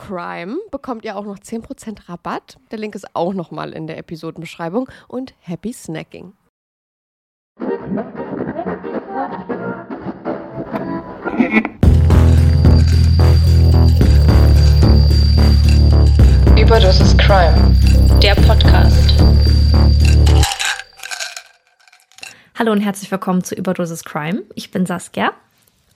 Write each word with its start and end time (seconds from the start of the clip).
CRIME 0.00 0.56
bekommt 0.70 1.04
ihr 1.04 1.14
auch 1.14 1.26
noch 1.26 1.38
10% 1.38 2.08
Rabatt. 2.08 2.56
Der 2.70 2.78
Link 2.78 2.94
ist 2.94 3.14
auch 3.14 3.34
nochmal 3.34 3.72
in 3.72 3.86
der 3.86 3.98
Episodenbeschreibung. 3.98 4.88
Und 5.08 5.34
happy 5.40 5.74
snacking. 5.74 6.32
Überdosis 16.58 17.16
Crime, 17.18 17.76
der 18.22 18.34
Podcast. 18.36 19.14
Hallo 22.58 22.72
und 22.72 22.80
herzlich 22.80 23.10
willkommen 23.10 23.44
zu 23.44 23.54
Überdosis 23.54 24.04
Crime. 24.04 24.44
Ich 24.54 24.70
bin 24.70 24.86
Saskia. 24.86 25.32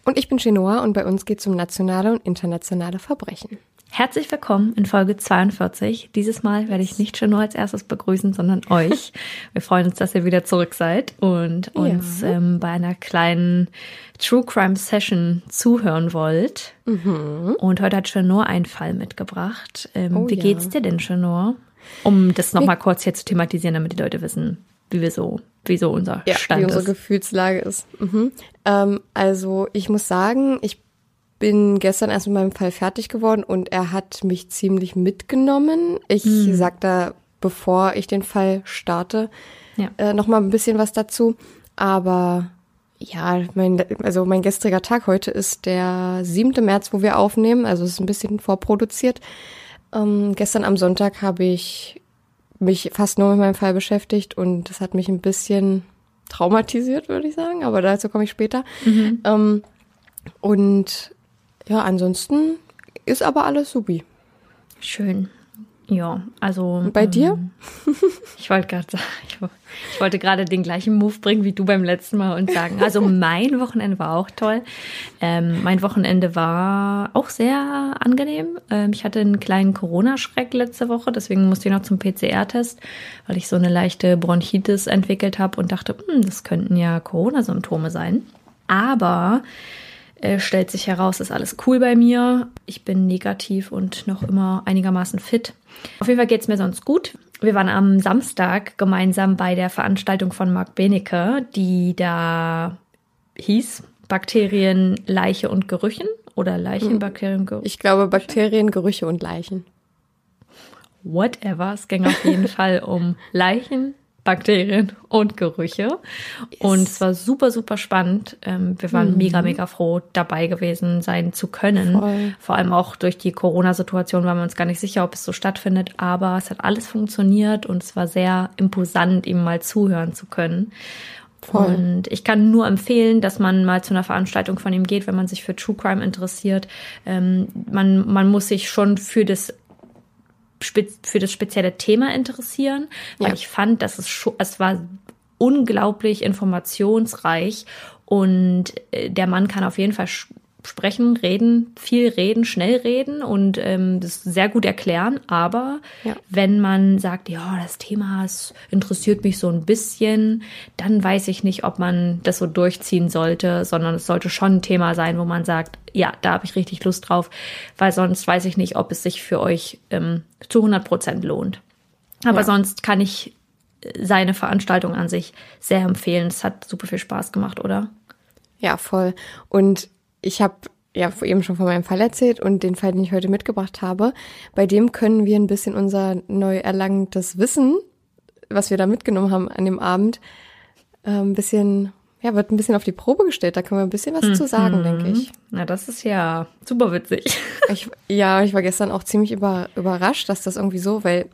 Und 0.05 0.19
ich 0.19 0.29
bin 0.29 0.39
Chenoa 0.39 0.83
und 0.83 0.93
bei 0.93 1.07
uns 1.07 1.25
geht 1.25 1.41
es 1.41 1.47
um 1.47 1.57
nationale 1.57 2.13
und 2.13 2.27
internationale 2.27 2.99
Verbrechen. 2.99 3.59
Herzlich 3.97 4.29
willkommen 4.33 4.73
in 4.75 4.87
Folge 4.87 5.17
42. 5.17 6.11
Dieses 6.17 6.43
Mal 6.43 6.69
werde 6.69 6.83
ich 6.83 6.99
nicht 6.99 7.17
schon 7.17 7.31
nur 7.31 7.39
als 7.39 7.55
erstes 7.55 7.85
begrüßen, 7.85 8.33
sondern 8.33 8.63
euch. 8.69 9.13
Wir 9.53 9.63
freuen 9.63 9.87
uns, 9.87 9.95
dass 9.99 10.17
ihr 10.17 10.25
wieder 10.25 10.43
zurück 10.43 10.75
seid 10.75 11.15
und 11.21 11.73
uns 11.77 12.25
ähm, 12.25 12.59
bei 12.59 12.71
einer 12.71 12.97
kleinen 12.97 13.69
True 14.19 14.43
Crime 14.45 14.75
Session 14.75 15.45
zuhören 15.49 16.13
wollt. 16.13 16.75
Und 16.87 17.81
heute 17.81 17.97
hat 17.97 18.09
Chenor 18.09 18.47
einen 18.47 18.65
Fall 18.67 18.95
mitgebracht. 18.95 19.89
Ähm, 19.95 20.11
Mhm. 20.11 20.17
Oh 20.17 20.29
wie 20.29 20.35
ja. 20.35 20.43
geht's 20.43 20.69
dir 20.69 20.81
denn, 20.81 20.99
Chenor? 20.99 21.55
Um 22.03 22.35
das 22.35 22.53
nochmal 22.53 22.79
kurz 22.79 23.05
hier 23.05 23.15
zu 23.15 23.25
thematisieren, 23.25 23.75
damit 23.75 23.93
die 23.93 24.03
Leute 24.03 24.21
wissen, 24.23 24.59
wie 24.91 25.03
wir 25.03 25.13
so, 25.13 25.39
wie 25.67 25.77
so 25.79 25.93
unser 25.93 26.23
ja, 26.27 26.35
Stand 26.35 26.63
wie 26.63 26.65
unsere 26.65 26.83
ist. 26.83 26.89
Gefühlslage 26.89 27.61
ist. 27.61 27.87
Mhm. 28.01 28.33
Ähm, 28.65 29.01
also 29.15 29.69
ich 29.73 29.89
muss 29.89 30.09
sagen, 30.09 30.59
ich 30.63 30.83
bin 31.45 31.79
gestern 31.79 32.09
erst 32.09 32.27
mit 32.27 32.33
meinem 32.35 32.53
Fall 32.53 32.71
fertig 32.71 33.11
geworden 33.11 33.45
und 33.45 33.71
er 33.71 33.93
hat 33.93 34.25
mich 34.25 34.49
ziemlich 34.49 34.97
mitgenommen. 34.97 35.99
Ich 36.09 36.25
Hm. 36.25 36.55
sag 36.55 36.81
da, 36.81 37.13
bevor 37.43 37.93
ich 37.97 38.07
den 38.07 38.23
Fall 38.23 38.63
starte, 38.65 39.29
Ja. 39.77 39.91
äh, 39.99 40.15
noch 40.15 40.27
mal 40.27 40.39
ein 40.39 40.49
bisschen 40.49 40.79
was 40.79 40.93
dazu. 40.93 41.37
Aber 41.77 42.47
ja, 42.99 43.43
mein, 43.55 43.85
also 44.03 44.25
mein 44.25 44.41
gestriger 44.41 44.81
Tag 44.81 45.07
heute 45.07 45.31
ist 45.33 45.67
der 45.67 46.21
7. 46.23 46.65
März, 46.65 46.95
wo 46.95 47.03
wir 47.03 47.19
aufnehmen. 47.19 47.67
Also 47.67 47.85
es 47.85 47.91
ist 47.91 48.01
ein 48.01 48.07
bisschen 48.07 48.41
vorproduziert. 48.41 49.21
Ähm, 49.93 50.35
gestern 50.37 50.65
am 50.65 50.79
Sonntag 50.79 51.21
habe 51.21 51.45
ich 51.45 52.01
mich 52.59 52.89
fast 52.95 53.19
nur 53.19 53.29
mit 53.33 53.39
meinem 53.41 53.55
Fall 53.55 53.75
beschäftigt 53.75 54.39
und 54.39 54.71
das 54.71 54.81
hat 54.81 54.95
mich 54.95 55.09
ein 55.11 55.21
bisschen 55.21 55.83
traumatisiert, 56.31 57.11
würde 57.11 57.29
ich 57.29 57.35
sagen. 57.35 57.65
Aber 57.65 57.83
dazu 57.83 58.09
komme 58.09 58.25
ich 58.25 58.31
später. 58.31 58.65
Ähm, 58.87 59.63
und 60.41 61.11
ja, 61.69 61.83
ansonsten 61.83 62.57
ist 63.07 63.23
aber 63.23 63.45
alles 63.45 63.71
supi. 63.71 64.05
Schön. 64.81 65.31
Ja, 65.89 66.23
also. 66.41 66.77
Und 66.77 66.93
bei 66.93 67.07
dir? 67.07 67.39
ähm, 67.39 67.51
Ich 68.39 68.51
wollte 68.51 68.67
gerade 68.67 68.87
sagen, 68.91 69.51
ich 69.93 70.01
wollte 70.01 70.19
gerade 70.19 70.45
den 70.45 70.63
gleichen 70.63 70.95
Move 70.95 71.19
bringen 71.19 71.45
wie 71.45 71.53
du 71.53 71.65
beim 71.65 71.83
letzten 71.83 72.19
Mal 72.19 72.39
und 72.39 72.51
sagen, 72.51 72.83
also 72.83 73.01
mein 73.01 73.59
Wochenende 73.61 73.99
war 73.99 74.17
auch 74.17 74.31
toll. 74.31 74.63
Ähm, 75.21 75.63
mein 75.63 75.83
Wochenende 75.83 76.35
war 76.37 77.11
auch 77.15 77.29
sehr 77.31 77.95
angenehm. 78.01 78.59
Ähm, 78.71 78.93
ich 78.93 79.05
hatte 79.05 79.21
einen 79.21 79.41
kleinen 79.41 79.75
Corona-Schreck 79.75 80.53
letzte 80.55 80.89
Woche, 80.89 81.11
deswegen 81.13 81.49
musste 81.49 81.69
ich 81.69 81.75
noch 81.75 81.83
zum 81.83 81.99
PCR-Test, 81.99 82.81
weil 83.27 83.37
ich 83.37 83.49
so 83.49 83.57
eine 83.57 83.69
leichte 83.69 84.17
Bronchitis 84.17 84.87
entwickelt 84.87 85.39
habe 85.39 85.61
und 85.61 85.73
dachte, 85.73 85.95
hm, 86.07 86.23
das 86.23 86.45
könnten 86.45 86.77
ja 86.77 87.01
Corona-Symptome 87.01 87.91
sein. 87.91 88.23
Aber 88.67 89.43
äh, 90.21 90.39
stellt 90.39 90.71
sich 90.71 90.87
heraus, 90.87 91.21
ist 91.21 91.31
alles 91.33 91.57
cool 91.67 91.81
bei 91.81 91.97
mir. 91.97 92.49
Ich 92.67 92.85
bin 92.85 93.07
negativ 93.07 93.73
und 93.73 94.07
noch 94.07 94.23
immer 94.23 94.63
einigermaßen 94.65 95.19
fit. 95.19 95.55
Auf 96.01 96.09
jeden 96.09 96.19
Fall 96.19 96.27
geht's 96.27 96.49
mir 96.49 96.57
sonst 96.57 96.85
gut. 96.85 97.19
Wir 97.41 97.55
waren 97.55 97.69
am 97.69 98.01
Samstag 98.01 98.79
gemeinsam 98.79 99.37
bei 99.37 99.55
der 99.55 99.69
Veranstaltung 99.71 100.33
von 100.33 100.53
Marc 100.53 100.75
Benecke, 100.75 101.47
die 101.55 101.95
da 101.95 102.79
hieß 103.37 103.83
Bakterien, 104.09 105.01
Leiche 105.07 105.49
und 105.51 105.69
Gerüchen 105.69 106.07
oder 106.35 106.57
Leichen, 106.59 106.99
Bakterien, 106.99 107.47
Gerüche. 107.47 107.67
Ich 107.67 107.79
glaube 107.79 108.07
Bakterien, 108.07 108.71
Gerüche 108.71 109.07
und 109.07 109.23
Leichen. 109.23 109.65
whatever. 111.03 111.75
Es 111.75 111.89
ging 111.89 112.07
auf 112.07 112.25
jeden 112.25 112.49
Fall 112.57 112.81
um 112.81 113.17
Leichen, 113.33 113.95
Bakterien 114.25 114.93
und 115.09 115.37
Gerüche. 115.37 115.99
Und 116.59 116.83
es 116.83 117.01
war 117.01 117.13
super, 117.13 117.51
super 117.51 117.77
spannend. 117.77 118.39
Ähm, 118.43 118.77
wir 118.79 118.93
waren 118.93 119.19
mega, 119.19 119.43
mega 119.43 119.67
froh, 119.67 120.01
dabei 120.15 120.47
gewesen 120.47 121.03
sein 121.03 121.35
zu 121.35 121.49
können. 121.49 121.99
Voll. 121.99 122.35
Vor 122.41 122.57
allem 122.57 122.73
auch 122.73 122.97
durch 122.97 123.19
die 123.19 123.33
Corona-Situation 123.33 124.25
waren 124.25 124.39
wir 124.39 124.43
uns 124.43 124.57
gar 124.57 124.65
nicht 124.65 124.81
sicher, 124.81 125.05
ob 125.05 125.15
es 125.15 125.25
so 125.25 125.33
stattfindet. 125.33 125.91
Aber 125.99 126.39
es 126.39 126.51
hat 126.51 126.65
alles 126.65 126.87
funktioniert 126.87 127.67
und 127.67 127.83
es 127.83 127.95
war 127.97 128.09
sehr 128.09 128.51
imposant, 128.57 129.27
ihm 129.27 129.45
mal 129.45 129.61
zuhören 129.61 130.15
zu 130.15 130.25
können. 130.27 130.73
Voll. 131.43 131.67
Und 131.67 132.09
ich 132.09 132.25
kann 132.25 132.51
nur 132.51 132.67
empfehlen, 132.67 133.21
dass 133.21 133.39
man 133.39 133.67
mal 133.67 133.85
zu 133.85 133.93
einer 133.93 134.05
Veranstaltung 134.05 134.59
von 134.59 134.73
ihm 134.73 134.85
geht, 134.85 135.07
wenn 135.07 135.15
man 135.15 135.29
sich 135.29 135.45
für 135.45 135.55
True 135.55 135.77
Crime 135.77 136.03
interessiert. 136.03 136.69
Ähm, 137.05 137.49
man, 137.71 138.11
man 138.11 138.29
muss 138.31 138.49
sich 138.49 138.71
schon 138.71 138.97
für 138.97 139.27
das 139.27 139.53
für 140.61 141.19
das 141.19 141.31
spezielle 141.33 141.77
Thema 141.77 142.15
interessieren, 142.15 142.89
weil 143.19 143.29
Ja. 143.29 143.35
ich 143.35 143.49
fand, 143.49 143.83
dass 143.83 143.99
es 143.99 144.09
schon, 144.09 144.35
es 144.39 144.59
war 144.61 144.81
unglaublich 145.39 146.23
informationsreich 146.23 147.67
und 148.07 148.73
äh, 148.91 149.11
der 149.11 149.27
Mann 149.27 149.49
kann 149.49 149.65
auf 149.65 149.79
jeden 149.79 149.93
Fall 149.93 150.09
sprechen, 150.67 151.17
reden, 151.17 151.73
viel 151.79 152.09
reden, 152.09 152.45
schnell 152.45 152.77
reden 152.77 153.23
und 153.23 153.59
ähm, 153.59 154.01
das 154.01 154.23
sehr 154.23 154.49
gut 154.49 154.65
erklären. 154.65 155.21
Aber 155.27 155.81
Ja. 156.05 156.17
wenn 156.31 156.61
man 156.61 156.99
sagt, 156.99 157.29
ja, 157.29 157.59
das 157.63 157.79
Thema 157.79 158.25
es 158.25 158.55
interessiert 158.71 159.25
mich 159.25 159.39
so 159.39 159.49
ein 159.51 159.65
bisschen, 159.67 160.43
dann 160.77 161.03
weiß 161.05 161.29
ich 161.29 161.45
nicht, 161.45 161.65
ob 161.65 161.79
man 161.79 162.21
das 162.23 162.39
so 162.39 162.47
durchziehen 162.47 163.09
sollte, 163.09 163.65
sondern 163.65 163.95
es 163.97 164.07
sollte 164.07 164.31
schon 164.31 164.57
ein 164.57 164.63
Thema 164.63 164.95
sein, 164.95 165.19
wo 165.19 165.25
man 165.25 165.45
sagt, 165.45 165.79
ja, 165.93 166.13
da 166.23 166.33
habe 166.33 166.45
ich 166.45 166.57
richtig 166.57 166.83
Lust 166.85 167.09
drauf, 167.09 167.31
weil 167.79 167.93
sonst 167.93 168.27
weiß 168.27 168.47
ich 168.47 168.57
nicht, 168.57 168.77
ob 168.77 168.91
es 168.91 169.03
sich 169.03 169.23
für 169.23 169.41
euch 169.41 169.79
ähm, 169.91 170.23
zu 170.49 170.61
100 170.61 170.85
Prozent 170.85 171.25
lohnt. 171.25 171.61
Aber 172.25 172.39
Ja. 172.39 172.45
sonst 172.45 172.83
kann 172.83 173.01
ich 173.03 173.37
äh, 173.83 174.05
seine 174.05 174.33
Veranstaltung 174.35 174.95
an 174.95 175.09
sich 175.11 175.35
sehr 175.61 175.81
empfehlen. 175.83 176.29
Es 176.29 176.43
hat 176.43 176.65
super 176.67 176.87
viel 176.87 176.99
Spaß 176.99 177.33
gemacht, 177.33 177.61
oder? 177.63 177.91
Ja, 178.59 178.79
voll. 178.79 179.15
Und 179.51 179.89
ich 180.25 180.41
habe 180.43 180.55
ja 180.95 181.11
eben 181.23 181.43
schon 181.43 181.57
von 181.57 181.67
meinem 181.67 181.85
Fall 181.85 182.01
erzählt 182.01 182.41
und 182.41 182.63
den 182.63 182.77
Fall, 182.77 182.93
den 182.93 183.03
ich 183.03 183.13
heute 183.13 183.29
mitgebracht 183.29 183.83
habe, 183.83 184.15
bei 184.55 184.67
dem 184.67 184.93
können 184.93 185.27
wir 185.27 185.37
ein 185.37 185.47
bisschen 185.47 185.75
unser 185.75 186.23
neu 186.29 186.59
erlangtes 186.59 187.39
Wissen, 187.39 187.79
was 188.49 188.71
wir 188.71 188.77
da 188.77 188.87
mitgenommen 188.87 189.31
haben 189.31 189.49
an 189.49 189.65
dem 189.65 189.79
Abend, 189.79 190.21
äh, 191.03 191.11
ein 191.11 191.35
bisschen, 191.35 191.93
ja, 192.23 192.35
wird 192.35 192.51
ein 192.51 192.57
bisschen 192.57 192.77
auf 192.77 192.85
die 192.85 192.93
Probe 192.93 193.25
gestellt. 193.25 193.57
Da 193.57 193.63
können 193.63 193.81
wir 193.81 193.85
ein 193.85 193.91
bisschen 193.91 194.15
was 194.15 194.39
zu 194.39 194.47
sagen, 194.47 194.83
denke 194.83 195.09
ich. 195.09 195.33
Na, 195.51 195.65
das 195.65 195.89
ist 195.89 196.05
ja 196.05 196.47
super 196.65 196.93
witzig. 196.93 197.25
ich. 197.69 197.91
Ja, 198.09 198.43
ich 198.43 198.55
war 198.55 198.63
gestern 198.63 198.93
auch 198.93 199.03
ziemlich 199.03 199.33
über, 199.33 199.69
überrascht, 199.75 200.29
dass 200.29 200.43
das 200.43 200.57
irgendwie 200.57 200.79
so, 200.79 201.03
weil 201.03 201.27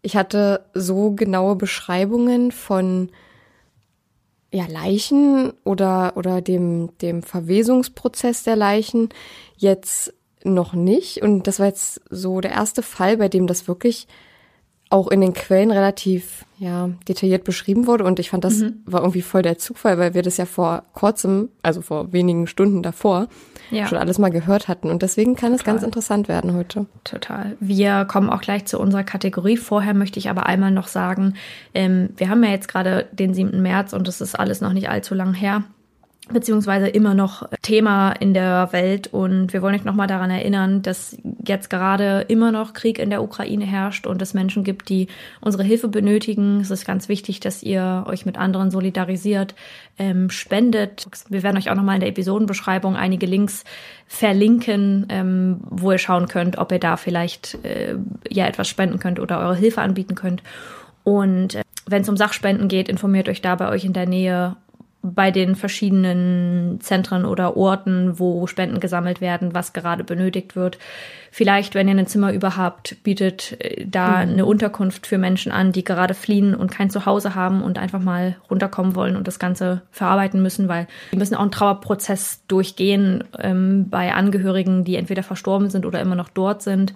ich 0.00 0.16
hatte 0.16 0.64
so 0.74 1.12
genaue 1.12 1.54
Beschreibungen 1.54 2.50
von 2.50 3.10
ja, 4.52 4.66
Leichen 4.66 5.52
oder, 5.64 6.12
oder 6.16 6.42
dem, 6.42 6.90
dem 6.98 7.22
Verwesungsprozess 7.22 8.44
der 8.44 8.56
Leichen 8.56 9.08
jetzt 9.56 10.12
noch 10.44 10.74
nicht. 10.74 11.22
Und 11.22 11.46
das 11.46 11.58
war 11.58 11.66
jetzt 11.66 12.00
so 12.10 12.40
der 12.40 12.52
erste 12.52 12.82
Fall, 12.82 13.16
bei 13.16 13.28
dem 13.28 13.46
das 13.46 13.66
wirklich 13.66 14.06
auch 14.92 15.08
in 15.08 15.20
den 15.20 15.32
Quellen 15.32 15.70
relativ 15.70 16.44
ja, 16.58 16.90
detailliert 17.08 17.44
beschrieben 17.44 17.86
wurde. 17.86 18.04
Und 18.04 18.18
ich 18.18 18.30
fand, 18.30 18.44
das 18.44 18.62
war 18.84 19.00
irgendwie 19.00 19.22
voll 19.22 19.42
der 19.42 19.58
Zufall, 19.58 19.98
weil 19.98 20.14
wir 20.14 20.22
das 20.22 20.36
ja 20.36 20.44
vor 20.44 20.84
kurzem, 20.92 21.48
also 21.62 21.82
vor 21.82 22.12
wenigen 22.12 22.46
Stunden 22.46 22.82
davor, 22.82 23.26
Ja. 23.70 23.86
schon 23.86 23.98
alles 23.98 24.18
mal 24.18 24.30
gehört 24.30 24.68
hatten. 24.68 24.90
Und 24.90 25.02
deswegen 25.02 25.34
kann 25.34 25.54
es 25.54 25.64
ganz 25.64 25.82
interessant 25.82 26.28
werden 26.28 26.54
heute. 26.54 26.86
Total. 27.04 27.56
Wir 27.58 28.04
kommen 28.04 28.30
auch 28.30 28.42
gleich 28.42 28.66
zu 28.66 28.78
unserer 28.78 29.02
Kategorie. 29.02 29.56
Vorher 29.56 29.94
möchte 29.94 30.18
ich 30.18 30.28
aber 30.30 30.46
einmal 30.46 30.70
noch 30.70 30.88
sagen, 30.88 31.34
ähm, 31.74 32.10
wir 32.16 32.28
haben 32.28 32.44
ja 32.44 32.50
jetzt 32.50 32.68
gerade 32.68 33.06
den 33.12 33.34
7. 33.34 33.60
März 33.62 33.92
und 33.92 34.06
es 34.08 34.20
ist 34.20 34.38
alles 34.38 34.60
noch 34.60 34.72
nicht 34.72 34.88
allzu 34.88 35.14
lang 35.14 35.34
her 35.34 35.64
beziehungsweise 36.32 36.88
immer 36.88 37.14
noch 37.14 37.48
Thema 37.62 38.12
in 38.12 38.34
der 38.34 38.68
Welt 38.72 39.06
und 39.08 39.52
wir 39.52 39.62
wollen 39.62 39.74
euch 39.74 39.84
nochmal 39.84 40.06
daran 40.06 40.30
erinnern, 40.30 40.82
dass 40.82 41.16
jetzt 41.46 41.70
gerade 41.70 42.26
immer 42.28 42.52
noch 42.52 42.72
Krieg 42.72 42.98
in 42.98 43.10
der 43.10 43.22
Ukraine 43.22 43.64
herrscht 43.64 44.06
und 44.06 44.20
es 44.22 44.34
Menschen 44.34 44.64
gibt, 44.64 44.88
die 44.88 45.08
unsere 45.40 45.62
Hilfe 45.62 45.88
benötigen. 45.88 46.60
Es 46.60 46.70
ist 46.70 46.86
ganz 46.86 47.08
wichtig, 47.08 47.40
dass 47.40 47.62
ihr 47.62 48.04
euch 48.06 48.26
mit 48.26 48.36
anderen 48.36 48.70
solidarisiert, 48.70 49.54
ähm, 49.98 50.30
spendet. 50.30 51.06
Wir 51.28 51.42
werden 51.42 51.56
euch 51.56 51.70
auch 51.70 51.74
nochmal 51.74 51.96
in 51.96 52.00
der 52.00 52.10
Episodenbeschreibung 52.10 52.96
einige 52.96 53.26
Links 53.26 53.64
verlinken, 54.06 55.06
ähm, 55.08 55.60
wo 55.70 55.92
ihr 55.92 55.98
schauen 55.98 56.28
könnt, 56.28 56.58
ob 56.58 56.72
ihr 56.72 56.80
da 56.80 56.96
vielleicht 56.96 57.64
äh, 57.64 57.96
ja 58.28 58.46
etwas 58.46 58.68
spenden 58.68 58.98
könnt 58.98 59.20
oder 59.20 59.38
eure 59.40 59.56
Hilfe 59.56 59.82
anbieten 59.82 60.14
könnt. 60.14 60.42
Und 61.04 61.54
äh, 61.54 61.62
wenn 61.86 62.02
es 62.02 62.08
um 62.08 62.16
Sachspenden 62.16 62.68
geht, 62.68 62.88
informiert 62.88 63.28
euch 63.28 63.42
da 63.42 63.54
bei 63.54 63.68
euch 63.68 63.84
in 63.84 63.92
der 63.92 64.06
Nähe 64.06 64.56
bei 65.02 65.32
den 65.32 65.56
verschiedenen 65.56 66.80
Zentren 66.80 67.24
oder 67.24 67.56
Orten, 67.56 68.20
wo 68.20 68.46
Spenden 68.46 68.78
gesammelt 68.78 69.20
werden, 69.20 69.52
was 69.52 69.72
gerade 69.72 70.04
benötigt 70.04 70.54
wird. 70.54 70.78
Vielleicht, 71.32 71.74
wenn 71.74 71.88
ihr 71.88 71.96
ein 71.96 72.06
Zimmer 72.06 72.32
überhaupt, 72.32 73.02
bietet 73.02 73.60
äh, 73.60 73.84
da 73.84 74.16
eine 74.16 74.46
Unterkunft 74.46 75.06
für 75.08 75.18
Menschen 75.18 75.50
an, 75.50 75.72
die 75.72 75.82
gerade 75.82 76.14
fliehen 76.14 76.54
und 76.54 76.70
kein 76.70 76.88
Zuhause 76.88 77.34
haben 77.34 77.62
und 77.62 77.78
einfach 77.78 78.00
mal 78.00 78.36
runterkommen 78.48 78.94
wollen 78.94 79.16
und 79.16 79.26
das 79.26 79.40
Ganze 79.40 79.82
verarbeiten 79.90 80.40
müssen, 80.40 80.68
weil 80.68 80.86
die 81.12 81.18
müssen 81.18 81.34
auch 81.34 81.42
einen 81.42 81.50
Trauerprozess 81.50 82.42
durchgehen 82.46 83.24
ähm, 83.40 83.90
bei 83.90 84.14
Angehörigen, 84.14 84.84
die 84.84 84.96
entweder 84.96 85.24
verstorben 85.24 85.68
sind 85.68 85.84
oder 85.84 86.00
immer 86.00 86.14
noch 86.14 86.28
dort 86.28 86.62
sind. 86.62 86.94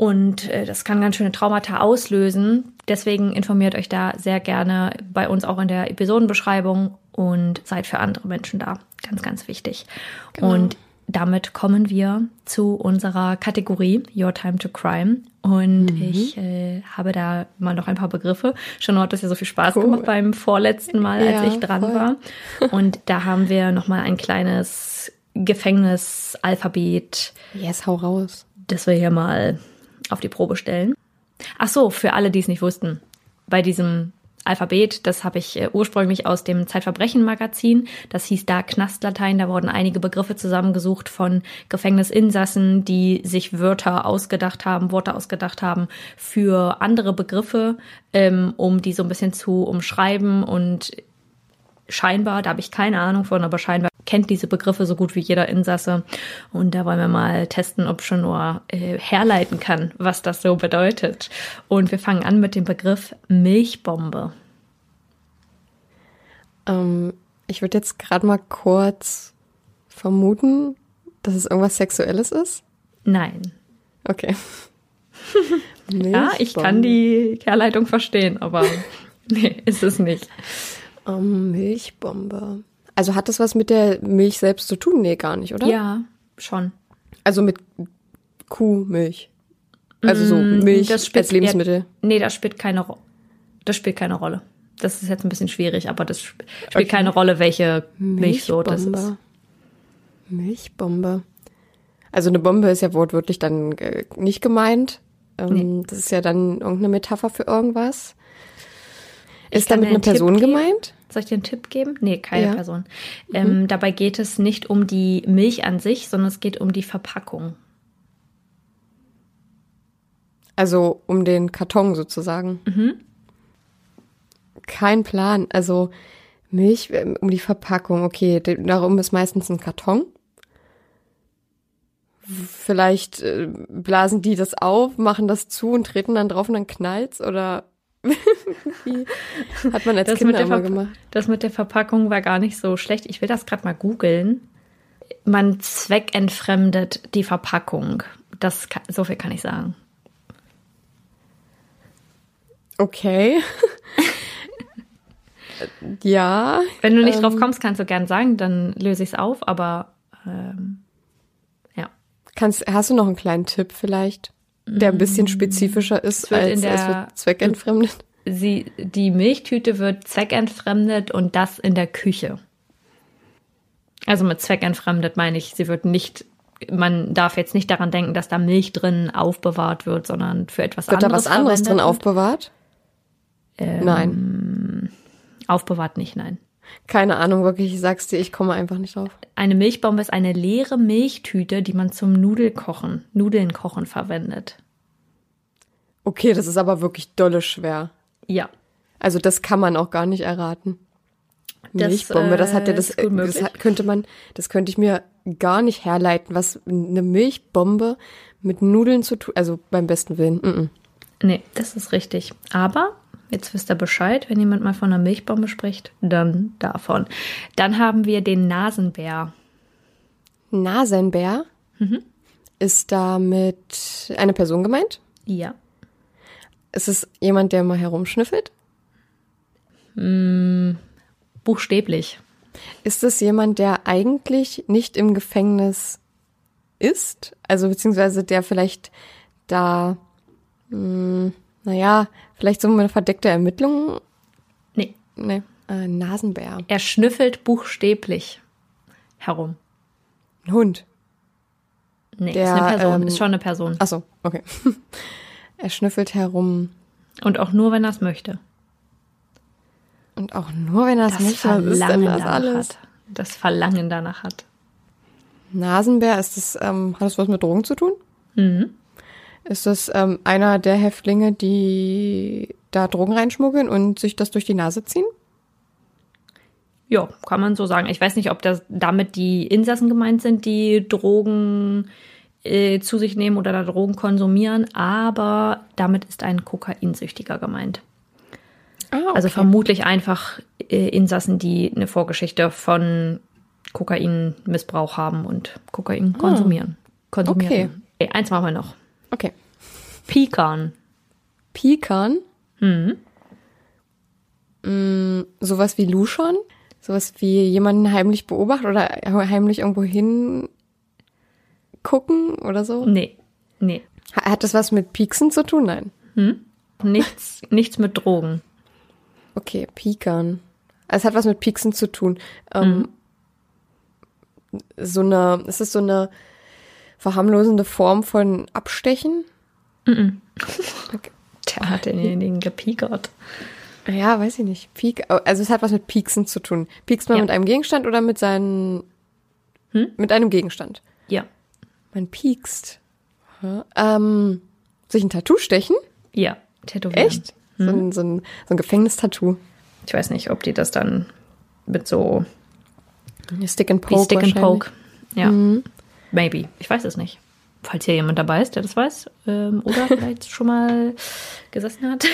Und 0.00 0.48
äh, 0.48 0.64
das 0.64 0.84
kann 0.84 1.02
ganz 1.02 1.16
schöne 1.16 1.30
Traumata 1.30 1.80
auslösen. 1.80 2.72
Deswegen 2.88 3.32
informiert 3.32 3.74
euch 3.74 3.86
da 3.88 4.14
sehr 4.16 4.40
gerne 4.40 4.94
bei 5.12 5.28
uns 5.28 5.44
auch 5.44 5.58
in 5.58 5.68
der 5.68 5.90
Episodenbeschreibung 5.90 6.96
und 7.20 7.60
seid 7.64 7.86
für 7.86 7.98
andere 7.98 8.26
Menschen 8.26 8.58
da. 8.60 8.78
Ganz, 9.02 9.20
ganz 9.20 9.46
wichtig. 9.46 9.84
Und 10.40 10.76
damit 11.06 11.52
kommen 11.52 11.90
wir 11.90 12.22
zu 12.46 12.74
unserer 12.76 13.36
Kategorie 13.36 14.02
Your 14.16 14.32
Time 14.32 14.56
to 14.56 14.68
Crime. 14.70 15.18
Und 15.42 15.88
ich 16.00 16.38
äh, 16.38 16.82
habe 16.96 17.12
da 17.12 17.46
mal 17.58 17.74
noch 17.74 17.88
ein 17.88 17.96
paar 17.96 18.08
Begriffe. 18.08 18.54
Schon 18.78 18.98
hat 18.98 19.12
das 19.12 19.20
ja 19.22 19.28
so 19.28 19.34
viel 19.34 19.46
Spaß 19.46 19.76
Cool. 19.76 19.82
gemacht 19.84 20.04
beim 20.06 20.32
vorletzten 20.32 20.98
Mal, 21.00 21.18
als 21.20 21.42
Ja, 21.42 21.44
ich 21.46 21.60
dran 21.60 21.80
voll. 21.82 21.94
war. 21.94 22.16
Und 22.70 23.00
da 23.06 23.24
haben 23.24 23.48
wir 23.50 23.70
noch 23.72 23.86
mal 23.88 24.00
ein 24.00 24.16
kleines 24.16 25.12
Gefängnisalphabet 25.34 27.32
Yes, 27.54 27.86
hau 27.86 27.96
raus. 27.96 28.46
das 28.66 28.86
wir 28.86 28.94
hier 28.94 29.10
mal 29.10 29.58
auf 30.10 30.20
die 30.20 30.28
Probe 30.28 30.56
stellen. 30.56 30.94
Ach 31.58 31.68
so, 31.68 31.90
für 31.90 32.12
alle, 32.12 32.30
die 32.30 32.38
es 32.38 32.48
nicht 32.48 32.62
wussten. 32.62 33.00
Bei 33.46 33.62
diesem 33.62 34.12
Alphabet, 34.44 35.06
das 35.06 35.22
habe 35.22 35.38
ich 35.38 35.60
äh, 35.60 35.68
ursprünglich 35.72 36.26
aus 36.26 36.44
dem 36.44 36.66
Zeitverbrechen-Magazin. 36.66 37.88
Das 38.08 38.24
hieß 38.24 38.46
da 38.46 38.62
Knastlatein. 38.62 39.38
Da 39.38 39.48
wurden 39.48 39.68
einige 39.68 40.00
Begriffe 40.00 40.34
zusammengesucht 40.34 41.08
von 41.08 41.42
Gefängnisinsassen, 41.68 42.84
die 42.84 43.20
sich 43.24 43.58
Wörter 43.58 44.06
ausgedacht 44.06 44.64
haben, 44.64 44.92
Worte 44.92 45.14
ausgedacht 45.14 45.62
haben 45.62 45.88
für 46.16 46.80
andere 46.80 47.12
Begriffe, 47.12 47.76
ähm, 48.12 48.54
um 48.56 48.80
die 48.80 48.92
so 48.92 49.02
ein 49.02 49.08
bisschen 49.08 49.32
zu 49.32 49.64
umschreiben 49.64 50.42
und 50.42 50.90
scheinbar, 51.90 52.42
da 52.42 52.50
habe 52.50 52.60
ich 52.60 52.70
keine 52.70 53.00
Ahnung 53.00 53.24
von, 53.24 53.44
aber 53.44 53.58
scheinbar 53.58 53.90
kennt 54.06 54.30
diese 54.30 54.46
Begriffe 54.46 54.86
so 54.86 54.96
gut 54.96 55.14
wie 55.14 55.20
jeder 55.20 55.48
Insasse. 55.48 56.02
Und 56.52 56.74
da 56.74 56.84
wollen 56.84 56.98
wir 56.98 57.08
mal 57.08 57.46
testen, 57.46 57.86
ob 57.86 58.02
schon 58.02 58.22
nur 58.22 58.62
äh, 58.68 58.98
herleiten 58.98 59.60
kann, 59.60 59.92
was 59.98 60.22
das 60.22 60.42
so 60.42 60.56
bedeutet. 60.56 61.30
Und 61.68 61.90
wir 61.92 61.98
fangen 61.98 62.24
an 62.24 62.40
mit 62.40 62.54
dem 62.54 62.64
Begriff 62.64 63.14
Milchbombe. 63.28 64.32
Ähm, 66.66 67.12
ich 67.46 67.62
würde 67.62 67.78
jetzt 67.78 67.98
gerade 67.98 68.26
mal 68.26 68.40
kurz 68.48 69.32
vermuten, 69.88 70.76
dass 71.22 71.34
es 71.34 71.46
irgendwas 71.46 71.76
Sexuelles 71.76 72.32
ist. 72.32 72.62
Nein. 73.04 73.52
Okay. 74.04 74.34
Ja, 75.92 76.30
ich 76.38 76.54
kann 76.54 76.82
die 76.82 77.40
Herleitung 77.44 77.86
verstehen, 77.86 78.40
aber 78.40 78.64
nee, 79.28 79.56
ist 79.64 79.82
es 79.82 79.98
nicht. 79.98 80.28
Ähm, 81.18 81.50
Milchbombe. 81.52 82.62
Also 82.94 83.14
hat 83.14 83.28
das 83.28 83.38
was 83.40 83.54
mit 83.54 83.70
der 83.70 84.00
Milch 84.02 84.38
selbst 84.38 84.68
zu 84.68 84.76
tun? 84.76 85.00
Nee, 85.00 85.16
gar 85.16 85.36
nicht, 85.36 85.54
oder? 85.54 85.66
Ja, 85.66 86.00
schon. 86.38 86.72
Also 87.24 87.42
mit 87.42 87.58
Kuhmilch. 88.48 89.30
Also 90.02 90.24
so 90.24 90.34
Milch 90.36 90.88
Mm, 90.88 90.92
Das 90.92 91.06
spielt 91.06 91.24
als 91.24 91.32
Lebensmittel. 91.32 91.74
eher- 91.74 91.86
nee, 92.02 92.18
das 92.18 92.32
spielt 92.34 92.58
keine 92.58 92.80
Rolle. 92.80 93.00
Das 93.64 93.76
spielt 93.76 93.96
keine 93.96 94.14
Rolle. 94.14 94.40
Das 94.80 95.02
ist 95.02 95.08
jetzt 95.10 95.24
ein 95.24 95.28
bisschen 95.28 95.48
schwierig, 95.48 95.88
aber 95.90 96.04
das 96.06 96.18
sp- 96.24 96.40
spielt 96.70 96.88
keine 96.88 97.10
Rolle, 97.10 97.38
welche 97.38 97.84
Milchsorte 97.98 98.74
es 98.74 98.80
ist. 98.82 98.86
Milchbombe. 98.88 99.18
Milchbombe. 100.28 101.22
Also 102.12 102.28
eine 102.30 102.38
Bombe 102.38 102.70
ist 102.70 102.80
ja 102.80 102.92
wortwörtlich 102.94 103.38
dann 103.38 103.72
äh, 103.72 104.04
nicht 104.16 104.40
gemeint. 104.40 105.00
Ähm, 105.38 105.84
Das 105.86 105.98
ist 105.98 106.10
ja 106.10 106.20
dann 106.20 106.60
irgendeine 106.60 106.88
Metapher 106.88 107.30
für 107.30 107.44
irgendwas. 107.44 108.14
Ist 109.50 109.70
damit 109.70 109.88
eine 109.90 109.98
Person 110.00 110.38
gemeint? 110.40 110.94
Soll 111.10 111.20
ich 111.20 111.28
dir 111.28 111.34
einen 111.34 111.42
Tipp 111.42 111.70
geben? 111.70 111.96
Nee, 112.00 112.18
keine 112.18 112.46
Ja. 112.46 112.54
Person. 112.54 112.84
Ähm, 113.34 113.66
dabei 113.68 113.90
geht 113.90 114.18
es 114.18 114.38
nicht 114.38 114.70
um 114.70 114.86
die 114.86 115.22
Milch 115.26 115.64
an 115.64 115.78
sich, 115.78 116.08
sondern 116.08 116.28
es 116.28 116.40
geht 116.40 116.60
um 116.60 116.72
die 116.72 116.82
Verpackung. 116.82 117.54
Also 120.56 121.02
um 121.06 121.24
den 121.24 121.52
Karton 121.52 121.94
sozusagen. 121.94 122.60
Kein 124.66 125.02
Plan. 125.04 125.46
Also 125.50 125.90
Milch 126.50 126.90
ähm, 126.92 127.16
um 127.20 127.30
die 127.30 127.38
Verpackung. 127.38 128.04
Okay, 128.04 128.40
darum 128.40 128.98
ist 128.98 129.12
meistens 129.12 129.48
ein 129.48 129.58
Karton. 129.58 130.04
Vielleicht 132.22 133.22
äh, 133.22 133.48
blasen 133.68 134.22
die 134.22 134.36
das 134.36 134.54
auf, 134.54 134.98
machen 134.98 135.26
das 135.26 135.48
zu 135.48 135.72
und 135.72 135.86
treten 135.86 136.14
dann 136.14 136.28
drauf 136.28 136.48
und 136.48 136.54
dann 136.54 136.66
knallt's 136.66 137.20
oder 137.20 137.64
hat 139.72 139.86
man 139.86 139.98
als 139.98 140.08
Das 140.08 140.20
mit, 140.20 140.36
Kinder 140.36 140.38
der 140.38 140.46
immer 140.46 140.60
gemacht? 140.60 140.88
das 141.10 141.28
mit 141.28 141.42
der 141.42 141.50
Verpackung 141.50 142.08
war 142.10 142.22
gar 142.22 142.38
nicht 142.38 142.56
so 142.58 142.76
schlecht. 142.76 143.06
Ich 143.06 143.20
will 143.20 143.28
das 143.28 143.46
gerade 143.46 143.64
mal 143.64 143.74
googeln. 143.74 144.48
Man 145.24 145.60
zweckentfremdet 145.60 147.14
die 147.14 147.24
Verpackung. 147.24 148.02
Das 148.38 148.68
kann, 148.68 148.82
so 148.88 149.04
viel 149.04 149.16
kann 149.16 149.32
ich 149.32 149.42
sagen. 149.42 149.74
Okay. 152.78 153.40
ja. 156.02 156.62
Wenn 156.80 156.96
du 156.96 157.04
nicht 157.04 157.22
drauf 157.22 157.34
Ähm. 157.34 157.40
kommst, 157.40 157.60
kannst 157.60 157.80
du 157.80 157.84
gern 157.84 158.06
sagen, 158.06 158.38
dann 158.38 158.72
löse 158.72 159.02
ich 159.02 159.10
es 159.10 159.18
auf, 159.18 159.46
aber 159.46 159.92
ähm, 160.26 160.82
ja. 161.76 161.90
Kannst, 162.34 162.64
hast 162.66 162.88
du 162.88 162.94
noch 162.94 163.06
einen 163.06 163.16
kleinen 163.16 163.44
Tipp 163.44 163.72
vielleicht, 163.72 164.32
der 164.78 164.90
ein 164.92 164.98
bisschen 164.98 165.26
spezifischer 165.28 166.02
ist 166.02 166.30
Mm. 166.30 166.34
wird 166.34 166.42
in 166.44 166.48
als, 166.50 166.60
der- 166.62 166.88
wird 166.88 167.18
zweckentfremdet? 167.18 167.98
Sie, 168.26 168.66
die 168.78 169.10
Milchtüte 169.10 169.78
wird 169.78 170.06
zweckentfremdet 170.06 171.10
und 171.10 171.34
das 171.36 171.58
in 171.58 171.74
der 171.74 171.86
Küche. 171.86 172.38
Also 174.06 174.24
mit 174.24 174.40
zweckentfremdet 174.40 175.16
meine 175.16 175.38
ich, 175.38 175.54
sie 175.54 175.68
wird 175.68 175.84
nicht, 175.84 176.24
man 176.70 177.14
darf 177.14 177.36
jetzt 177.36 177.54
nicht 177.54 177.70
daran 177.70 177.90
denken, 177.90 178.12
dass 178.14 178.28
da 178.28 178.38
Milch 178.38 178.72
drin 178.72 179.10
aufbewahrt 179.10 179.86
wird, 179.86 180.06
sondern 180.06 180.48
für 180.48 180.62
etwas 180.62 180.88
Wird 180.88 181.02
da 181.02 181.06
anderes 181.06 181.24
was 181.26 181.32
anderes 181.32 181.62
drin 181.62 181.76
wird. 181.76 181.86
aufbewahrt? 181.86 182.50
Ähm. 183.58 183.84
Nein. 183.84 184.90
Aufbewahrt 185.46 185.96
nicht, 185.96 186.16
nein. 186.16 186.38
Keine 186.86 187.16
Ahnung, 187.16 187.44
wirklich, 187.44 187.74
ich 187.74 187.80
sag's 187.80 188.08
dir, 188.08 188.18
ich 188.18 188.32
komme 188.32 188.52
einfach 188.52 188.78
nicht 188.78 188.96
drauf. 188.96 189.10
Eine 189.34 189.54
Milchbombe 189.54 190.02
ist 190.02 190.12
eine 190.12 190.32
leere 190.32 190.76
Milchtüte, 190.76 191.62
die 191.62 191.72
man 191.72 191.92
zum 191.92 192.12
Nudelkochen, 192.12 193.04
Nudeln 193.12 193.52
kochen 193.52 193.86
verwendet. 193.86 194.56
Okay, 196.04 196.32
das 196.32 196.46
ist 196.46 196.56
aber 196.56 196.80
wirklich 196.80 197.14
dolle 197.14 197.42
schwer. 197.42 197.90
Ja. 198.26 198.48
Also 198.98 199.18
das 199.18 199.42
kann 199.42 199.60
man 199.60 199.76
auch 199.76 199.90
gar 199.90 200.06
nicht 200.06 200.22
erraten. 200.22 200.78
Das, 201.72 201.88
Milchbombe, 201.88 202.36
das 202.36 202.52
hat 202.52 202.66
ja 202.66 202.72
äh, 202.72 202.76
das, 202.76 202.96
das 202.96 203.42
hat, 203.42 203.58
könnte 203.58 203.82
man, 203.82 204.04
das 204.34 204.48
könnte 204.48 204.70
ich 204.70 204.78
mir 204.78 205.02
gar 205.38 205.62
nicht 205.62 205.84
herleiten, 205.84 206.34
was 206.34 206.60
eine 206.66 207.02
Milchbombe 207.02 207.96
mit 208.42 208.62
Nudeln 208.62 209.02
zu 209.02 209.16
tun, 209.16 209.34
also 209.36 209.58
beim 209.70 209.86
besten 209.86 210.18
Willen. 210.18 210.36
Mm 210.36 210.46
-mm. 210.46 210.68
Nee, 211.22 211.42
das 211.54 211.76
ist 211.76 211.92
richtig. 211.92 212.32
Aber 212.52 212.96
jetzt 213.30 213.52
wisst 213.54 213.70
ihr 213.70 213.74
Bescheid, 213.76 214.28
wenn 214.28 214.38
jemand 214.38 214.62
mal 214.62 214.74
von 214.74 214.92
einer 214.92 215.02
Milchbombe 215.02 215.48
spricht, 215.48 215.92
dann 216.00 216.54
davon. 216.58 217.06
Dann 217.56 217.78
haben 217.78 218.04
wir 218.04 218.20
den 218.22 218.48
Nasenbär. 218.48 219.32
Nasenbär 220.50 221.44
Mhm. 221.78 222.02
ist 222.58 222.92
damit 222.92 224.12
eine 224.16 224.32
Person 224.32 224.62
gemeint? 224.62 225.00
Ja. 225.24 225.54
Ist 226.72 226.88
es 226.88 227.08
jemand, 227.20 227.52
der 227.52 227.64
mal 227.64 227.78
herumschnüffelt? 227.78 228.52
Buchstäblich. 231.44 232.20
Ist 232.84 233.02
es 233.04 233.20
jemand, 233.20 233.58
der 233.58 233.86
eigentlich 233.86 234.64
nicht 234.66 234.96
im 234.96 235.14
Gefängnis 235.14 235.98
ist? 236.78 237.36
Also 237.48 237.68
beziehungsweise 237.68 238.24
der 238.24 238.42
vielleicht 238.42 238.90
da, 239.46 239.96
mh, 240.68 241.32
naja, 241.64 242.08
vielleicht 242.34 242.60
so 242.60 242.68
eine 242.68 242.88
verdeckte 242.88 243.28
Ermittlung? 243.28 244.00
Nee, 244.74 244.94
Nee, 245.16 245.42
äh, 245.68 245.86
Nasenbär. 245.88 246.58
er 246.68 246.78
schnüffelt 246.78 247.44
buchstäblich 247.44 248.40
herum. 249.18 249.56
Ein 250.46 250.52
Hund. 250.52 250.84
Nee, 252.18 252.32
Der, 252.32 252.44
ist 252.44 252.50
eine 252.50 252.76
Person, 252.76 253.02
ähm, 253.02 253.08
ist 253.08 253.18
schon 253.18 253.26
eine 253.28 253.38
Person. 253.38 253.76
Ach 253.78 253.86
so, 253.86 254.02
okay. 254.22 254.42
er 255.58 255.70
schnüffelt 255.70 256.14
herum. 256.14 256.70
Und 257.22 257.38
auch 257.38 257.52
nur, 257.52 257.72
wenn 257.72 257.84
er 257.84 257.90
es 257.90 258.00
möchte. 258.00 258.38
Und 260.16 260.34
auch 260.34 260.50
nur, 260.52 260.86
wenn 260.86 260.98
er 260.98 261.06
es 261.06 261.18
möchte, 261.20 261.48
was 261.48 261.64
ist 261.64 261.80
denn 261.88 262.04
das 262.04 262.18
danach 262.20 262.34
alles? 262.34 262.68
hat. 262.70 262.78
Das 263.08 263.34
Verlangen 263.36 263.88
danach 263.90 264.22
hat. 264.22 264.44
Nasenbär, 265.52 266.18
ist 266.18 266.36
das, 266.36 266.58
ähm, 266.60 266.94
hat 266.94 267.02
das 267.02 267.18
was 267.18 267.26
mit 267.28 267.42
Drogen 267.42 267.64
zu 267.64 267.74
tun? 267.74 267.92
Mhm. 268.34 268.70
Ist 269.44 269.66
das 269.66 269.90
ähm, 269.94 270.18
einer 270.24 270.58
der 270.58 270.76
Häftlinge, 270.76 271.32
die 271.32 272.54
da 272.70 272.86
Drogen 272.88 273.12
reinschmuggeln 273.12 273.68
und 273.68 273.98
sich 273.98 274.16
das 274.16 274.30
durch 274.30 274.44
die 274.44 274.54
Nase 274.54 274.84
ziehen? 274.84 275.04
Ja, 276.88 277.08
kann 277.26 277.40
man 277.40 277.56
so 277.56 277.66
sagen. 277.66 277.88
Ich 277.88 278.00
weiß 278.00 278.16
nicht, 278.16 278.30
ob 278.30 278.42
das 278.42 278.62
damit 278.68 279.16
die 279.16 279.46
Insassen 279.46 279.88
gemeint 279.88 280.22
sind, 280.22 280.44
die 280.44 280.86
Drogen 280.88 281.88
äh, 282.42 282.80
zu 282.80 282.98
sich 282.98 283.16
nehmen 283.16 283.36
oder 283.36 283.52
da 283.52 283.62
Drogen 283.62 283.94
konsumieren, 283.96 284.66
aber 284.74 285.60
damit 285.76 286.04
ist 286.04 286.22
ein 286.22 286.44
Kokainsüchtiger 286.44 287.38
gemeint. 287.38 287.80
Ah, 288.90 288.98
Also 289.14 289.28
vermutlich 289.28 289.84
einfach 289.84 290.40
äh, 290.68 290.88
Insassen, 290.88 291.38
die 291.38 291.72
eine 291.74 291.86
Vorgeschichte 291.86 292.50
von 292.50 293.20
Kokainmissbrauch 293.72 294.96
haben 294.96 295.26
und 295.26 295.60
Kokain 295.70 296.14
konsumieren. 296.18 296.76
konsumieren. 297.10 297.52
Okay. 297.52 297.68
Okay, 298.00 298.10
eins 298.12 298.30
machen 298.30 298.46
wir 298.46 298.52
noch. 298.52 298.74
Okay. 299.10 299.32
Pecan. 300.06 300.72
Pikan. 301.52 302.18
Mhm. 302.60 302.96
Mm, 304.64 305.22
sowas 305.40 305.78
wie 305.78 305.86
Luschon? 305.86 306.36
Sowas 306.80 307.14
wie 307.18 307.44
jemanden 307.48 307.92
heimlich 307.92 308.26
beobachten 308.26 308.66
oder 308.66 308.88
heimlich 309.28 309.58
irgendwo 309.60 309.82
hin 309.82 310.48
gucken 311.82 312.34
oder 312.36 312.64
so? 312.64 312.84
Nee, 312.86 313.16
nee. 313.58 313.82
Ha- 314.16 314.30
Hat 314.30 314.44
das 314.44 314.54
was 314.54 314.72
mit 314.72 314.92
Pieksen 314.92 315.30
zu 315.30 315.42
tun? 315.44 315.64
Nein. 315.64 315.90
Nichts, 316.82 317.42
nichts 317.50 317.78
mit 317.78 317.96
Drogen. 318.04 318.42
Okay, 319.34 319.66
Pikan. 319.74 320.40
Es 320.88 321.04
hat 321.04 321.14
was 321.14 321.24
mit 321.26 321.40
Pieksen 321.40 321.72
zu 321.72 321.86
tun. 321.90 322.18
Ähm, 322.54 322.88
So 324.76 325.00
eine, 325.00 325.44
ist 325.46 325.60
es 325.60 325.72
so 325.72 325.78
eine 325.78 326.10
verharmlosende 327.00 327.64
Form 327.64 328.02
von 328.04 328.46
Abstechen? 328.52 329.24
Der 329.86 331.68
hat 331.70 331.86
denjenigen 331.86 332.40
gepiekert. 332.40 333.10
Ja, 333.88 334.20
weiß 334.20 334.38
ich 334.38 334.44
nicht. 334.44 334.74
Piek, 334.74 335.04
also 335.08 335.42
es 335.42 335.50
hat 335.50 335.62
was 335.62 335.72
mit 335.72 335.86
Pieksen 335.86 336.26
zu 336.26 336.38
tun. 336.38 336.68
Piekst 336.86 337.08
man 337.08 337.18
Ja. 337.18 337.24
mit 337.24 337.30
einem 337.30 337.44
Gegenstand 337.44 337.86
oder 337.86 338.00
mit 338.00 338.18
seinen, 338.18 338.84
mit 339.72 340.12
einem 340.12 340.30
Gegenstand? 340.30 340.82
Ja, 341.08 341.24
Man 341.92 342.06
piekst. 342.06 342.78
Ja. 343.42 343.64
Ähm, 343.74 344.42
sich 344.88 345.02
ein 345.02 345.10
Tattoo 345.10 345.38
stechen? 345.38 345.76
ja. 346.12 346.36
Tätowieren. 346.66 347.06
Echt? 347.06 347.32
So, 347.56 347.64
ein, 347.70 347.90
so, 347.90 348.02
ein, 348.02 348.18
so 348.46 348.54
ein 348.54 348.56
Gefängnistattoo. 348.58 349.36
Ich 349.86 349.94
weiß 349.94 350.10
nicht, 350.10 350.30
ob 350.30 350.42
die 350.42 350.52
das 350.52 350.70
dann 350.70 351.06
mit 351.64 351.88
so 351.88 352.26
Stick 353.46 353.70
and 353.70 353.80
Poke 353.80 354.04
Stick 354.04 354.22
and. 354.22 354.34
Poke. 354.34 354.70
Ja. 355.14 355.30
Maybe. 356.12 356.48
Ich 356.58 356.68
weiß 356.68 356.84
es 356.84 356.96
nicht. 356.96 357.18
Falls 357.62 357.84
hier 357.84 357.94
jemand 357.94 358.18
dabei 358.18 358.40
ist, 358.40 358.56
der 358.56 358.62
das 358.62 358.74
weiß 358.74 359.10
ähm, 359.26 359.60
oder 359.64 359.86
vielleicht 359.88 360.30
schon 360.30 360.46
mal 360.46 360.94
gesessen 361.50 361.90
hat. 361.90 362.06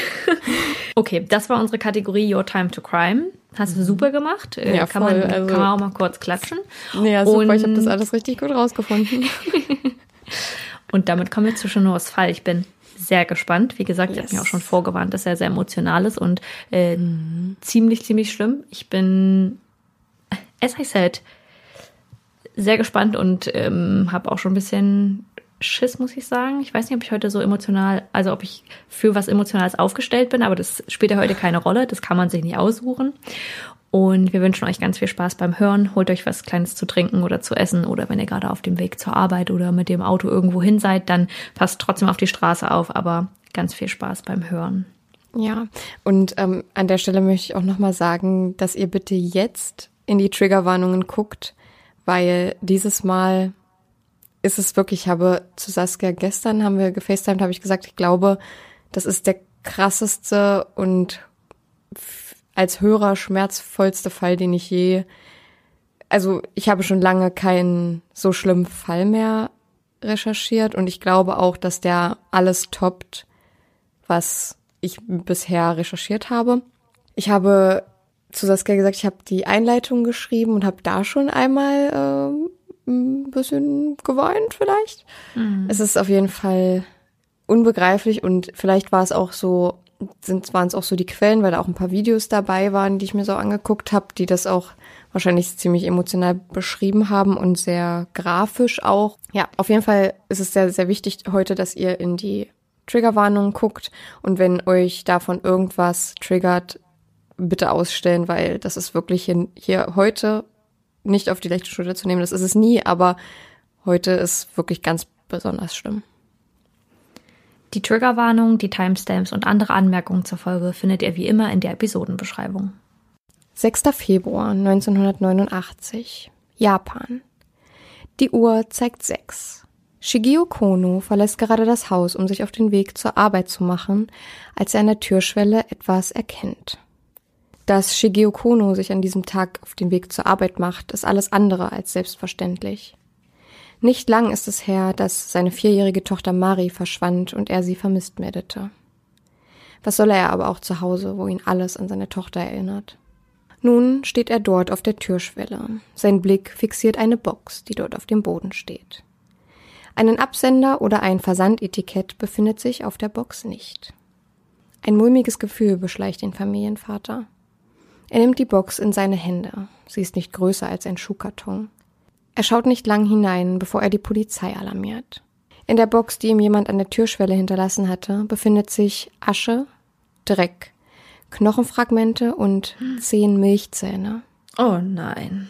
okay, 0.97 1.25
das 1.29 1.49
war 1.49 1.61
unsere 1.61 1.79
Kategorie 1.79 2.35
Your 2.35 2.45
Time 2.45 2.71
to 2.71 2.81
Crime. 2.81 3.27
Hast 3.57 3.77
du 3.77 3.85
super 3.85 4.11
gemacht. 4.11 4.59
Äh, 4.59 4.77
Ja, 4.77 4.87
kann, 4.87 5.03
voll, 5.03 5.21
man, 5.21 5.31
also- 5.31 5.47
kann 5.47 5.61
man 5.61 5.69
auch 5.69 5.79
mal 5.81 5.91
kurz 5.93 6.19
klatschen. 6.21 6.59
Ja, 6.95 7.25
super, 7.25 7.55
ich 7.55 7.63
habe 7.63 7.73
Und- 7.73 7.75
das 7.77 7.87
alles 7.87 8.13
richtig 8.13 8.39
gut 8.39 8.51
rausgefunden. 8.51 9.25
Und 10.93 11.09
damit 11.09 11.31
kommen 11.31 11.47
wir 11.47 11.55
zu 11.57 11.69
Shinors 11.69 12.11
Fall. 12.11 12.31
Ich 12.31 12.43
bin 12.43 12.65
sehr 12.97 13.25
gespannt. 13.25 13.79
Wie 13.79 13.85
gesagt, 13.85 14.11
yes. 14.11 14.19
ich 14.19 14.25
habe 14.25 14.37
mir 14.37 14.43
auch 14.43 14.47
schon 14.47 14.61
vorgewarnt, 14.61 15.15
dass 15.15 15.27
er 15.27 15.37
sehr 15.37 15.49
emotional 15.49 16.07
ist 16.07 16.19
und 16.19 16.41
äh, 16.73 16.97
mhm. 16.97 17.57
ziemlich, 17.61 18.05
ziemlich 18.05 18.33
schlimm. 18.33 18.65
Ich 18.71 18.89
bin, 18.89 19.61
as 20.61 20.79
I 20.79 20.85
said, 20.85 21.23
sehr 22.57 22.79
gespannt 22.79 23.17
und 23.17 23.51
ähm, 23.55 24.09
habe 24.11 24.33
auch 24.33 24.39
schon 24.39 24.53
ein 24.53 24.57
bisschen 24.57 25.25
Schiss, 25.61 25.99
muss 25.99 26.17
ich 26.17 26.27
sagen. 26.27 26.61
Ich 26.61 26.73
weiß 26.75 26.89
nicht, 26.89 26.97
ob 26.97 27.03
ich 27.03 27.13
heute 27.13 27.31
so 27.31 27.41
emotional, 27.41 28.03
also 28.13 28.33
ob 28.33 28.43
ich 28.43 28.65
für 28.89 29.15
was 29.15 29.29
Emotionales 29.29 29.79
aufgestellt 29.79 30.31
bin, 30.31 30.43
aber 30.43 30.55
das 30.55 30.83
spielt 30.89 31.13
ja 31.13 31.19
heute 31.19 31.35
keine 31.35 31.59
Rolle. 31.59 31.87
Das 31.87 32.03
kann 32.03 32.17
man 32.17 32.29
sich 32.29 32.45
nicht 32.45 32.57
aussuchen. 32.57 33.15
Und 33.91 34.33
wir 34.33 34.43
wünschen 34.43 34.67
euch 34.69 34.79
ganz 34.79 34.99
viel 34.99 35.09
Spaß 35.09 35.37
beim 35.37 35.59
Hören. 35.59 35.95
Holt 35.95 36.11
euch 36.11 36.27
was 36.27 36.43
Kleines 36.43 36.75
zu 36.75 36.87
trinken 36.87 37.23
oder 37.23 37.41
zu 37.41 37.55
essen. 37.55 37.87
Oder 37.87 38.09
wenn 38.09 38.19
ihr 38.19 38.27
gerade 38.27 38.51
auf 38.51 38.61
dem 38.61 38.79
Weg 38.79 38.99
zur 38.99 39.17
Arbeit 39.17 39.51
oder 39.51 39.73
mit 39.73 39.89
dem 39.89 40.03
Auto 40.03 40.29
irgendwo 40.29 40.61
hin 40.61 40.79
seid, 40.79 41.09
dann 41.09 41.29
passt 41.55 41.81
trotzdem 41.81 42.09
auf 42.09 42.19
die 42.19 42.27
Straße 42.27 42.71
auf. 42.71 42.95
Aber 42.95 43.29
ganz 43.55 43.73
viel 43.73 43.89
Spaß 43.89 44.23
beim 44.23 44.51
Hören. 44.51 44.85
Ja, 45.35 45.67
und 46.05 46.35
ähm, 46.37 46.65
an 46.75 46.89
der 46.89 46.99
Stelle 46.99 47.21
möchte 47.21 47.47
ich 47.47 47.57
auch 47.57 47.63
nochmal 47.63 47.93
sagen, 47.93 48.57
dass 48.57 48.75
ihr 48.75 48.87
bitte 48.87 49.15
jetzt 49.15 49.91
in 50.07 50.19
die 50.19 50.31
Triggerwarnungen 50.31 51.07
guckt, 51.07 51.55
weil 52.07 52.57
dieses 52.63 53.05
Mal 53.05 53.53
ist 54.41 54.59
es 54.59 54.77
wirklich, 54.77 55.03
ich 55.03 55.09
habe 55.09 55.43
zu 55.57 55.71
Saskia 55.71 56.13
gestern 56.13 56.65
haben 56.65 56.79
wir 56.79 56.93
gefacetimed, 56.93 57.43
habe 57.43 57.53
ich 57.53 57.61
gesagt, 57.61 57.87
ich 57.87 57.97
glaube, 57.97 58.39
das 58.93 59.05
ist 59.05 59.27
der 59.27 59.37
krasseste 59.65 60.67
und 60.77 61.21
als 62.55 62.81
Hörer 62.81 63.17
schmerzvollste 63.17 64.09
Fall, 64.09 64.37
den 64.37 64.55
ich 64.55 64.71
je, 64.71 65.05
also 66.09 66.41
ich 66.55 66.69
habe 66.69 66.85
schon 66.85 67.01
lange 67.01 67.31
keinen 67.31 68.03
so 68.15 68.33
schlimmen 68.33 68.67
Fall 68.67 69.05
mehr 69.05 69.51
recherchiert 70.03 70.75
und 70.75 70.87
ich 70.87 71.01
glaube 71.01 71.39
auch, 71.39 71.57
dass 71.57 71.81
der 71.81 72.19
alles 72.31 72.71
toppt, 72.71 73.27
was 74.07 74.57
ich 74.81 74.99
bisher 75.07 75.77
recherchiert 75.77 76.31
habe. 76.31 76.63
Ich 77.17 77.31
habe 77.31 77.85
zu 78.33 78.47
Saskia 78.47 78.77
gesagt, 78.77 78.97
ich 78.97 79.07
habe 79.07 79.17
die 79.27 79.47
Einleitung 79.47 80.05
geschrieben 80.05 80.53
und 80.53 80.65
habe 80.65 80.79
da 80.83 81.05
schon 81.05 81.31
einmal 81.31 81.89
äh, 82.87 82.91
ein 82.91 83.31
bisschen 83.31 83.97
geweint 84.05 84.55
vielleicht. 84.57 85.05
Mhm. 85.35 85.67
Es 85.69 85.81
ist 85.81 85.97
auf 85.97 86.09
jeden 86.09 86.29
Fall 86.29 86.85
unbegreiflich 87.47 88.23
und 88.23 88.51
vielleicht 88.55 88.93
war 88.93 89.03
es 89.03 89.13
auch 89.13 89.33
so, 89.33 89.79
sind 90.21 90.53
waren 90.53 90.69
es 90.69 90.75
auch 90.75 90.83
so 90.83 90.97
die 90.97 91.07
Quellen, 91.07 91.43
weil 91.43 91.53
da 91.53 91.61
auch 91.61 91.69
ein 91.69 91.75
paar 91.75 91.91
Videos 91.91 92.29
dabei 92.29 92.73
waren, 92.73 92.99
die 92.99 93.05
ich 93.05 93.15
mir 93.15 93.25
so 93.25 93.35
angeguckt 93.35 93.93
habe, 93.93 94.09
die 94.17 94.27
das 94.27 94.47
auch 94.47 94.73
wahrscheinlich 95.13 95.57
ziemlich 95.57 95.85
emotional 95.85 96.35
beschrieben 96.35 97.09
haben 97.09 97.37
und 97.37 97.57
sehr 97.57 98.07
grafisch 98.13 98.83
auch. 98.83 99.17
Ja, 99.33 99.49
auf 99.57 99.69
jeden 99.69 99.83
Fall 99.83 100.15
ist 100.29 100.41
es 100.41 100.53
sehr, 100.53 100.71
sehr 100.71 100.89
wichtig 100.89 101.21
heute, 101.33 101.55
dass 101.55 101.75
ihr 101.75 102.01
in 102.01 102.17
die 102.17 102.51
Triggerwarnungen 102.87 103.53
guckt 103.53 103.91
und 104.23 104.39
wenn 104.39 104.63
euch 104.67 105.05
davon 105.05 105.41
irgendwas 105.43 106.15
triggert, 106.21 106.79
bitte 107.37 107.71
ausstellen, 107.71 108.29
weil 108.29 108.59
das 108.59 108.77
ist 108.77 108.95
wirklich 108.95 109.25
hier, 109.25 109.49
hier 109.55 109.93
heute 109.95 110.45
nicht 111.05 111.31
auf 111.31 111.41
die 111.41 111.49
leichte 111.49 111.71
Schulter 111.71 111.95
zu 111.95 112.09
nehmen. 112.09 112.21
Das 112.21 112.33
ist 112.33 112.41
es 112.41 112.55
nie, 112.55 112.85
aber 112.85 113.17
heute 113.85 114.13
ist 114.13 114.57
wirklich 114.57 114.83
ganz 114.83 115.07
besonders 115.29 115.75
schlimm. 115.75 116.03
Die 117.75 117.83
Triggerwarnung, 117.83 118.59
die 118.59 118.71
Timestamps 118.71 119.33
und 119.33 119.47
andere 119.47 119.75
Anmerkungen 119.75 120.25
zur 120.25 120.39
Folge 120.39 120.73
findet 120.73 121.03
ihr 121.03 121.17
wie 121.17 121.27
immer 121.27 121.53
in 121.53 121.61
der 121.61 121.73
Episodenbeschreibung. 121.73 122.73
6. 123.55 123.83
Februar 123.93 124.51
1989. 124.51 126.31
Japan. 126.57 127.23
Die 128.21 128.31
Uhr 128.31 128.71
zeigt 128.71 129.03
sechs. 129.03 129.67
Shigio 130.01 130.47
Kono 130.47 131.01
verlässt 131.01 131.39
gerade 131.39 131.65
das 131.65 131.91
Haus, 131.91 132.15
um 132.15 132.29
sich 132.29 132.43
auf 132.43 132.53
den 132.53 132.71
Weg 132.71 132.97
zur 132.97 133.19
Arbeit 133.19 133.49
zu 133.49 133.65
machen, 133.65 134.11
als 134.55 134.73
er 134.73 134.81
an 134.81 134.87
der 134.87 135.01
Türschwelle 135.01 135.65
etwas 135.69 136.13
erkennt. 136.13 136.79
Dass 137.67 137.99
Shigeo 137.99 138.31
Kono 138.31 138.75
sich 138.75 138.93
an 138.93 139.03
diesem 139.03 139.27
Tag 139.27 139.59
auf 139.63 139.75
den 139.75 139.91
Weg 139.91 140.13
zur 140.13 140.27
Arbeit 140.27 140.61
macht, 140.61 140.93
ist 140.93 141.05
alles 141.05 141.33
andere 141.33 141.73
als 141.73 141.93
selbstverständlich. 141.93 142.97
Nicht 143.81 144.09
lang 144.09 144.31
ist 144.31 144.49
es 144.49 144.67
her, 144.67 144.93
dass 144.93 145.33
seine 145.33 145.51
vierjährige 145.51 146.05
Tochter 146.05 146.33
Mari 146.33 146.71
verschwand 146.71 147.35
und 147.35 147.51
er 147.51 147.63
sie 147.63 147.75
vermisst 147.75 148.19
meldete. 148.21 148.71
Was 149.85 149.97
soll 149.97 150.11
er 150.11 150.31
aber 150.31 150.49
auch 150.49 150.61
zu 150.61 150.81
Hause, 150.81 151.19
wo 151.19 151.27
ihn 151.27 151.43
alles 151.45 151.77
an 151.77 151.89
seine 151.89 152.09
Tochter 152.09 152.41
erinnert? 152.41 152.99
Nun 153.63 154.05
steht 154.05 154.31
er 154.31 154.41
dort 154.41 154.71
auf 154.71 154.81
der 154.81 154.97
Türschwelle. 154.97 155.81
Sein 155.95 156.23
Blick 156.23 156.51
fixiert 156.51 156.97
eine 156.99 157.17
Box, 157.17 157.65
die 157.65 157.75
dort 157.75 157.97
auf 157.97 158.07
dem 158.07 158.23
Boden 158.23 158.53
steht. 158.53 159.03
Einen 159.95 160.19
Absender 160.19 160.81
oder 160.83 161.03
ein 161.03 161.21
Versandetikett 161.21 162.19
befindet 162.19 162.61
sich 162.61 162.85
auf 162.85 162.99
der 162.99 163.09
Box 163.09 163.45
nicht. 163.45 163.93
Ein 164.83 164.97
mulmiges 164.97 165.39
Gefühl 165.39 165.77
beschleicht 165.79 166.23
den 166.23 166.33
Familienvater. 166.33 167.25
Er 168.11 168.21
nimmt 168.21 168.39
die 168.39 168.45
Box 168.45 168.79
in 168.79 168.93
seine 168.93 169.17
Hände. 169.17 169.69
Sie 169.87 170.01
ist 170.01 170.17
nicht 170.17 170.33
größer 170.33 170.69
als 170.69 170.87
ein 170.87 170.97
Schuhkarton. 170.97 171.71
Er 172.35 172.43
schaut 172.43 172.67
nicht 172.67 172.87
lang 172.87 173.07
hinein, 173.07 173.59
bevor 173.59 173.83
er 173.83 173.91
die 173.91 173.99
Polizei 173.99 174.55
alarmiert. 174.55 175.23
In 175.67 175.77
der 175.77 175.87
Box, 175.87 176.19
die 176.19 176.29
ihm 176.29 176.39
jemand 176.39 176.69
an 176.69 176.79
der 176.79 176.91
Türschwelle 176.91 177.35
hinterlassen 177.35 177.89
hatte, 177.89 178.25
befindet 178.25 178.71
sich 178.71 179.11
Asche, 179.21 179.67
Dreck, 180.25 180.73
Knochenfragmente 181.31 182.35
und 182.35 182.77
zehn 183.01 183.41
Milchzähne. 183.41 184.23
Oh 184.59 184.79
nein. 184.83 185.49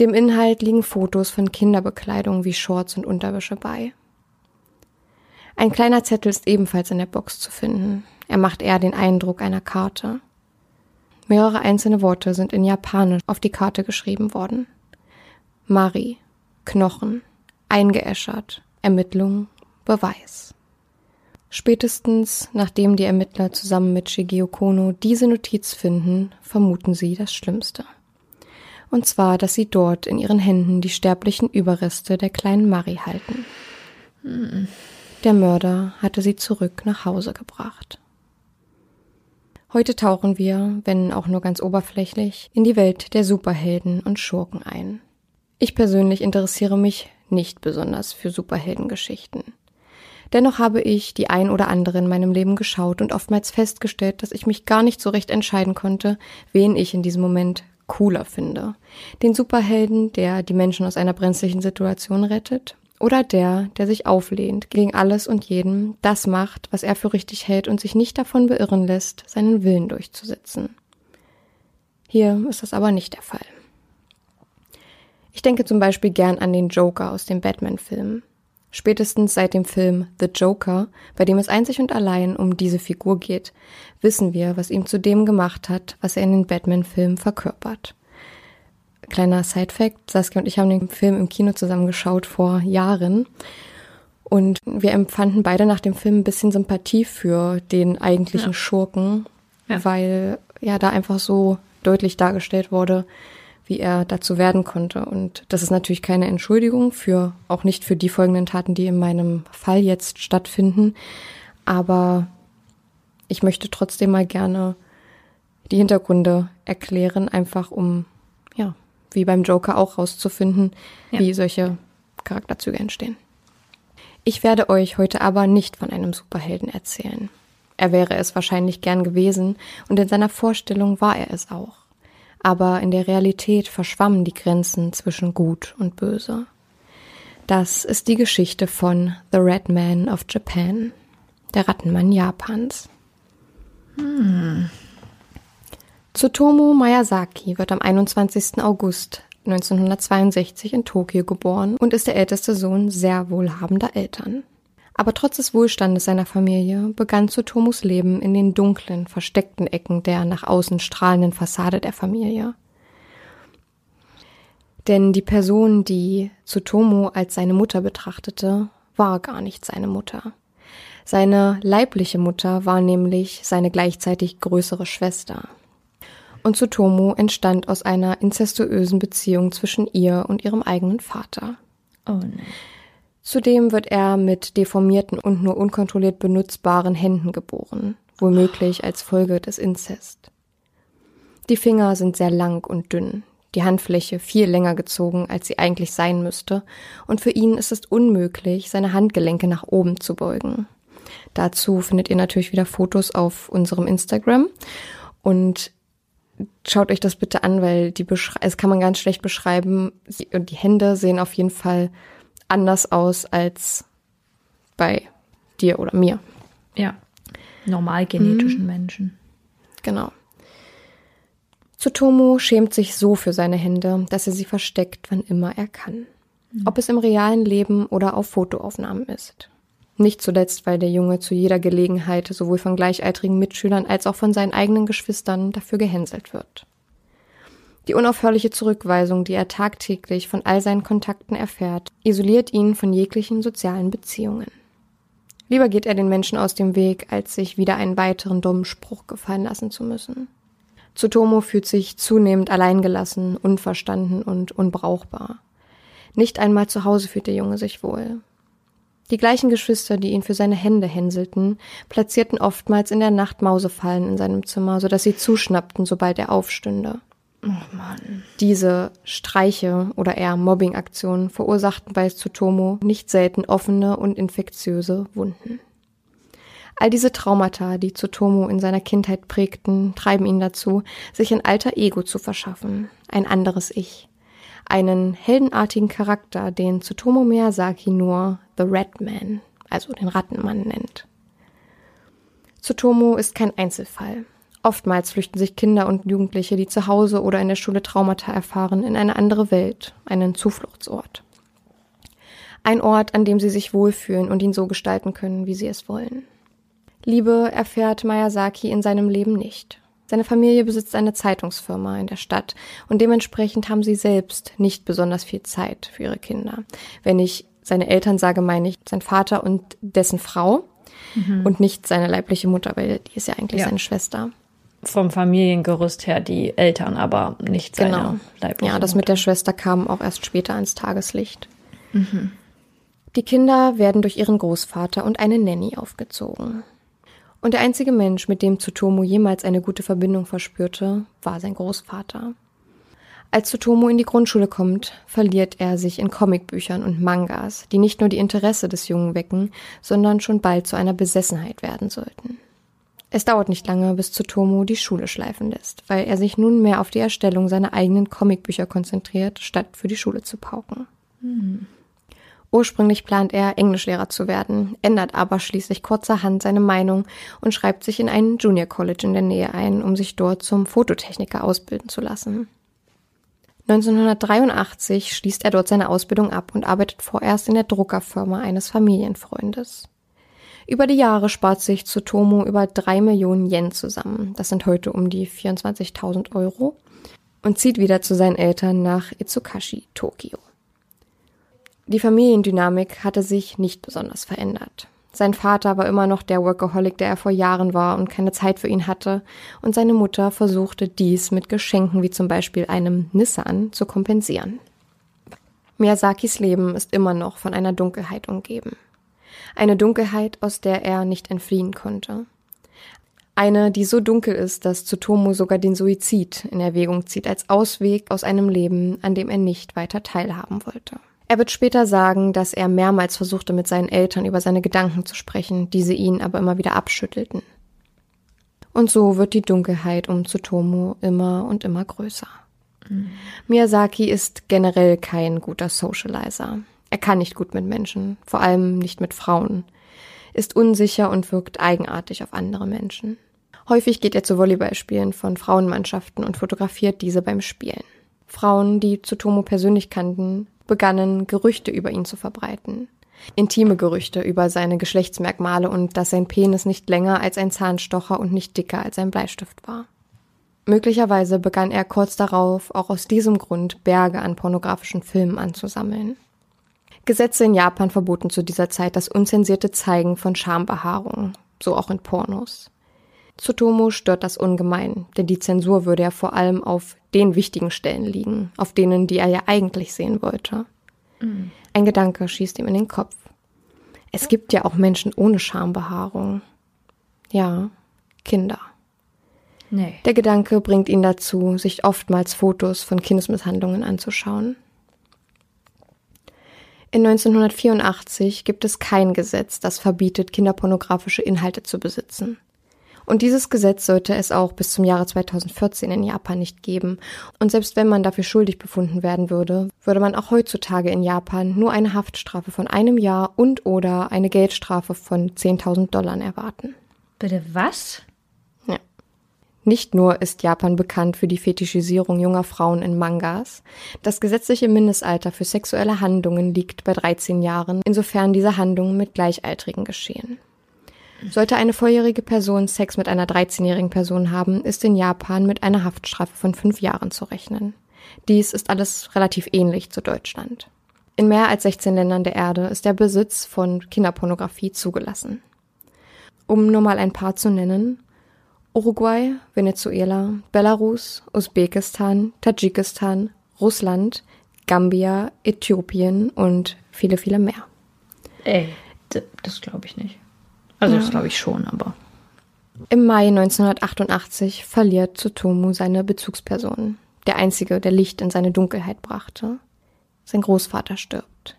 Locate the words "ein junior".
368.10-368.66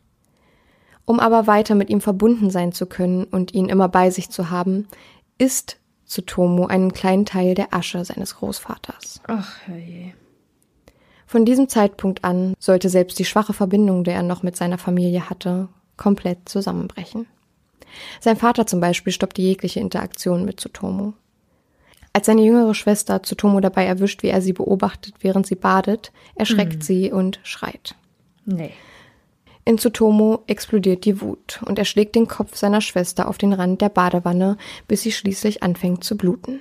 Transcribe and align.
Um 1.06 1.22
aber 1.22 1.48
weiter 1.48 1.74
mit 1.76 1.90
ihm 1.90 2.02
verbunden 2.02 2.50
sein 2.50 2.74
zu 2.74 2.86
können 2.86 3.24
und 3.24 3.54
ihn 3.54 3.70
immer 3.70 3.88
bei 3.88 4.10
sich 4.10 4.30
zu 4.30 4.50
haben, 4.50 4.90
isst 5.38 5.78
Tsutomu 6.06 6.66
einen 6.66 6.92
kleinen 6.92 7.26
Teil 7.26 7.56
der 7.56 7.74
Asche 7.74 8.04
seines 8.04 8.36
Großvaters. 8.36 9.22
Ach, 9.28 9.56
herrje. 9.66 10.14
Von 11.26 11.46
diesem 11.46 11.70
Zeitpunkt 11.70 12.26
an 12.26 12.56
sollte 12.60 12.90
selbst 12.90 13.18
die 13.20 13.26
schwache 13.26 13.54
Verbindung, 13.54 14.04
die 14.04 14.12
er 14.12 14.24
noch 14.24 14.44
mit 14.44 14.58
seiner 14.58 14.78
Familie 14.78 15.30
hatte, 15.30 15.70
komplett 15.96 16.50
zusammenbrechen. 16.50 17.26
Sein 18.20 18.38
Vater 18.38 18.66
zum 18.66 18.80
Beispiel 18.80 19.14
stoppte 19.14 19.42
jegliche 19.42 19.80
Interaktion 19.80 20.46
mit 20.46 20.60
Tsutomu. 20.60 21.14
Als 22.14 22.28
seine 22.28 22.44
jüngere 22.44 22.76
Schwester 22.76 23.24
Tsutomu 23.24 23.60
dabei 23.60 23.86
erwischt, 23.86 24.22
wie 24.22 24.28
er 24.28 24.42
sie 24.42 24.54
beobachtet, 24.54 25.16
während 25.22 25.48
sie 25.48 25.56
badet, 25.56 26.12
erschreckt 26.36 26.76
mhm. 26.76 26.82
sie 26.82 27.12
und 27.12 27.40
schreit. 27.44 27.96
Nee. 28.46 28.72
In 29.66 29.78
Tsutomu 29.78 30.40
explodiert 30.46 31.06
die 31.06 31.22
Wut 31.22 31.62
und 31.66 31.80
er 31.80 31.86
schlägt 31.86 32.16
den 32.16 32.28
Kopf 32.28 32.56
seiner 32.56 32.82
Schwester 32.82 33.28
auf 33.28 33.38
den 33.38 33.54
Rand 33.54 33.82
der 33.82 33.90
Badewanne, 33.90 34.58
bis 34.88 35.02
sie 35.02 35.12
schließlich 35.12 35.64
anfängt 35.64 36.04
zu 36.04 36.16
bluten. 36.16 36.60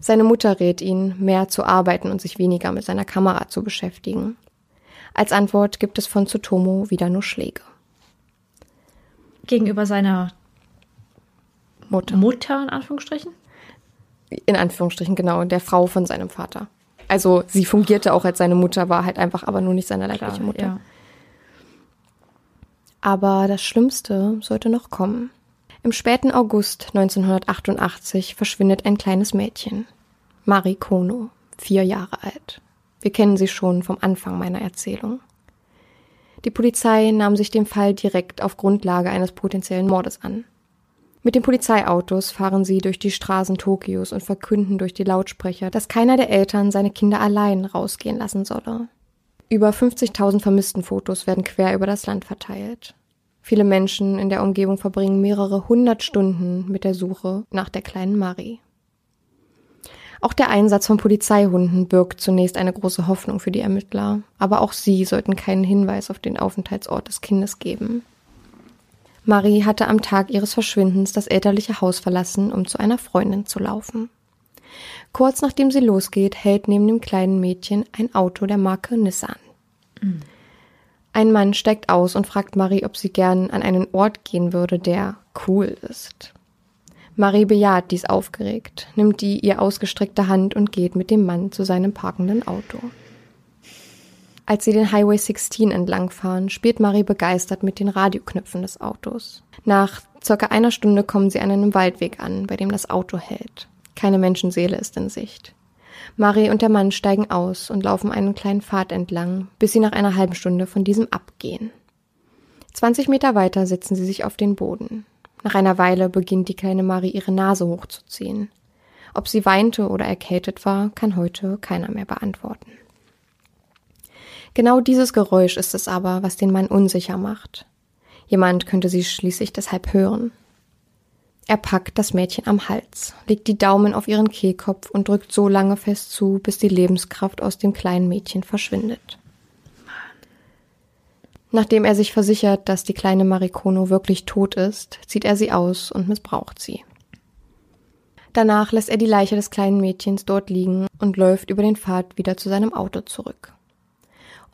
Seine 0.00 0.24
Mutter 0.24 0.58
rät 0.60 0.80
ihn, 0.80 1.14
mehr 1.18 1.48
zu 1.48 1.62
arbeiten 1.64 2.10
und 2.10 2.20
sich 2.20 2.38
weniger 2.38 2.72
mit 2.72 2.84
seiner 2.84 3.04
Kamera 3.04 3.48
zu 3.48 3.62
beschäftigen. 3.62 4.36
Als 5.12 5.30
Antwort 5.30 5.78
gibt 5.78 5.98
es 5.98 6.06
von 6.06 6.26
Tsutomu 6.26 6.90
wieder 6.90 7.08
nur 7.08 7.22
Schläge 7.22 7.62
gegenüber 9.46 9.86
seiner 9.86 10.32
Mutter. 11.88 12.16
Mutter, 12.16 12.62
in 12.62 12.70
Anführungsstrichen? 12.70 13.32
In 14.46 14.56
Anführungsstrichen, 14.56 15.14
genau, 15.14 15.44
der 15.44 15.60
Frau 15.60 15.86
von 15.86 16.06
seinem 16.06 16.28
Vater. 16.28 16.66
Also 17.08 17.44
sie 17.46 17.64
fungierte 17.64 18.12
auch 18.12 18.24
als 18.24 18.38
seine 18.38 18.54
Mutter, 18.54 18.88
war 18.88 19.04
halt 19.04 19.18
einfach 19.18 19.44
aber 19.44 19.60
nur 19.60 19.74
nicht 19.74 19.88
seine 19.88 20.06
leibliche 20.06 20.42
Mutter. 20.42 20.66
Ja. 20.66 20.80
Aber 23.00 23.46
das 23.48 23.62
Schlimmste 23.62 24.38
sollte 24.40 24.70
noch 24.70 24.88
kommen. 24.88 25.30
Im 25.82 25.92
späten 25.92 26.32
August 26.32 26.88
1988 26.94 28.34
verschwindet 28.34 28.86
ein 28.86 28.96
kleines 28.96 29.34
Mädchen. 29.34 29.86
Mari 30.46 30.74
Kono, 30.74 31.28
vier 31.58 31.84
Jahre 31.84 32.22
alt. 32.22 32.62
Wir 33.02 33.12
kennen 33.12 33.36
sie 33.36 33.48
schon 33.48 33.82
vom 33.82 33.98
Anfang 34.00 34.38
meiner 34.38 34.62
Erzählung. 34.62 35.20
Die 36.44 36.50
Polizei 36.50 37.10
nahm 37.10 37.36
sich 37.36 37.50
dem 37.50 37.66
Fall 37.66 37.94
direkt 37.94 38.42
auf 38.42 38.56
Grundlage 38.56 39.10
eines 39.10 39.32
potenziellen 39.32 39.86
Mordes 39.86 40.20
an. 40.22 40.44
Mit 41.22 41.34
den 41.34 41.42
Polizeiautos 41.42 42.30
fahren 42.30 42.66
sie 42.66 42.78
durch 42.78 42.98
die 42.98 43.10
Straßen 43.10 43.56
Tokios 43.56 44.12
und 44.12 44.22
verkünden 44.22 44.76
durch 44.76 44.92
die 44.92 45.04
Lautsprecher, 45.04 45.70
dass 45.70 45.88
keiner 45.88 46.18
der 46.18 46.28
Eltern 46.28 46.70
seine 46.70 46.90
Kinder 46.90 47.20
allein 47.20 47.64
rausgehen 47.64 48.18
lassen 48.18 48.44
solle. 48.44 48.88
Über 49.48 49.70
50.000 49.70 50.40
Vermisstenfotos 50.40 51.26
werden 51.26 51.44
quer 51.44 51.74
über 51.74 51.86
das 51.86 52.04
Land 52.04 52.26
verteilt. 52.26 52.94
Viele 53.40 53.64
Menschen 53.64 54.18
in 54.18 54.28
der 54.28 54.42
Umgebung 54.42 54.76
verbringen 54.76 55.22
mehrere 55.22 55.68
hundert 55.68 56.02
Stunden 56.02 56.70
mit 56.70 56.84
der 56.84 56.94
Suche 56.94 57.44
nach 57.50 57.70
der 57.70 57.82
kleinen 57.82 58.18
Marie. 58.18 58.60
Auch 60.24 60.32
der 60.32 60.48
Einsatz 60.48 60.86
von 60.86 60.96
Polizeihunden 60.96 61.86
birgt 61.86 62.18
zunächst 62.18 62.56
eine 62.56 62.72
große 62.72 63.08
Hoffnung 63.08 63.40
für 63.40 63.50
die 63.50 63.60
Ermittler, 63.60 64.22
aber 64.38 64.62
auch 64.62 64.72
sie 64.72 65.04
sollten 65.04 65.36
keinen 65.36 65.64
Hinweis 65.64 66.10
auf 66.10 66.18
den 66.18 66.38
Aufenthaltsort 66.38 67.08
des 67.08 67.20
Kindes 67.20 67.58
geben. 67.58 68.02
Marie 69.26 69.64
hatte 69.64 69.86
am 69.86 70.00
Tag 70.00 70.30
ihres 70.30 70.54
Verschwindens 70.54 71.12
das 71.12 71.26
elterliche 71.26 71.82
Haus 71.82 71.98
verlassen, 71.98 72.54
um 72.54 72.66
zu 72.66 72.78
einer 72.78 72.96
Freundin 72.96 73.44
zu 73.44 73.58
laufen. 73.58 74.08
Kurz 75.12 75.42
nachdem 75.42 75.70
sie 75.70 75.80
losgeht, 75.80 76.42
hält 76.42 76.68
neben 76.68 76.86
dem 76.86 77.02
kleinen 77.02 77.38
Mädchen 77.38 77.84
ein 77.92 78.14
Auto 78.14 78.46
der 78.46 78.56
Marke 78.56 78.96
Nissan. 78.96 79.36
Ein 81.12 81.32
Mann 81.32 81.52
steigt 81.52 81.90
aus 81.90 82.16
und 82.16 82.26
fragt 82.26 82.56
Marie, 82.56 82.86
ob 82.86 82.96
sie 82.96 83.10
gern 83.10 83.50
an 83.50 83.60
einen 83.60 83.88
Ort 83.92 84.24
gehen 84.24 84.54
würde, 84.54 84.78
der 84.78 85.16
cool 85.46 85.76
ist. 85.82 86.33
Marie 87.16 87.44
bejaht 87.44 87.92
dies 87.92 88.04
aufgeregt, 88.04 88.88
nimmt 88.96 89.20
die 89.20 89.38
ihr 89.38 89.62
ausgestreckte 89.62 90.26
Hand 90.26 90.56
und 90.56 90.72
geht 90.72 90.96
mit 90.96 91.10
dem 91.10 91.24
Mann 91.24 91.52
zu 91.52 91.64
seinem 91.64 91.92
parkenden 91.92 92.46
Auto. 92.46 92.78
Als 94.46 94.64
sie 94.64 94.72
den 94.72 94.90
Highway 94.90 95.16
16 95.16 95.70
entlangfahren, 95.70 96.50
spielt 96.50 96.80
Marie 96.80 97.04
begeistert 97.04 97.62
mit 97.62 97.78
den 97.78 97.88
Radioknöpfen 97.88 98.62
des 98.62 98.80
Autos. 98.80 99.42
Nach 99.64 100.02
circa 100.22 100.46
einer 100.46 100.70
Stunde 100.70 101.04
kommen 101.04 101.30
sie 101.30 101.40
an 101.40 101.50
einem 101.50 101.72
Waldweg 101.72 102.20
an, 102.20 102.46
bei 102.46 102.56
dem 102.56 102.70
das 102.70 102.90
Auto 102.90 103.16
hält. 103.16 103.68
Keine 103.94 104.18
Menschenseele 104.18 104.76
ist 104.76 104.96
in 104.96 105.08
Sicht. 105.08 105.54
Marie 106.16 106.50
und 106.50 106.62
der 106.62 106.68
Mann 106.68 106.90
steigen 106.90 107.30
aus 107.30 107.70
und 107.70 107.84
laufen 107.84 108.10
einen 108.10 108.34
kleinen 108.34 108.60
Pfad 108.60 108.92
entlang, 108.92 109.48
bis 109.58 109.72
sie 109.72 109.80
nach 109.80 109.92
einer 109.92 110.16
halben 110.16 110.34
Stunde 110.34 110.66
von 110.66 110.84
diesem 110.84 111.08
abgehen. 111.10 111.70
20 112.74 113.08
Meter 113.08 113.34
weiter 113.36 113.66
setzen 113.66 113.94
sie 113.94 114.04
sich 114.04 114.24
auf 114.24 114.36
den 114.36 114.56
Boden. 114.56 115.06
Nach 115.44 115.54
einer 115.54 115.76
Weile 115.76 116.08
beginnt 116.08 116.48
die 116.48 116.56
kleine 116.56 116.82
Marie 116.82 117.10
ihre 117.10 117.30
Nase 117.30 117.66
hochzuziehen. 117.66 118.50
Ob 119.12 119.28
sie 119.28 119.44
weinte 119.44 119.88
oder 119.88 120.06
erkältet 120.06 120.64
war, 120.64 120.90
kann 120.94 121.16
heute 121.16 121.58
keiner 121.58 121.90
mehr 121.90 122.06
beantworten. 122.06 122.72
Genau 124.54 124.80
dieses 124.80 125.12
Geräusch 125.12 125.58
ist 125.58 125.74
es 125.74 125.86
aber, 125.86 126.22
was 126.22 126.36
den 126.36 126.50
Mann 126.50 126.66
unsicher 126.66 127.18
macht. 127.18 127.66
Jemand 128.26 128.66
könnte 128.66 128.88
sie 128.88 129.04
schließlich 129.04 129.52
deshalb 129.52 129.92
hören. 129.92 130.32
Er 131.46 131.58
packt 131.58 131.98
das 131.98 132.14
Mädchen 132.14 132.46
am 132.46 132.70
Hals, 132.70 133.14
legt 133.28 133.46
die 133.46 133.58
Daumen 133.58 133.92
auf 133.92 134.08
ihren 134.08 134.30
Kehlkopf 134.30 134.88
und 134.88 135.08
drückt 135.08 135.30
so 135.30 135.46
lange 135.46 135.76
fest 135.76 136.10
zu, 136.10 136.40
bis 136.42 136.56
die 136.56 136.68
Lebenskraft 136.68 137.42
aus 137.42 137.58
dem 137.58 137.74
kleinen 137.74 138.08
Mädchen 138.08 138.44
verschwindet. 138.44 139.18
Nachdem 141.54 141.84
er 141.84 141.94
sich 141.94 142.12
versichert, 142.12 142.68
dass 142.68 142.82
die 142.82 142.94
kleine 142.94 143.24
Marikono 143.24 143.88
wirklich 143.88 144.24
tot 144.24 144.56
ist, 144.56 144.98
zieht 145.06 145.24
er 145.24 145.36
sie 145.36 145.52
aus 145.52 145.92
und 145.92 146.08
missbraucht 146.08 146.60
sie. 146.60 146.84
Danach 148.32 148.72
lässt 148.72 148.90
er 148.90 148.96
die 148.96 149.06
Leiche 149.06 149.36
des 149.36 149.50
kleinen 149.50 149.80
Mädchens 149.80 150.24
dort 150.24 150.50
liegen 150.50 150.88
und 150.98 151.16
läuft 151.16 151.50
über 151.50 151.62
den 151.62 151.76
Pfad 151.76 152.18
wieder 152.18 152.36
zu 152.36 152.48
seinem 152.48 152.74
Auto 152.74 153.02
zurück. 153.02 153.54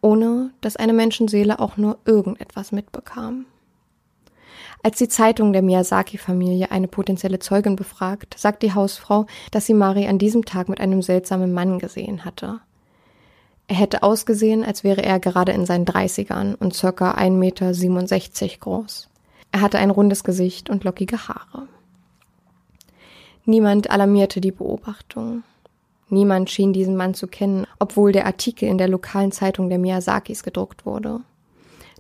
Ohne 0.03 0.51
dass 0.61 0.77
eine 0.77 0.93
Menschenseele 0.93 1.59
auch 1.59 1.79
nur 1.79 1.97
irgendetwas 2.05 2.71
mitbekam. 2.71 3.47
Als 4.83 4.99
die 4.99 5.09
Zeitung 5.09 5.55
der 5.55 5.63
Miyazaki-Familie 5.63 6.71
eine 6.71 6.87
potenzielle 6.87 7.39
Zeugin 7.39 7.77
befragt, 7.77 8.35
sagt 8.39 8.63
die 8.63 8.75
Hausfrau, 8.75 9.25
dass 9.53 9.65
sie 9.65 9.73
Mari 9.73 10.07
an 10.07 10.19
diesem 10.19 10.45
Tag 10.45 10.69
mit 10.69 10.83
einem 10.83 11.01
seltsamen 11.01 11.55
Mann 11.55 11.79
gesehen 11.79 12.27
hatte. 12.27 12.61
Er 13.71 13.77
hätte 13.77 14.03
ausgesehen, 14.03 14.65
als 14.65 14.83
wäre 14.83 15.05
er 15.05 15.21
gerade 15.21 15.53
in 15.53 15.65
seinen 15.65 15.85
Dreißigern 15.85 16.57
und 16.57 16.75
circa 16.75 17.13
1,67 17.13 17.31
Meter 17.31 18.59
groß. 18.59 19.09
Er 19.53 19.61
hatte 19.61 19.79
ein 19.79 19.91
rundes 19.91 20.25
Gesicht 20.25 20.69
und 20.69 20.83
lockige 20.83 21.29
Haare. 21.29 21.69
Niemand 23.45 23.89
alarmierte 23.89 24.41
die 24.41 24.51
Beobachtung. 24.51 25.45
Niemand 26.09 26.51
schien 26.51 26.73
diesen 26.73 26.97
Mann 26.97 27.15
zu 27.15 27.29
kennen, 27.29 27.65
obwohl 27.79 28.11
der 28.11 28.27
Artikel 28.27 28.69
in 28.69 28.77
der 28.77 28.89
lokalen 28.89 29.31
Zeitung 29.31 29.69
der 29.69 29.79
Miyazakis 29.79 30.43
gedruckt 30.43 30.85
wurde. 30.85 31.21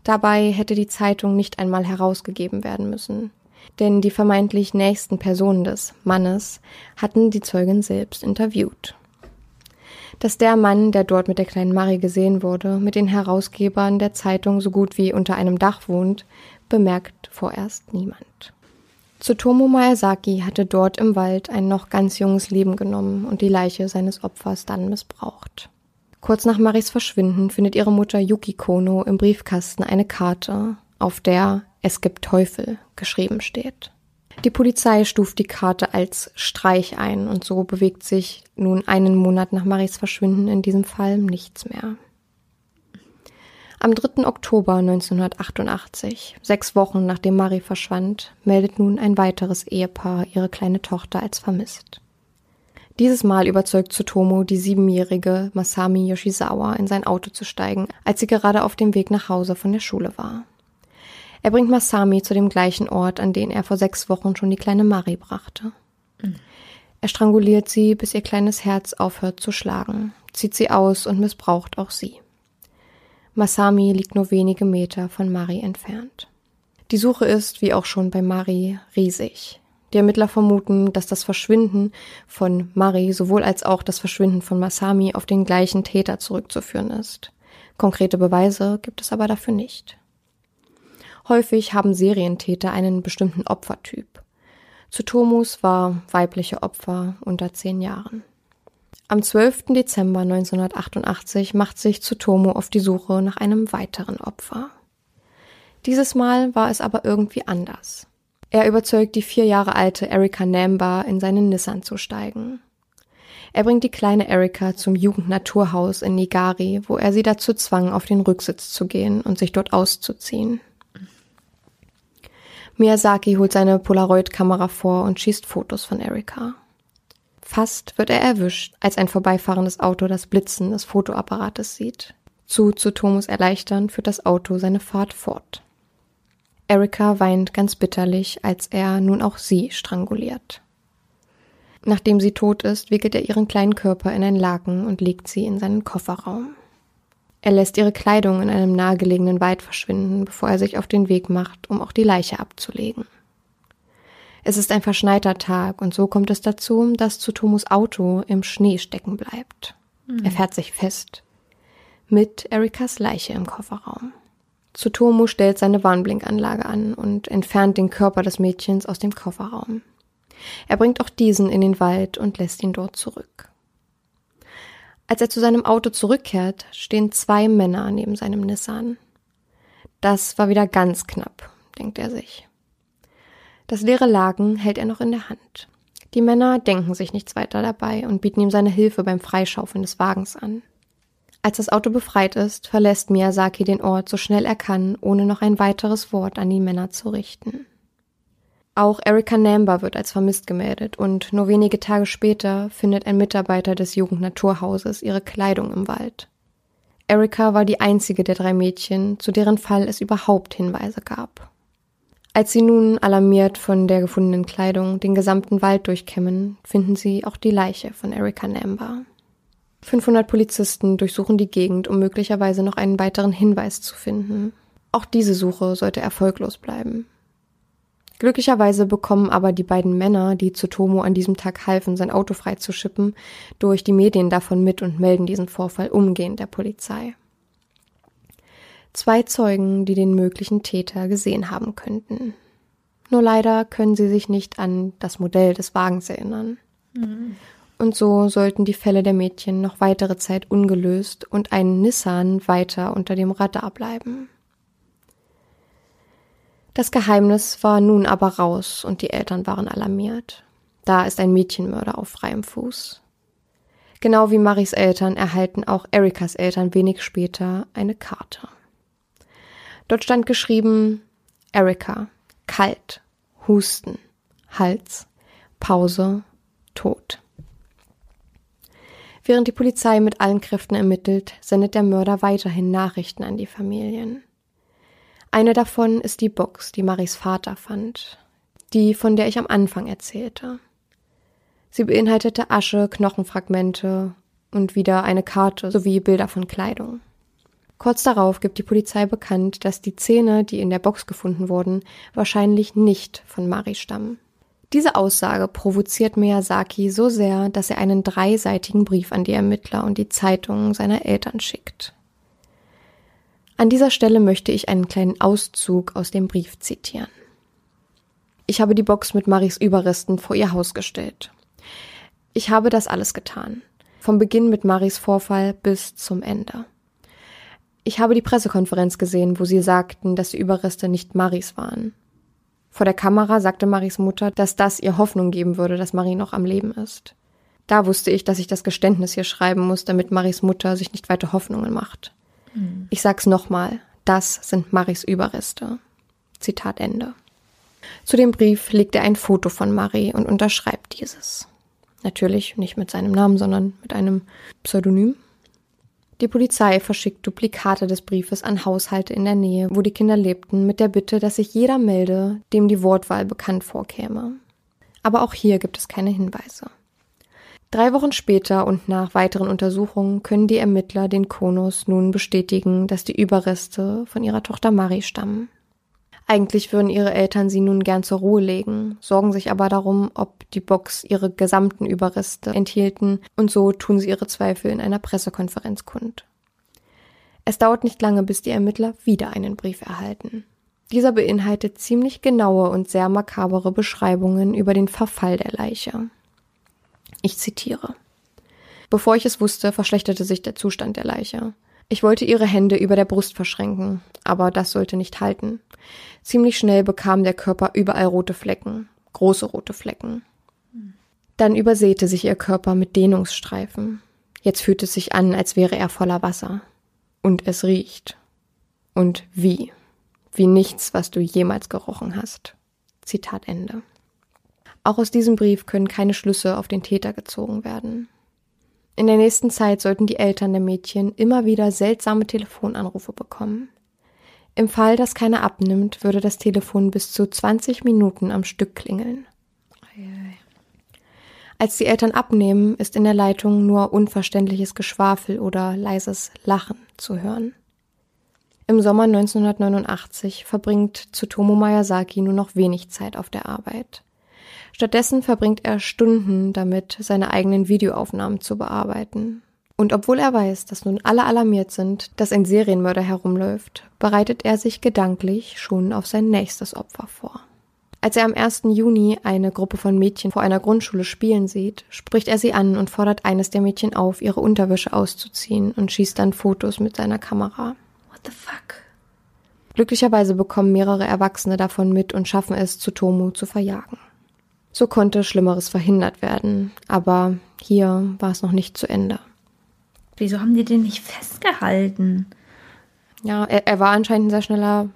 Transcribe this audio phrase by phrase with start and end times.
[0.02, 3.30] Dabei hätte die Zeitung nicht einmal herausgegeben werden müssen.
[3.78, 6.60] Denn die vermeintlich nächsten Personen des Mannes
[6.96, 8.96] hatten die Zeugin selbst interviewt.
[10.18, 14.12] Dass der Mann, der dort mit der kleinen Marie gesehen wurde, mit den Herausgebern der
[14.12, 16.26] Zeitung so gut wie unter einem Dach wohnt,
[16.68, 18.52] bemerkt vorerst niemand.
[19.20, 23.88] Tsutomu Maesaki hatte dort im Wald ein noch ganz junges Leben genommen und die Leiche
[23.88, 25.68] seines Opfers dann missbraucht.
[26.20, 31.62] Kurz nach Maris Verschwinden findet ihre Mutter Yuki Kono im Briefkasten eine Karte, auf der
[31.82, 33.90] Es gibt Teufel geschrieben steht.
[34.44, 39.52] Die Polizei stuft die Karte als Streich ein und so bewegt sich nun einen Monat
[39.52, 41.96] nach Maris Verschwinden in diesem Fall nichts mehr.
[43.82, 44.26] Am 3.
[44.26, 51.22] Oktober 1988, sechs Wochen nachdem Marie verschwand, meldet nun ein weiteres Ehepaar ihre kleine Tochter
[51.22, 52.02] als vermisst.
[52.98, 58.26] Dieses Mal überzeugt Tsutomu die siebenjährige Masami Yoshizawa in sein Auto zu steigen, als sie
[58.26, 60.44] gerade auf dem Weg nach Hause von der Schule war.
[61.42, 64.56] Er bringt Masami zu dem gleichen Ort, an den er vor sechs Wochen schon die
[64.56, 65.72] kleine Mari brachte.
[67.00, 71.78] Er stranguliert sie, bis ihr kleines Herz aufhört zu schlagen, zieht sie aus und missbraucht
[71.78, 72.20] auch sie.
[73.34, 76.28] Masami liegt nur wenige Meter von Mari entfernt.
[76.90, 79.60] Die Suche ist, wie auch schon bei Mari, riesig.
[79.92, 81.92] Die Ermittler vermuten, dass das Verschwinden
[82.26, 87.32] von Mari sowohl als auch das Verschwinden von Masami auf den gleichen Täter zurückzuführen ist.
[87.78, 89.99] Konkrete Beweise gibt es aber dafür nicht.
[91.28, 94.22] Häufig haben Serientäter einen bestimmten Opfertyp.
[94.90, 98.24] Tsutomus war weibliche Opfer unter zehn Jahren.
[99.08, 99.64] Am 12.
[99.70, 104.70] Dezember 1988 macht sich Tsutomu auf die Suche nach einem weiteren Opfer.
[105.86, 108.06] Dieses Mal war es aber irgendwie anders.
[108.50, 112.60] Er überzeugt die vier Jahre alte Erika Namba, in seinen Nissan zu steigen.
[113.52, 118.06] Er bringt die kleine Erika zum Jugendnaturhaus in Nigari, wo er sie dazu zwang, auf
[118.06, 120.60] den Rücksitz zu gehen und sich dort auszuziehen.
[122.80, 126.54] Miyazaki holt seine Polaroid-Kamera vor und schießt Fotos von Erika.
[127.42, 132.14] Fast wird er erwischt, als ein vorbeifahrendes Auto das Blitzen des Fotoapparates sieht.
[132.46, 135.62] Zu Tsutomus Erleichtern führt das Auto seine Fahrt fort.
[136.68, 140.62] Erika weint ganz bitterlich, als er nun auch sie stranguliert.
[141.84, 145.44] Nachdem sie tot ist, wickelt er ihren kleinen Körper in ein Laken und legt sie
[145.44, 146.54] in seinen Kofferraum.
[147.42, 151.30] Er lässt ihre Kleidung in einem nahegelegenen Wald verschwinden, bevor er sich auf den Weg
[151.30, 153.06] macht, um auch die Leiche abzulegen.
[154.44, 158.78] Es ist ein verschneiter Tag und so kommt es dazu, dass Tsutomus Auto im Schnee
[158.78, 159.74] stecken bleibt.
[160.06, 160.24] Mhm.
[160.24, 161.22] Er fährt sich fest.
[162.08, 164.12] Mit Erikas Leiche im Kofferraum.
[164.72, 169.82] Tsutomu stellt seine Warnblinkanlage an und entfernt den Körper des Mädchens aus dem Kofferraum.
[170.68, 173.49] Er bringt auch diesen in den Wald und lässt ihn dort zurück.
[175.10, 178.96] Als er zu seinem Auto zurückkehrt, stehen zwei Männer neben seinem Nissan.
[180.00, 181.50] Das war wieder ganz knapp,
[181.80, 182.46] denkt er sich.
[183.66, 185.66] Das leere Laken hält er noch in der Hand.
[186.14, 189.98] Die Männer denken sich nichts weiter dabei und bieten ihm seine Hilfe beim Freischaufeln des
[189.98, 190.62] Wagens an.
[191.42, 195.42] Als das Auto befreit ist, verlässt Miyazaki den Ort so schnell er kann, ohne noch
[195.42, 197.66] ein weiteres Wort an die Männer zu richten.
[198.80, 203.74] Auch Erika Namba wird als vermisst gemeldet und nur wenige Tage später findet ein Mitarbeiter
[203.74, 206.28] des Jugendnaturhauses ihre Kleidung im Wald.
[207.06, 211.50] Erika war die einzige der drei Mädchen, zu deren Fall es überhaupt Hinweise gab.
[212.32, 217.36] Als sie nun alarmiert von der gefundenen Kleidung den gesamten Wald durchkämmen, finden sie auch
[217.36, 219.02] die Leiche von Erika Namba.
[219.82, 224.54] 500 Polizisten durchsuchen die Gegend, um möglicherweise noch einen weiteren Hinweis zu finden.
[224.90, 227.04] Auch diese Suche sollte erfolglos bleiben.
[228.20, 233.14] Glücklicherweise bekommen aber die beiden Männer, die Tsutomu an diesem Tag halfen, sein Auto freizuschippen,
[233.58, 237.14] durch die Medien davon mit und melden diesen Vorfall umgehend der Polizei.
[238.92, 242.34] Zwei Zeugen, die den möglichen Täter gesehen haben könnten.
[243.08, 246.58] Nur leider können sie sich nicht an das Modell des Wagens erinnern.
[246.92, 247.36] Mhm.
[247.78, 252.94] Und so sollten die Fälle der Mädchen noch weitere Zeit ungelöst und ein Nissan weiter
[252.94, 254.28] unter dem Radar bleiben.
[256.74, 260.44] Das Geheimnis war nun aber raus und die Eltern waren alarmiert.
[260.84, 263.02] Da ist ein Mädchenmörder auf freiem Fuß.
[264.00, 268.48] Genau wie Maris Eltern erhalten auch Erikas Eltern wenig später eine Karte.
[269.88, 271.02] Dort stand geschrieben
[271.52, 272.08] Erika,
[272.46, 273.02] kalt,
[273.46, 273.98] Husten,
[274.48, 275.06] Hals,
[275.58, 276.22] Pause,
[276.74, 277.20] Tod.
[279.24, 284.22] Während die Polizei mit allen Kräften ermittelt, sendet der Mörder weiterhin Nachrichten an die Familien.
[285.32, 288.18] Eine davon ist die Box, die Maris Vater fand,
[288.72, 290.58] die, von der ich am Anfang erzählte.
[291.70, 294.14] Sie beinhaltete Asche, Knochenfragmente
[294.50, 297.00] und wieder eine Karte sowie Bilder von Kleidung.
[297.78, 301.82] Kurz darauf gibt die Polizei bekannt, dass die Zähne, die in der Box gefunden wurden,
[302.12, 304.18] wahrscheinlich nicht von Mari stammen.
[304.72, 309.96] Diese Aussage provoziert Miyazaki so sehr, dass er einen dreiseitigen Brief an die Ermittler und
[309.96, 311.94] die Zeitungen seiner Eltern schickt.
[313.60, 317.10] An dieser Stelle möchte ich einen kleinen Auszug aus dem Brief zitieren.
[318.46, 321.30] Ich habe die Box mit Maris Überresten vor ihr Haus gestellt.
[322.32, 323.60] Ich habe das alles getan.
[323.98, 326.64] Vom Beginn mit Maris Vorfall bis zum Ende.
[327.84, 331.92] Ich habe die Pressekonferenz gesehen, wo sie sagten, dass die Überreste nicht Maris waren.
[332.70, 336.32] Vor der Kamera sagte Maris Mutter, dass das ihr Hoffnung geben würde, dass Marie noch
[336.32, 337.14] am Leben ist.
[337.66, 341.10] Da wusste ich, dass ich das Geständnis hier schreiben muss, damit Maris Mutter sich nicht
[341.10, 342.14] weiter Hoffnungen macht.
[342.90, 345.78] Ich sag's nochmal, das sind Maris Überreste.
[346.38, 347.14] Zitat Ende.
[348.04, 351.46] Zu dem Brief legt er ein Foto von Marie und unterschreibt dieses.
[352.02, 354.22] Natürlich nicht mit seinem Namen, sondern mit einem
[354.62, 355.16] Pseudonym.
[356.20, 360.66] Die Polizei verschickt Duplikate des Briefes an Haushalte in der Nähe, wo die Kinder lebten,
[360.66, 364.32] mit der Bitte, dass sich jeder melde, dem die Wortwahl bekannt vorkäme.
[365.02, 366.70] Aber auch hier gibt es keine Hinweise.
[367.72, 373.04] Drei Wochen später und nach weiteren Untersuchungen können die Ermittler den Konos nun bestätigen, dass
[373.04, 375.48] die Überreste von ihrer Tochter Mari stammen.
[376.26, 380.50] Eigentlich würden ihre Eltern sie nun gern zur Ruhe legen, sorgen sich aber darum, ob
[380.50, 385.84] die Box ihre gesamten Überreste enthielten, und so tun sie ihre Zweifel in einer Pressekonferenz
[385.84, 386.24] kund.
[387.44, 390.44] Es dauert nicht lange, bis die Ermittler wieder einen Brief erhalten.
[390.90, 396.10] Dieser beinhaltet ziemlich genaue und sehr makabere Beschreibungen über den Verfall der Leiche.
[397.22, 397.94] Ich zitiere.
[398.88, 401.54] Bevor ich es wusste, verschlechterte sich der Zustand der Leiche.
[401.88, 405.60] Ich wollte ihre Hände über der Brust verschränken, aber das sollte nicht halten.
[406.22, 410.22] Ziemlich schnell bekam der Körper überall rote Flecken, große rote Flecken.
[411.36, 414.02] Dann übersäte sich ihr Körper mit Dehnungsstreifen.
[414.42, 416.60] Jetzt fühlt es sich an, als wäre er voller Wasser.
[417.22, 418.18] Und es riecht.
[418.94, 419.72] Und wie?
[420.32, 422.54] Wie nichts, was du jemals gerochen hast.
[423.02, 423.82] Zitat Ende.
[424.82, 428.08] Auch aus diesem Brief können keine Schlüsse auf den Täter gezogen werden.
[428.96, 433.68] In der nächsten Zeit sollten die Eltern der Mädchen immer wieder seltsame Telefonanrufe bekommen.
[434.54, 439.26] Im Fall, dass keiner abnimmt, würde das Telefon bis zu 20 Minuten am Stück klingeln.
[441.58, 447.20] Als die Eltern abnehmen, ist in der Leitung nur unverständliches Geschwafel oder leises Lachen zu
[447.20, 447.54] hören.
[448.66, 454.02] Im Sommer 1989 verbringt Tsutomu Miyazaki nur noch wenig Zeit auf der Arbeit.
[454.80, 459.42] Stattdessen verbringt er Stunden damit, seine eigenen Videoaufnahmen zu bearbeiten.
[459.76, 464.56] Und obwohl er weiß, dass nun alle alarmiert sind, dass ein Serienmörder herumläuft, bereitet er
[464.56, 467.42] sich gedanklich schon auf sein nächstes Opfer vor.
[468.00, 468.62] Als er am 1.
[468.70, 472.88] Juni eine Gruppe von Mädchen vor einer Grundschule spielen sieht, spricht er sie an und
[472.88, 477.76] fordert eines der Mädchen auf, ihre Unterwäsche auszuziehen und schießt dann Fotos mit seiner Kamera.
[478.10, 478.76] What the fuck?
[479.74, 483.98] Glücklicherweise bekommen mehrere Erwachsene davon mit und schaffen es, Tsutomu zu verjagen.
[484.72, 489.18] So konnte Schlimmeres verhindert werden, aber hier war es noch nicht zu Ende.
[490.16, 492.26] Wieso haben die den nicht festgehalten?
[493.22, 494.88] Ja, er, er war anscheinend ein sehr schneller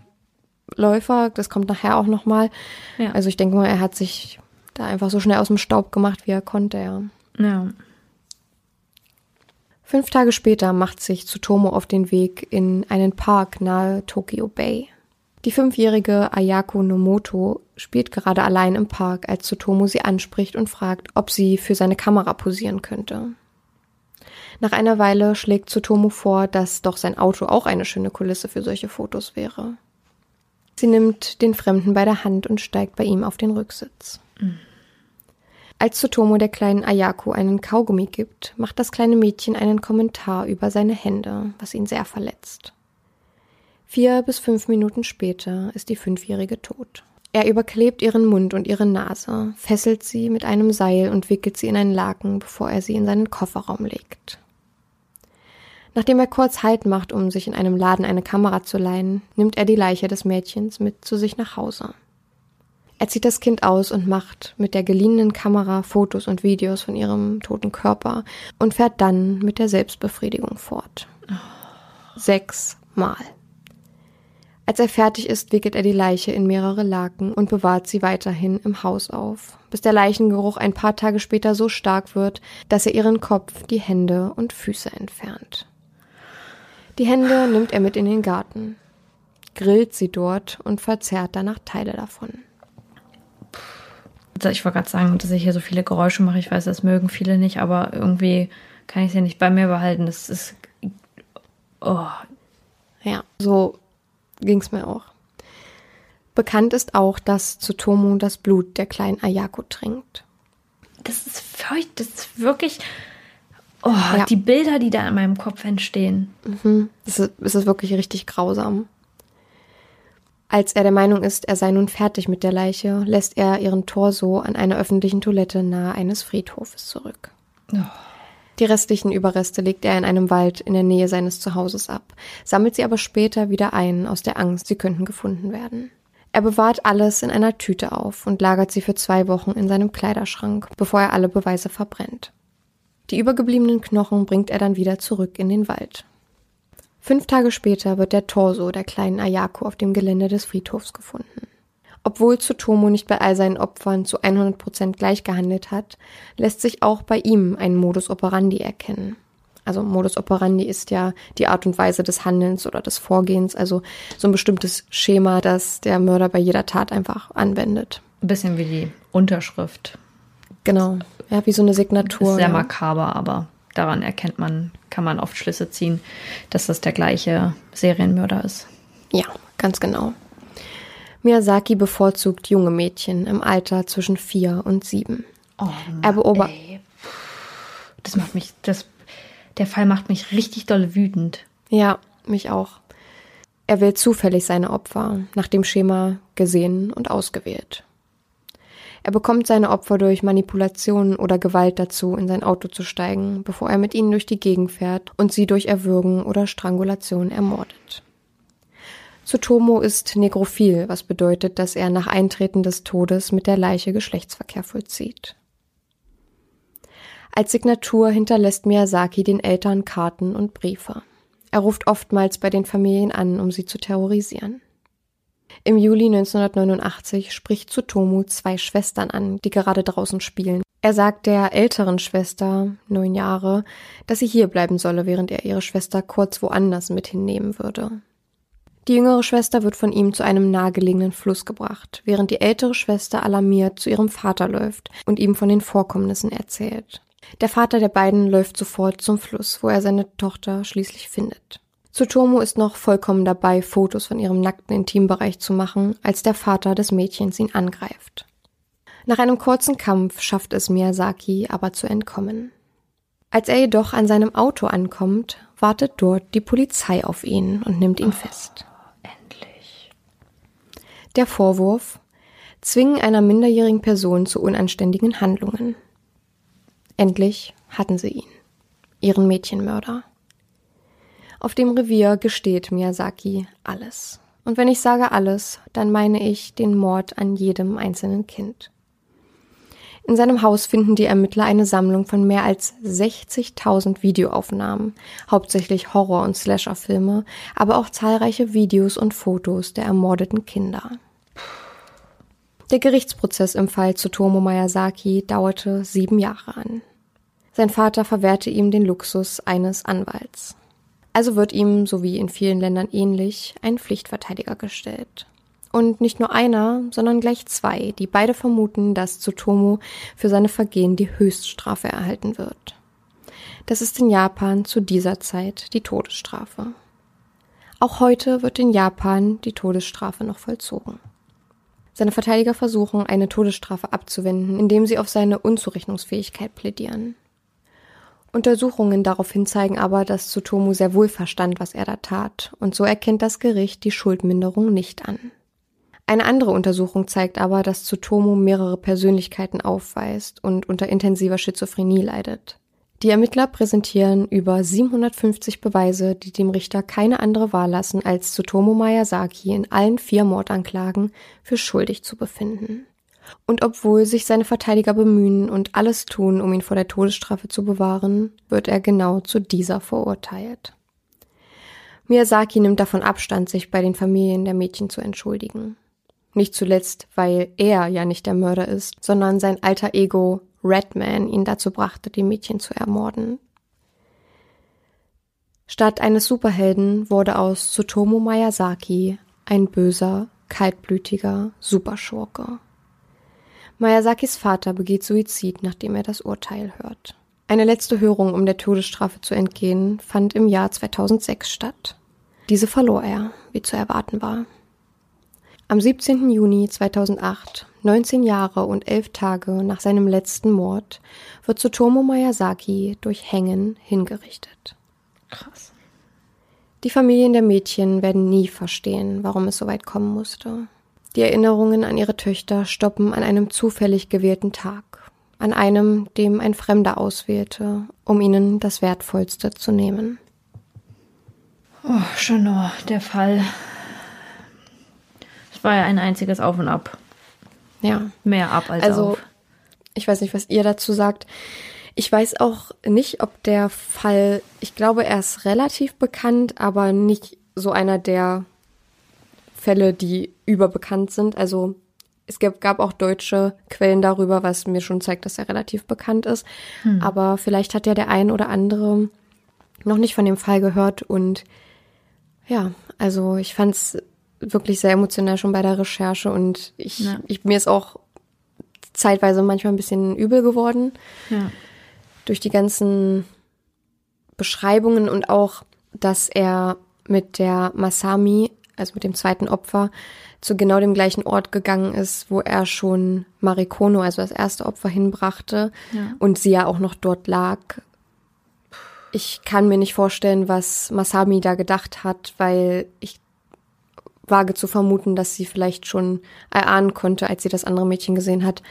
[0.76, 2.50] Läufer, das kommt nachher auch nochmal.
[2.98, 3.12] Ja.
[3.12, 4.38] Also ich denke mal, er hat sich
[4.74, 7.02] da einfach so schnell aus dem Staub gemacht, wie er konnte, ja.
[7.38, 7.68] Ja.
[9.82, 14.88] Fünf Tage später macht sich Tsutomo auf den Weg in einen Park nahe Tokyo Bay.
[15.44, 21.08] Die fünfjährige Ayako Nomoto spielt gerade allein im Park, als Tsutomu sie anspricht und fragt,
[21.14, 23.28] ob sie für seine Kamera posieren könnte.
[24.60, 28.62] Nach einer Weile schlägt Tsutomu vor, dass doch sein Auto auch eine schöne Kulisse für
[28.62, 29.74] solche Fotos wäre.
[30.76, 34.20] Sie nimmt den Fremden bei der Hand und steigt bei ihm auf den Rücksitz.
[34.40, 34.58] Mhm.
[35.78, 40.70] Als Tsutomu der kleinen Ayako einen Kaugummi gibt, macht das kleine Mädchen einen Kommentar über
[40.70, 42.73] seine Hände, was ihn sehr verletzt.
[43.94, 47.04] Vier bis fünf Minuten später ist die Fünfjährige tot.
[47.32, 51.68] Er überklebt ihren Mund und ihre Nase, fesselt sie mit einem Seil und wickelt sie
[51.68, 54.40] in einen Laken, bevor er sie in seinen Kofferraum legt.
[55.94, 59.56] Nachdem er kurz Halt macht, um sich in einem Laden eine Kamera zu leihen, nimmt
[59.56, 61.94] er die Leiche des Mädchens mit zu sich nach Hause.
[62.98, 66.96] Er zieht das Kind aus und macht mit der geliehenen Kamera Fotos und Videos von
[66.96, 68.24] ihrem toten Körper
[68.58, 71.06] und fährt dann mit der Selbstbefriedigung fort.
[72.16, 73.14] Sechs Mal.
[74.66, 78.58] Als er fertig ist, wickelt er die Leiche in mehrere Laken und bewahrt sie weiterhin
[78.64, 82.40] im Haus auf, bis der Leichengeruch ein paar Tage später so stark wird,
[82.70, 85.66] dass er ihren Kopf, die Hände und Füße entfernt.
[86.98, 88.76] Die Hände nimmt er mit in den Garten,
[89.54, 92.30] grillt sie dort und verzehrt danach Teile davon.
[94.50, 96.38] Ich wollte gerade sagen, dass ich hier so viele Geräusche mache.
[96.38, 98.50] Ich weiß, das mögen viele nicht, aber irgendwie
[98.86, 100.06] kann ich sie nicht bei mir behalten.
[100.06, 100.54] Das ist.
[101.80, 102.08] Oh.
[103.02, 103.78] Ja, so
[104.40, 105.04] ging es mir auch.
[106.34, 110.24] Bekannt ist auch, dass Tsutomu das Blut der kleinen Ayako trinkt.
[111.04, 112.80] Das ist feucht, das ist wirklich.
[113.82, 114.24] Oh, ja.
[114.24, 116.34] die Bilder, die da in meinem Kopf entstehen.
[116.44, 116.88] Mhm.
[117.04, 118.88] Es, ist, es ist wirklich richtig grausam.
[120.48, 123.86] Als er der Meinung ist, er sei nun fertig mit der Leiche, lässt er ihren
[123.86, 127.30] Torso an einer öffentlichen Toilette nahe eines Friedhofes zurück.
[127.72, 127.78] Oh.
[128.58, 132.76] Die restlichen Überreste legt er in einem Wald in der Nähe seines Zuhauses ab, sammelt
[132.76, 135.90] sie aber später wieder ein, aus der Angst, sie könnten gefunden werden.
[136.32, 139.92] Er bewahrt alles in einer Tüte auf und lagert sie für zwei Wochen in seinem
[139.92, 142.32] Kleiderschrank, bevor er alle Beweise verbrennt.
[143.10, 146.04] Die übergebliebenen Knochen bringt er dann wieder zurück in den Wald.
[147.00, 151.46] Fünf Tage später wird der Torso der kleinen Ayako auf dem Gelände des Friedhofs gefunden.
[152.04, 155.96] Obwohl Tsutomu nicht bei all seinen Opfern zu 100 Prozent gleich gehandelt hat,
[156.36, 159.16] lässt sich auch bei ihm ein Modus operandi erkennen.
[159.64, 163.82] Also Modus operandi ist ja die Art und Weise des Handelns oder des Vorgehens, also
[164.18, 168.02] so ein bestimmtes Schema, das der Mörder bei jeder Tat einfach anwendet.
[168.20, 169.98] Ein bisschen wie die Unterschrift.
[170.64, 170.98] Genau,
[171.30, 172.30] ja, wie so eine Signatur.
[172.30, 172.52] Ist sehr ja.
[172.52, 176.00] makaber, aber daran erkennt man, kann man oft Schlüsse ziehen,
[176.50, 178.66] dass das der gleiche Serienmörder ist.
[179.12, 179.24] Ja,
[179.56, 180.12] ganz genau.
[181.24, 185.24] Miyazaki bevorzugt junge Mädchen im Alter zwischen vier und sieben.
[185.58, 185.68] Oh,
[186.02, 186.80] er beobachtet.
[188.02, 188.86] Das macht mich, das,
[189.56, 191.40] der Fall macht mich richtig doll wütend.
[191.70, 192.80] Ja, mich auch.
[193.66, 197.84] Er wählt zufällig seine Opfer, nach dem Schema gesehen und ausgewählt.
[199.02, 203.70] Er bekommt seine Opfer durch Manipulation oder Gewalt dazu, in sein Auto zu steigen, bevor
[203.70, 208.02] er mit ihnen durch die Gegend fährt und sie durch Erwürgen oder Strangulation ermordet.
[209.24, 214.62] Tsutomo ist negrophil, was bedeutet, dass er nach Eintreten des Todes mit der Leiche Geschlechtsverkehr
[214.62, 215.36] vollzieht.
[217.34, 221.02] Als Signatur hinterlässt Miyazaki den Eltern Karten und Briefe.
[221.50, 224.60] Er ruft oftmals bei den Familien an, um sie zu terrorisieren.
[225.64, 230.62] Im Juli 1989 spricht Tsutomu zwei Schwestern an, die gerade draußen spielen.
[230.82, 233.64] Er sagt der älteren Schwester, neun Jahre,
[234.06, 238.02] dass sie hier bleiben solle, während er ihre Schwester kurz woanders mit hinnehmen würde.
[238.86, 243.22] Die jüngere Schwester wird von ihm zu einem nahegelegenen Fluss gebracht, während die ältere Schwester
[243.22, 247.00] alarmiert zu ihrem Vater läuft und ihm von den Vorkommnissen erzählt.
[247.40, 251.60] Der Vater der beiden läuft sofort zum Fluss, wo er seine Tochter schließlich findet.
[251.92, 256.74] Tsutomu ist noch vollkommen dabei, Fotos von ihrem nackten Intimbereich zu machen, als der Vater
[256.74, 258.26] des Mädchens ihn angreift.
[259.06, 262.52] Nach einem kurzen Kampf schafft es Miyazaki aber zu entkommen.
[263.30, 268.00] Als er jedoch an seinem Auto ankommt, wartet dort die Polizei auf ihn und nimmt
[268.00, 268.66] ihn fest.
[271.16, 272.00] Der Vorwurf
[272.60, 275.76] Zwingen einer minderjährigen Person zu unanständigen Handlungen.
[276.96, 278.28] Endlich hatten sie ihn,
[279.00, 280.02] ihren Mädchenmörder.
[281.38, 284.18] Auf dem Revier gesteht Miyazaki alles.
[284.44, 288.72] Und wenn ich sage alles, dann meine ich den Mord an jedem einzelnen Kind.
[290.06, 294.94] In seinem Haus finden die Ermittler eine Sammlung von mehr als 60.000 Videoaufnahmen,
[295.30, 300.90] hauptsächlich Horror- und Slasher-Filme, aber auch zahlreiche Videos und Fotos der ermordeten Kinder.
[302.70, 306.82] Der Gerichtsprozess im Fall Tsutomu Miyazaki dauerte sieben Jahre an.
[307.52, 310.56] Sein Vater verwehrte ihm den Luxus eines Anwalts.
[311.12, 315.26] Also wird ihm, so wie in vielen Ländern ähnlich, ein Pflichtverteidiger gestellt.
[315.70, 319.78] Und nicht nur einer, sondern gleich zwei, die beide vermuten, dass Tsutomu
[320.16, 322.76] für seine Vergehen die Höchststrafe erhalten wird.
[323.66, 326.68] Das ist in Japan zu dieser Zeit die Todesstrafe.
[327.78, 330.98] Auch heute wird in Japan die Todesstrafe noch vollzogen.
[331.94, 337.14] Seine Verteidiger versuchen, eine Todesstrafe abzuwenden, indem sie auf seine Unzurechnungsfähigkeit plädieren.
[338.32, 342.82] Untersuchungen daraufhin zeigen aber, dass Tsutomu sehr wohl verstand, was er da tat, und so
[342.82, 345.30] erkennt das Gericht die Schuldminderung nicht an.
[346.06, 352.58] Eine andere Untersuchung zeigt aber, dass Tsutomu mehrere Persönlichkeiten aufweist und unter intensiver Schizophrenie leidet.
[353.02, 358.74] Die Ermittler präsentieren über 750 Beweise, die dem Richter keine andere Wahl lassen, als Tsutomu
[358.74, 362.86] Miyazaki in allen vier Mordanklagen für schuldig zu befinden.
[363.46, 367.64] Und obwohl sich seine Verteidiger bemühen und alles tun, um ihn vor der Todesstrafe zu
[367.64, 370.74] bewahren, wird er genau zu dieser verurteilt.
[372.06, 375.76] Miyazaki nimmt davon Abstand, sich bei den Familien der Mädchen zu entschuldigen.
[376.34, 381.44] Nicht zuletzt, weil er ja nicht der Mörder ist, sondern sein alter Ego Redman ihn
[381.44, 383.38] dazu brachte, die Mädchen zu ermorden.
[385.66, 392.58] Statt eines Superhelden wurde aus Tsutomu Miyazaki ein böser, kaltblütiger Superschurke.
[393.78, 397.16] Miyazakis Vater begeht Suizid, nachdem er das Urteil hört.
[397.46, 401.96] Eine letzte Hörung, um der Todesstrafe zu entgehen, fand im Jahr 2006 statt.
[402.48, 404.46] Diese verlor er, wie zu erwarten war.
[405.66, 406.30] Am 17.
[406.30, 411.00] Juni 2008, 19 Jahre und 11 Tage nach seinem letzten Mord,
[411.46, 414.76] wird Tsutomu Miyazaki durch Hängen hingerichtet.
[415.30, 415.72] Krass.
[416.84, 420.66] Die Familien der Mädchen werden nie verstehen, warum es so weit kommen musste.
[421.16, 426.52] Die Erinnerungen an ihre Töchter stoppen an einem zufällig gewählten Tag, an einem, dem ein
[426.52, 430.18] Fremder auswählte, um ihnen das Wertvollste zu nehmen.
[431.84, 433.42] Oh, schon nur der Fall.
[435.64, 436.98] War ja ein einziges Auf und Ab.
[437.80, 438.10] Ja.
[438.22, 439.18] Mehr ab als Also, auf.
[439.94, 441.26] ich weiß nicht, was ihr dazu sagt.
[441.94, 447.36] Ich weiß auch nicht, ob der Fall, ich glaube, er ist relativ bekannt, aber nicht
[447.54, 448.44] so einer der
[449.54, 451.36] Fälle, die überbekannt sind.
[451.38, 451.76] Also
[452.26, 456.26] es gab, gab auch deutsche Quellen darüber, was mir schon zeigt, dass er relativ bekannt
[456.26, 456.44] ist.
[457.00, 459.08] Aber vielleicht hat ja der ein oder andere
[459.84, 461.44] noch nicht von dem Fall gehört und
[462.46, 463.98] ja, also ich fand es
[464.52, 467.18] wirklich sehr emotional schon bei der Recherche und ich, Ja.
[467.26, 467.96] ich mir ist auch
[468.92, 470.92] zeitweise manchmal ein bisschen übel geworden
[471.30, 471.50] Ja.
[472.26, 473.24] durch die ganzen
[474.36, 476.76] Beschreibungen und auch, dass er
[477.08, 479.90] mit der Masami, also mit dem zweiten Opfer,
[480.40, 484.88] zu genau dem gleichen Ort gegangen ist, wo er schon Marikono, also das erste Opfer,
[484.88, 486.12] hinbrachte Ja.
[486.18, 487.58] und sie ja auch noch dort lag.
[489.12, 493.20] Ich kann mir nicht vorstellen, was Masami da gedacht hat, weil ich
[494.26, 496.20] wage zu vermuten, dass sie vielleicht schon
[496.50, 498.62] erahnen konnte, als sie das andere Mädchen gesehen hat,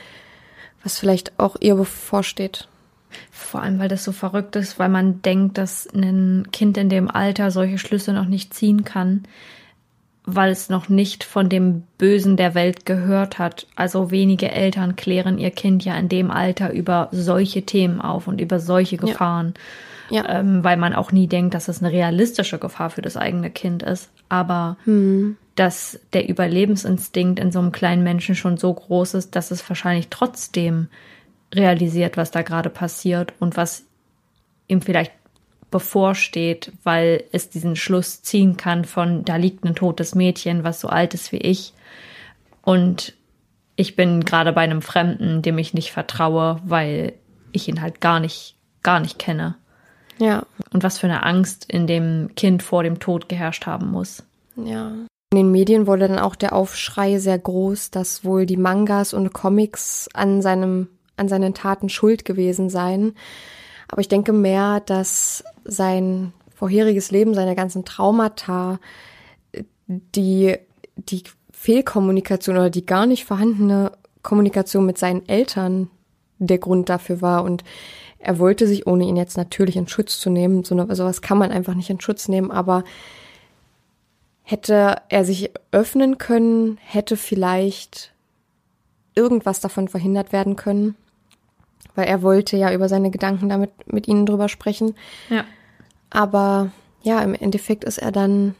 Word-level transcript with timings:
was 0.84 0.99
vielleicht 0.99 1.39
auch 1.39 1.56
ihr 1.60 1.76
bevorsteht. 1.76 2.68
Vor 3.32 3.62
allem, 3.62 3.80
weil 3.80 3.89
das 3.89 4.04
so 4.04 4.12
verrückt 4.12 4.56
ist, 4.56 4.80
weil 4.80 4.89
man 4.89 5.22
denkt, 5.22 5.58
dass 5.58 5.88
ein 5.93 6.47
Kind 6.51 6.78
in 6.78 6.89
dem 6.89 7.10
Alter 7.10 7.51
solche 7.51 7.78
Schlüsse 7.78 8.12
noch 8.12 8.26
nicht 8.26 8.54
ziehen 8.54 8.84
kann, 8.84 9.24
weil 10.26 10.51
es 10.51 10.70
noch 10.70 10.89
nicht 10.89 11.24
von 11.24 11.49
dem 11.49 11.84
Bösen 11.97 12.38
der 12.38 12.56
Welt 12.56 12.86
gehört 12.86 13.39
hat. 13.39 13.68
Also 13.76 14.10
wenige 14.10 14.51
Eltern 14.51 14.95
klären 14.95 15.38
ihr 15.38 15.51
Kind 15.51 15.84
ja 15.86 15.95
in 15.95 16.10
dem 16.10 16.32
Alter 16.32 16.72
über 16.72 17.10
solche 17.12 17.64
Themen 17.64 18.01
auf 18.01 18.28
und 18.28 18.41
über 18.41 18.60
solche 18.60 18.97
Gefahren, 18.97 19.54
Ja. 19.56 19.62
Ähm, 20.12 20.64
weil 20.64 20.78
man 20.78 20.93
auch 20.93 21.12
nie 21.12 21.28
denkt, 21.28 21.54
dass 21.54 21.68
es 21.68 21.82
eine 21.82 21.91
realistische 21.91 22.60
Gefahr 22.60 22.89
für 22.89 23.01
das 23.01 23.18
eigene 23.18 23.49
Kind 23.49 23.84
ist. 23.84 24.10
Aber 24.30 24.78
dass 25.56 25.99
der 26.14 26.28
Überlebensinstinkt 26.28 27.39
in 27.39 27.51
so 27.51 27.60
einem 27.60 27.72
kleinen 27.72 28.04
Menschen 28.04 28.36
schon 28.36 28.58
so 28.58 28.74
groß 28.74 29.14
ist, 29.16 29.36
dass 29.36 29.51
es 29.51 29.68
wahrscheinlich 29.70 30.08
trotzdem 30.10 30.88
realisiert, 31.54 32.18
was 32.18 32.32
da 32.32 32.41
gerade 32.41 32.70
passiert 32.70 33.34
und 33.39 33.58
was 33.58 33.84
ihm 34.68 34.82
vielleicht 34.82 35.12
bevorsteht, 35.70 36.72
weil 36.84 37.24
es 37.32 37.49
diesen 37.49 37.76
Schluss 37.76 38.22
ziehen 38.22 38.58
kann 38.58 38.86
von, 38.86 39.26
da 39.26 39.38
liegt 39.38 39.64
ein 39.64 39.76
totes 39.76 40.14
Mädchen, 40.16 40.64
was 40.64 40.80
so 40.80 40.88
alt 40.88 41.14
ist 41.14 41.32
wie 41.32 41.38
ich. 41.38 41.74
Und 42.62 43.14
ich 43.76 43.95
bin 43.95 44.24
gerade 44.24 44.54
bei 44.54 44.62
einem 44.62 44.82
Fremden, 44.82 45.41
dem 45.41 45.58
ich 45.58 45.74
nicht 45.74 45.91
vertraue, 45.91 46.60
weil 46.64 47.14
ich 47.51 47.68
ihn 47.68 47.82
halt 47.82 48.01
gar 48.01 48.20
nicht, 48.20 48.56
gar 48.84 48.99
nicht 48.99 49.18
kenne. 49.18 49.56
Ja, 50.24 50.45
Und 50.71 50.84
was 50.84 50.99
für 50.99 51.07
eine 51.07 51.24
Angst 51.24 51.65
in 51.67 51.86
dem 51.86 52.30
Kind 52.36 52.63
vor 52.63 52.84
dem 52.84 52.99
Tod 52.99 53.28
geherrscht 53.28 53.65
haben 53.65 53.91
muss. 53.91 54.24
ja. 54.55 54.93
In 55.32 55.38
den 55.38 55.51
Medien 55.51 55.88
wurde 55.88 56.07
dann 56.07 56.19
auch 56.19 56.36
der 56.36 56.53
Aufschrei 56.53 57.17
sehr 57.17 57.39
groß, 57.39 57.89
dass 57.89 58.24
wohl 58.24 58.45
die 58.45 58.55
Mangas 58.55 59.15
und 59.15 59.34
Comics 59.34 60.07
an 60.13 60.43
seinem, 60.43 60.89
an 61.17 61.28
seinen 61.28 61.55
Taten 61.55 61.89
schuld 61.89 62.24
gewesen 62.24 62.69
seien. 62.69 63.15
Aber 63.88 63.99
ich 63.99 64.07
denke 64.07 64.32
mehr, 64.32 64.80
dass 64.80 65.43
sein 65.65 66.34
vorheriges 66.53 67.09
Leben, 67.09 67.34
seine 67.34 67.55
ganzen 67.55 67.84
Traumata, 67.84 68.80
die, 69.88 70.55
die 70.97 71.24
Fehlkommunikation 71.51 72.55
oder 72.55 72.69
die 72.69 72.86
gar 72.86 73.07
nicht 73.07 73.26
vorhandene 73.26 73.91
Kommunikation 74.21 74.86
mit 74.86 74.99
seinen 74.99 75.28
Eltern 75.28 75.89
der 76.38 76.59
Grund 76.59 76.89
dafür 76.89 77.21
war 77.21 77.43
und 77.43 77.63
er 78.24 78.39
wollte 78.39 78.67
sich, 78.67 78.88
ohne 78.88 79.03
ihn 79.03 79.17
jetzt 79.17 79.36
natürlich 79.36 79.76
in 79.76 79.88
Schutz 79.88 80.19
zu 80.19 80.30
nehmen, 80.30 80.63
so 80.63 80.76
eine, 80.76 80.95
sowas 80.95 81.21
kann 81.21 81.38
man 81.38 81.51
einfach 81.51 81.74
nicht 81.74 81.89
in 81.89 81.99
Schutz 81.99 82.30
nehmen, 82.30 82.51
aber 82.51 82.84
hätte 84.43 85.01
er 85.09 85.26
sich 85.26 85.51
öffnen 85.71 86.17
können, 86.17 86.78
hätte 86.82 87.17
vielleicht 87.17 88.13
irgendwas 89.13 89.59
davon 89.59 89.89
verhindert 89.89 90.32
werden 90.32 90.55
können, 90.55 90.95
weil 91.95 92.07
er 92.07 92.21
wollte 92.21 92.55
ja 92.55 92.74
über 92.74 92.88
seine 92.88 93.11
Gedanken 93.11 93.49
damit 93.49 93.71
mit 93.91 94.07
ihnen 94.07 94.26
drüber 94.26 94.47
sprechen. 94.47 94.95
Ja. 95.30 95.43
Aber 96.09 96.71
ja, 97.01 97.21
im 97.21 97.34
Endeffekt 97.36 97.84
ist 97.84 97.97
er 97.97 98.11
dann 98.11 98.55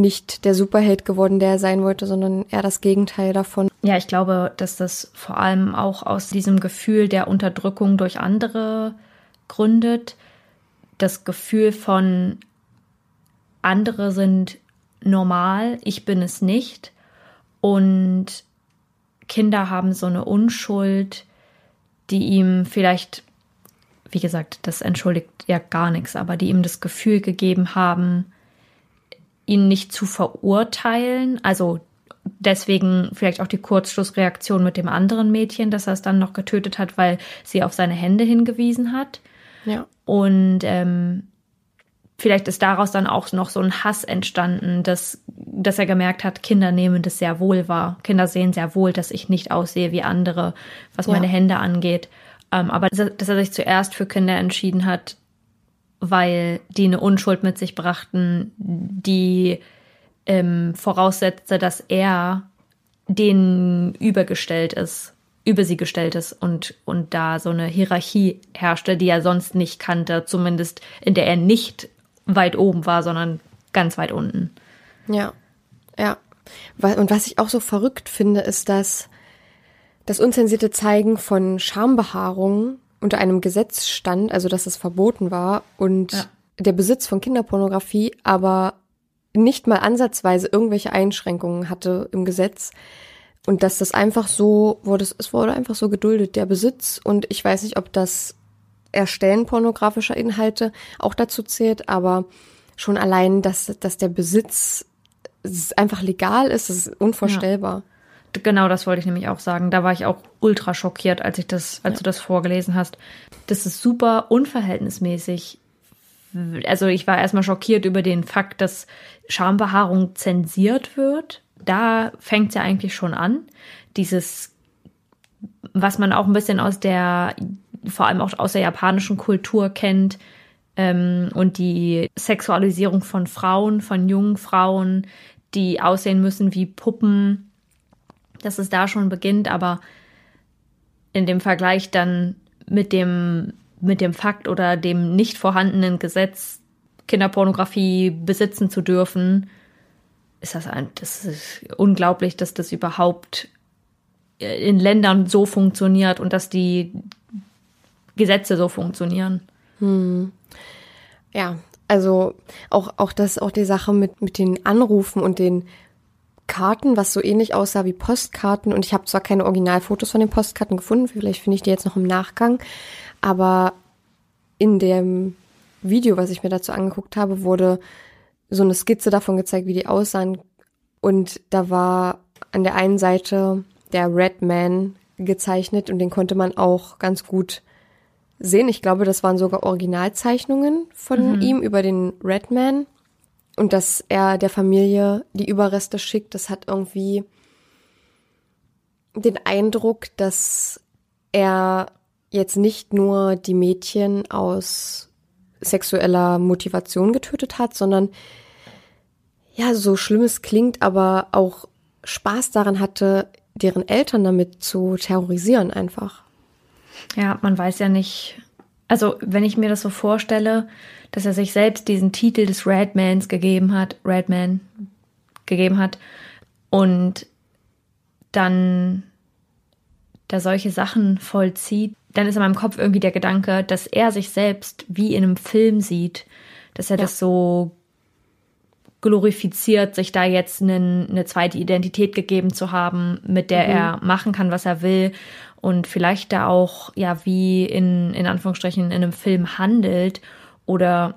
nicht 0.00 0.44
der 0.44 0.54
Superheld 0.54 1.04
geworden, 1.04 1.38
der 1.38 1.50
er 1.50 1.58
sein 1.58 1.82
wollte, 1.82 2.06
sondern 2.06 2.44
eher 2.50 2.62
das 2.62 2.80
Gegenteil 2.80 3.32
davon. 3.32 3.68
Ja, 3.82 3.96
ich 3.96 4.06
glaube, 4.06 4.52
dass 4.56 4.76
das 4.76 5.10
vor 5.14 5.38
allem 5.38 5.74
auch 5.74 6.02
aus 6.02 6.28
diesem 6.28 6.60
Gefühl 6.60 7.08
der 7.08 7.28
Unterdrückung 7.28 7.96
durch 7.96 8.18
andere 8.18 8.94
gründet. 9.48 10.16
Das 10.98 11.24
Gefühl 11.24 11.72
von 11.72 12.38
andere 13.62 14.12
sind 14.12 14.58
normal, 15.02 15.78
ich 15.82 16.04
bin 16.04 16.22
es 16.22 16.42
nicht. 16.42 16.92
Und 17.60 18.44
Kinder 19.28 19.70
haben 19.70 19.92
so 19.92 20.06
eine 20.06 20.24
Unschuld, 20.24 21.24
die 22.10 22.28
ihm 22.28 22.66
vielleicht 22.66 23.22
wie 24.10 24.20
gesagt, 24.20 24.58
das 24.62 24.80
entschuldigt 24.80 25.30
ja 25.46 25.58
gar 25.58 25.90
nichts, 25.90 26.16
aber 26.16 26.36
die 26.36 26.48
ihm 26.48 26.62
das 26.62 26.80
Gefühl 26.80 27.20
gegeben 27.20 27.74
haben, 27.74 28.32
ihn 29.50 29.68
nicht 29.68 29.92
zu 29.92 30.06
verurteilen. 30.06 31.40
Also 31.42 31.80
deswegen 32.38 33.10
vielleicht 33.12 33.40
auch 33.40 33.46
die 33.46 33.58
Kurzschlussreaktion 33.58 34.62
mit 34.62 34.76
dem 34.76 34.88
anderen 34.88 35.30
Mädchen, 35.32 35.70
dass 35.70 35.86
er 35.86 35.94
es 35.94 36.02
dann 36.02 36.18
noch 36.18 36.32
getötet 36.32 36.78
hat, 36.78 36.96
weil 36.96 37.18
sie 37.42 37.62
auf 37.62 37.72
seine 37.72 37.94
Hände 37.94 38.24
hingewiesen 38.24 38.92
hat. 38.92 39.20
Ja. 39.64 39.86
Und 40.04 40.60
ähm, 40.62 41.24
vielleicht 42.18 42.46
ist 42.46 42.62
daraus 42.62 42.92
dann 42.92 43.06
auch 43.06 43.32
noch 43.32 43.50
so 43.50 43.60
ein 43.60 43.82
Hass 43.84 44.04
entstanden, 44.04 44.82
dass, 44.82 45.22
dass 45.26 45.78
er 45.78 45.86
gemerkt 45.86 46.22
hat, 46.22 46.42
Kinder 46.42 46.70
nehmen 46.70 47.02
das 47.02 47.18
sehr 47.18 47.40
wohl 47.40 47.66
wahr. 47.66 47.98
Kinder 48.02 48.26
sehen 48.28 48.52
sehr 48.52 48.74
wohl, 48.74 48.92
dass 48.92 49.10
ich 49.10 49.28
nicht 49.28 49.50
aussehe 49.50 49.90
wie 49.90 50.02
andere, 50.02 50.54
was 50.94 51.06
Ja. 51.06 51.12
meine 51.12 51.26
Hände 51.26 51.56
angeht. 51.56 52.08
Ähm, 52.52 52.70
aber 52.70 52.88
dass 52.88 52.98
er, 52.98 53.10
dass 53.10 53.28
er 53.28 53.36
sich 53.36 53.52
zuerst 53.52 53.94
für 53.94 54.06
Kinder 54.06 54.36
entschieden 54.36 54.86
hat, 54.86 55.16
weil 56.00 56.60
die 56.68 56.84
eine 56.84 57.00
Unschuld 57.00 57.42
mit 57.42 57.58
sich 57.58 57.74
brachten, 57.74 58.52
die 58.56 59.60
ähm, 60.26 60.74
voraussetzte, 60.74 61.58
dass 61.58 61.80
er 61.80 62.44
denen 63.06 63.94
übergestellt 63.94 64.72
ist, 64.72 65.14
über 65.44 65.64
sie 65.64 65.76
gestellt 65.76 66.14
ist 66.14 66.32
und, 66.32 66.74
und 66.84 67.12
da 67.14 67.38
so 67.38 67.50
eine 67.50 67.66
Hierarchie 67.66 68.40
herrschte, 68.54 68.96
die 68.96 69.08
er 69.08 69.22
sonst 69.22 69.54
nicht 69.54 69.78
kannte, 69.78 70.24
zumindest 70.24 70.80
in 71.00 71.14
der 71.14 71.26
er 71.26 71.36
nicht 71.36 71.88
weit 72.26 72.56
oben 72.56 72.86
war, 72.86 73.02
sondern 73.02 73.40
ganz 73.72 73.98
weit 73.98 74.12
unten. 74.12 74.50
Ja, 75.08 75.32
ja. 75.98 76.16
Und 76.80 77.10
was 77.10 77.26
ich 77.26 77.38
auch 77.38 77.48
so 77.48 77.60
verrückt 77.60 78.08
finde, 78.08 78.40
ist, 78.40 78.68
dass 78.68 79.08
das 80.06 80.20
unzensierte 80.20 80.70
Zeigen 80.70 81.18
von 81.18 81.58
Schambehaarung 81.58 82.78
unter 83.00 83.18
einem 83.18 83.40
Gesetz 83.40 83.86
stand, 83.86 84.32
also 84.32 84.48
dass 84.48 84.66
es 84.66 84.76
verboten 84.76 85.30
war 85.30 85.62
und 85.78 86.12
Ja. 86.12 86.24
der 86.58 86.72
Besitz 86.72 87.06
von 87.06 87.20
Kinderpornografie 87.20 88.14
aber 88.22 88.74
nicht 89.34 89.66
mal 89.66 89.76
ansatzweise 89.76 90.48
irgendwelche 90.50 90.92
Einschränkungen 90.92 91.70
hatte 91.70 92.08
im 92.12 92.24
Gesetz 92.24 92.70
und 93.46 93.62
dass 93.62 93.78
das 93.78 93.92
einfach 93.92 94.28
so 94.28 94.80
wurde, 94.82 95.06
es 95.18 95.32
wurde 95.32 95.52
einfach 95.52 95.74
so 95.74 95.88
geduldet, 95.88 96.36
der 96.36 96.46
Besitz 96.46 97.00
und 97.02 97.26
ich 97.30 97.44
weiß 97.44 97.62
nicht, 97.62 97.78
ob 97.78 97.92
das 97.92 98.34
Erstellen 98.92 99.46
pornografischer 99.46 100.16
Inhalte 100.16 100.72
auch 100.98 101.14
dazu 101.14 101.42
zählt, 101.42 101.88
aber 101.88 102.24
schon 102.76 102.98
allein, 102.98 103.40
dass, 103.40 103.72
dass 103.78 103.96
der 103.98 104.08
Besitz 104.08 104.84
es 105.42 105.72
einfach 105.72 106.02
legal 106.02 106.48
ist, 106.48 106.68
das 106.68 106.76
ist 106.76 107.00
unvorstellbar. 107.00 107.82
Genau 108.32 108.68
das 108.68 108.86
wollte 108.86 109.00
ich 109.00 109.06
nämlich 109.06 109.28
auch 109.28 109.40
sagen. 109.40 109.70
Da 109.70 109.82
war 109.82 109.92
ich 109.92 110.06
auch 110.06 110.18
ultra 110.40 110.74
schockiert, 110.74 111.22
als 111.22 111.38
ich 111.38 111.46
das, 111.46 111.80
als 111.82 111.98
du 111.98 112.04
das 112.04 112.20
vorgelesen 112.20 112.74
hast. 112.74 112.96
Das 113.46 113.66
ist 113.66 113.82
super 113.82 114.30
unverhältnismäßig. 114.30 115.58
Also 116.66 116.86
ich 116.86 117.06
war 117.06 117.18
erstmal 117.18 117.42
schockiert 117.42 117.84
über 117.84 118.02
den 118.02 118.22
Fakt, 118.22 118.60
dass 118.60 118.86
Schambehaarung 119.28 120.14
zensiert 120.14 120.96
wird. 120.96 121.42
Da 121.64 122.12
fängt 122.20 122.50
es 122.50 122.54
ja 122.54 122.62
eigentlich 122.62 122.94
schon 122.94 123.14
an. 123.14 123.40
Dieses, 123.96 124.54
was 125.72 125.98
man 125.98 126.12
auch 126.12 126.26
ein 126.26 126.32
bisschen 126.32 126.60
aus 126.60 126.78
der, 126.78 127.34
vor 127.84 128.06
allem 128.06 128.20
auch 128.20 128.38
aus 128.38 128.52
der 128.52 128.62
japanischen 128.62 129.16
Kultur 129.16 129.70
kennt, 129.70 130.18
ähm, 130.76 131.28
und 131.34 131.58
die 131.58 132.10
Sexualisierung 132.18 133.02
von 133.02 133.26
Frauen, 133.26 133.80
von 133.80 134.08
jungen 134.08 134.36
Frauen, 134.36 135.06
die 135.54 135.80
aussehen 135.80 136.22
müssen 136.22 136.54
wie 136.54 136.66
Puppen, 136.66 137.49
dass 138.42 138.58
es 138.58 138.68
da 138.68 138.88
schon 138.88 139.08
beginnt, 139.08 139.50
aber 139.50 139.80
in 141.12 141.26
dem 141.26 141.40
Vergleich 141.40 141.90
dann 141.90 142.36
mit 142.68 142.92
dem, 142.92 143.54
mit 143.80 144.00
dem 144.00 144.14
Fakt 144.14 144.48
oder 144.48 144.76
dem 144.76 145.16
nicht 145.16 145.38
vorhandenen 145.38 145.98
Gesetz, 145.98 146.60
Kinderpornografie 147.08 148.10
besitzen 148.10 148.70
zu 148.70 148.82
dürfen, 148.82 149.50
ist 150.40 150.54
das 150.54 150.66
ein, 150.66 150.88
das 150.94 151.24
ist 151.24 151.64
unglaublich, 151.76 152.36
dass 152.36 152.54
das 152.54 152.72
überhaupt 152.72 153.48
in 154.38 154.78
Ländern 154.78 155.26
so 155.26 155.44
funktioniert 155.44 156.18
und 156.18 156.32
dass 156.32 156.48
die 156.48 156.92
Gesetze 158.16 158.56
so 158.56 158.68
funktionieren. 158.68 159.42
Ja, 161.32 161.58
also 161.88 162.34
auch, 162.70 162.94
auch 162.96 163.12
das, 163.12 163.38
auch 163.38 163.50
die 163.50 163.64
Sache 163.64 163.92
mit, 163.92 164.22
mit 164.22 164.38
den 164.38 164.64
Anrufen 164.64 165.22
und 165.22 165.38
den 165.38 165.66
Karten, 166.50 166.96
was 166.96 167.12
so 167.12 167.22
ähnlich 167.22 167.54
aussah 167.54 167.84
wie 167.84 167.92
Postkarten. 167.92 168.72
Und 168.72 168.84
ich 168.84 168.92
habe 168.92 169.04
zwar 169.04 169.20
keine 169.20 169.44
Originalfotos 169.44 170.10
von 170.10 170.20
den 170.20 170.28
Postkarten 170.28 170.76
gefunden, 170.76 171.06
vielleicht 171.06 171.42
finde 171.42 171.54
ich 171.54 171.62
die 171.62 171.70
jetzt 171.70 171.86
noch 171.86 171.94
im 171.94 172.02
Nachgang, 172.02 172.58
aber 173.20 173.74
in 174.58 174.80
dem 174.80 175.36
Video, 175.80 176.16
was 176.16 176.28
ich 176.28 176.42
mir 176.42 176.48
dazu 176.48 176.72
angeguckt 176.72 177.16
habe, 177.16 177.44
wurde 177.44 177.78
so 178.50 178.64
eine 178.64 178.74
Skizze 178.74 179.10
davon 179.10 179.36
gezeigt, 179.36 179.68
wie 179.68 179.74
die 179.74 179.86
aussahen. 179.86 180.38
Und 181.00 181.40
da 181.50 181.70
war 181.70 182.18
an 182.50 182.64
der 182.64 182.74
einen 182.74 182.98
Seite 182.98 183.64
der 183.92 184.14
Red 184.14 184.42
Man 184.42 184.96
gezeichnet 185.18 185.88
und 185.88 186.00
den 186.00 186.10
konnte 186.10 186.34
man 186.34 186.56
auch 186.56 186.98
ganz 186.98 187.24
gut 187.24 187.62
sehen. 188.40 188.68
Ich 188.68 188.82
glaube, 188.82 189.04
das 189.04 189.22
waren 189.22 189.38
sogar 189.38 189.62
Originalzeichnungen 189.62 190.88
von 190.94 191.40
ihm 191.40 191.62
über 191.62 191.82
den 191.82 192.12
Redman. 192.24 192.86
Und 193.60 193.74
dass 193.74 194.02
er 194.08 194.38
der 194.38 194.48
Familie 194.48 195.26
die 195.34 195.46
Überreste 195.46 195.98
schickt, 195.98 196.34
das 196.34 196.48
hat 196.48 196.64
irgendwie 196.66 197.24
den 199.14 199.38
Eindruck, 199.44 200.06
dass 200.16 200.80
er 201.30 201.92
jetzt 202.30 202.56
nicht 202.56 202.94
nur 202.94 203.36
die 203.36 203.52
Mädchen 203.52 204.30
aus 204.30 205.10
sexueller 205.60 206.38
Motivation 206.38 207.12
getötet 207.12 207.58
hat, 207.58 207.74
sondern 207.74 208.08
ja, 209.52 209.74
so 209.74 209.94
schlimm 209.94 210.22
es 210.22 210.40
klingt, 210.40 210.80
aber 210.80 211.26
auch 211.32 211.68
Spaß 212.02 212.52
daran 212.52 212.80
hatte, 212.80 213.28
deren 213.54 213.86
Eltern 213.86 214.24
damit 214.24 214.64
zu 214.64 214.96
terrorisieren 214.96 215.70
einfach. 215.70 216.22
Ja, 217.14 217.38
man 217.42 217.58
weiß 217.58 217.78
ja 217.80 217.90
nicht. 217.90 218.40
Also, 218.88 219.16
wenn 219.20 219.44
ich 219.44 219.58
mir 219.58 219.68
das 219.68 219.82
so 219.82 219.90
vorstelle, 219.90 220.66
dass 221.12 221.26
er 221.26 221.32
sich 221.32 221.52
selbst 221.52 221.88
diesen 221.88 222.12
Titel 222.12 222.46
des 222.46 222.66
Redmans 222.66 223.28
gegeben 223.28 223.72
hat, 223.76 223.96
Redman 224.04 224.60
gegeben 225.46 225.78
hat 225.78 225.98
und 226.70 227.26
dann 228.32 229.02
da 230.28 230.38
solche 230.38 230.70
Sachen 230.70 231.18
vollzieht, 231.18 231.94
dann 232.12 232.26
ist 232.26 232.36
in 232.36 232.42
meinem 232.42 232.54
Kopf 232.54 232.78
irgendwie 232.78 233.00
der 233.00 233.10
Gedanke, 233.10 233.64
dass 233.64 233.86
er 233.86 234.12
sich 234.12 234.30
selbst 234.30 234.84
wie 234.88 235.14
in 235.14 235.24
einem 235.24 235.36
Film 235.36 235.80
sieht, 235.80 236.26
dass 236.74 236.90
er 236.90 236.96
Ja. 236.96 237.02
das 237.02 237.18
so 237.18 237.72
glorifiziert, 239.00 239.94
sich 239.94 240.12
da 240.12 240.24
jetzt 240.24 240.60
einen, 240.62 241.08
eine 241.10 241.24
zweite 241.24 241.58
Identität 241.58 242.14
gegeben 242.14 242.52
zu 242.52 242.70
haben, 242.70 243.20
mit 243.26 243.50
der 243.50 243.66
er 243.66 243.98
machen 244.02 244.32
kann, 244.32 244.50
was 244.50 244.66
er 244.66 244.82
will 244.82 245.12
und 245.60 245.86
vielleicht 245.86 246.32
da 246.32 246.46
auch, 246.46 246.92
ja, 246.96 247.24
wie 247.24 247.64
in, 247.64 248.12
in 248.12 248.26
Anführungsstrichen 248.26 248.86
in 248.86 248.92
einem 248.92 249.12
Film 249.12 249.58
handelt 249.58 250.20
oder 250.66 251.14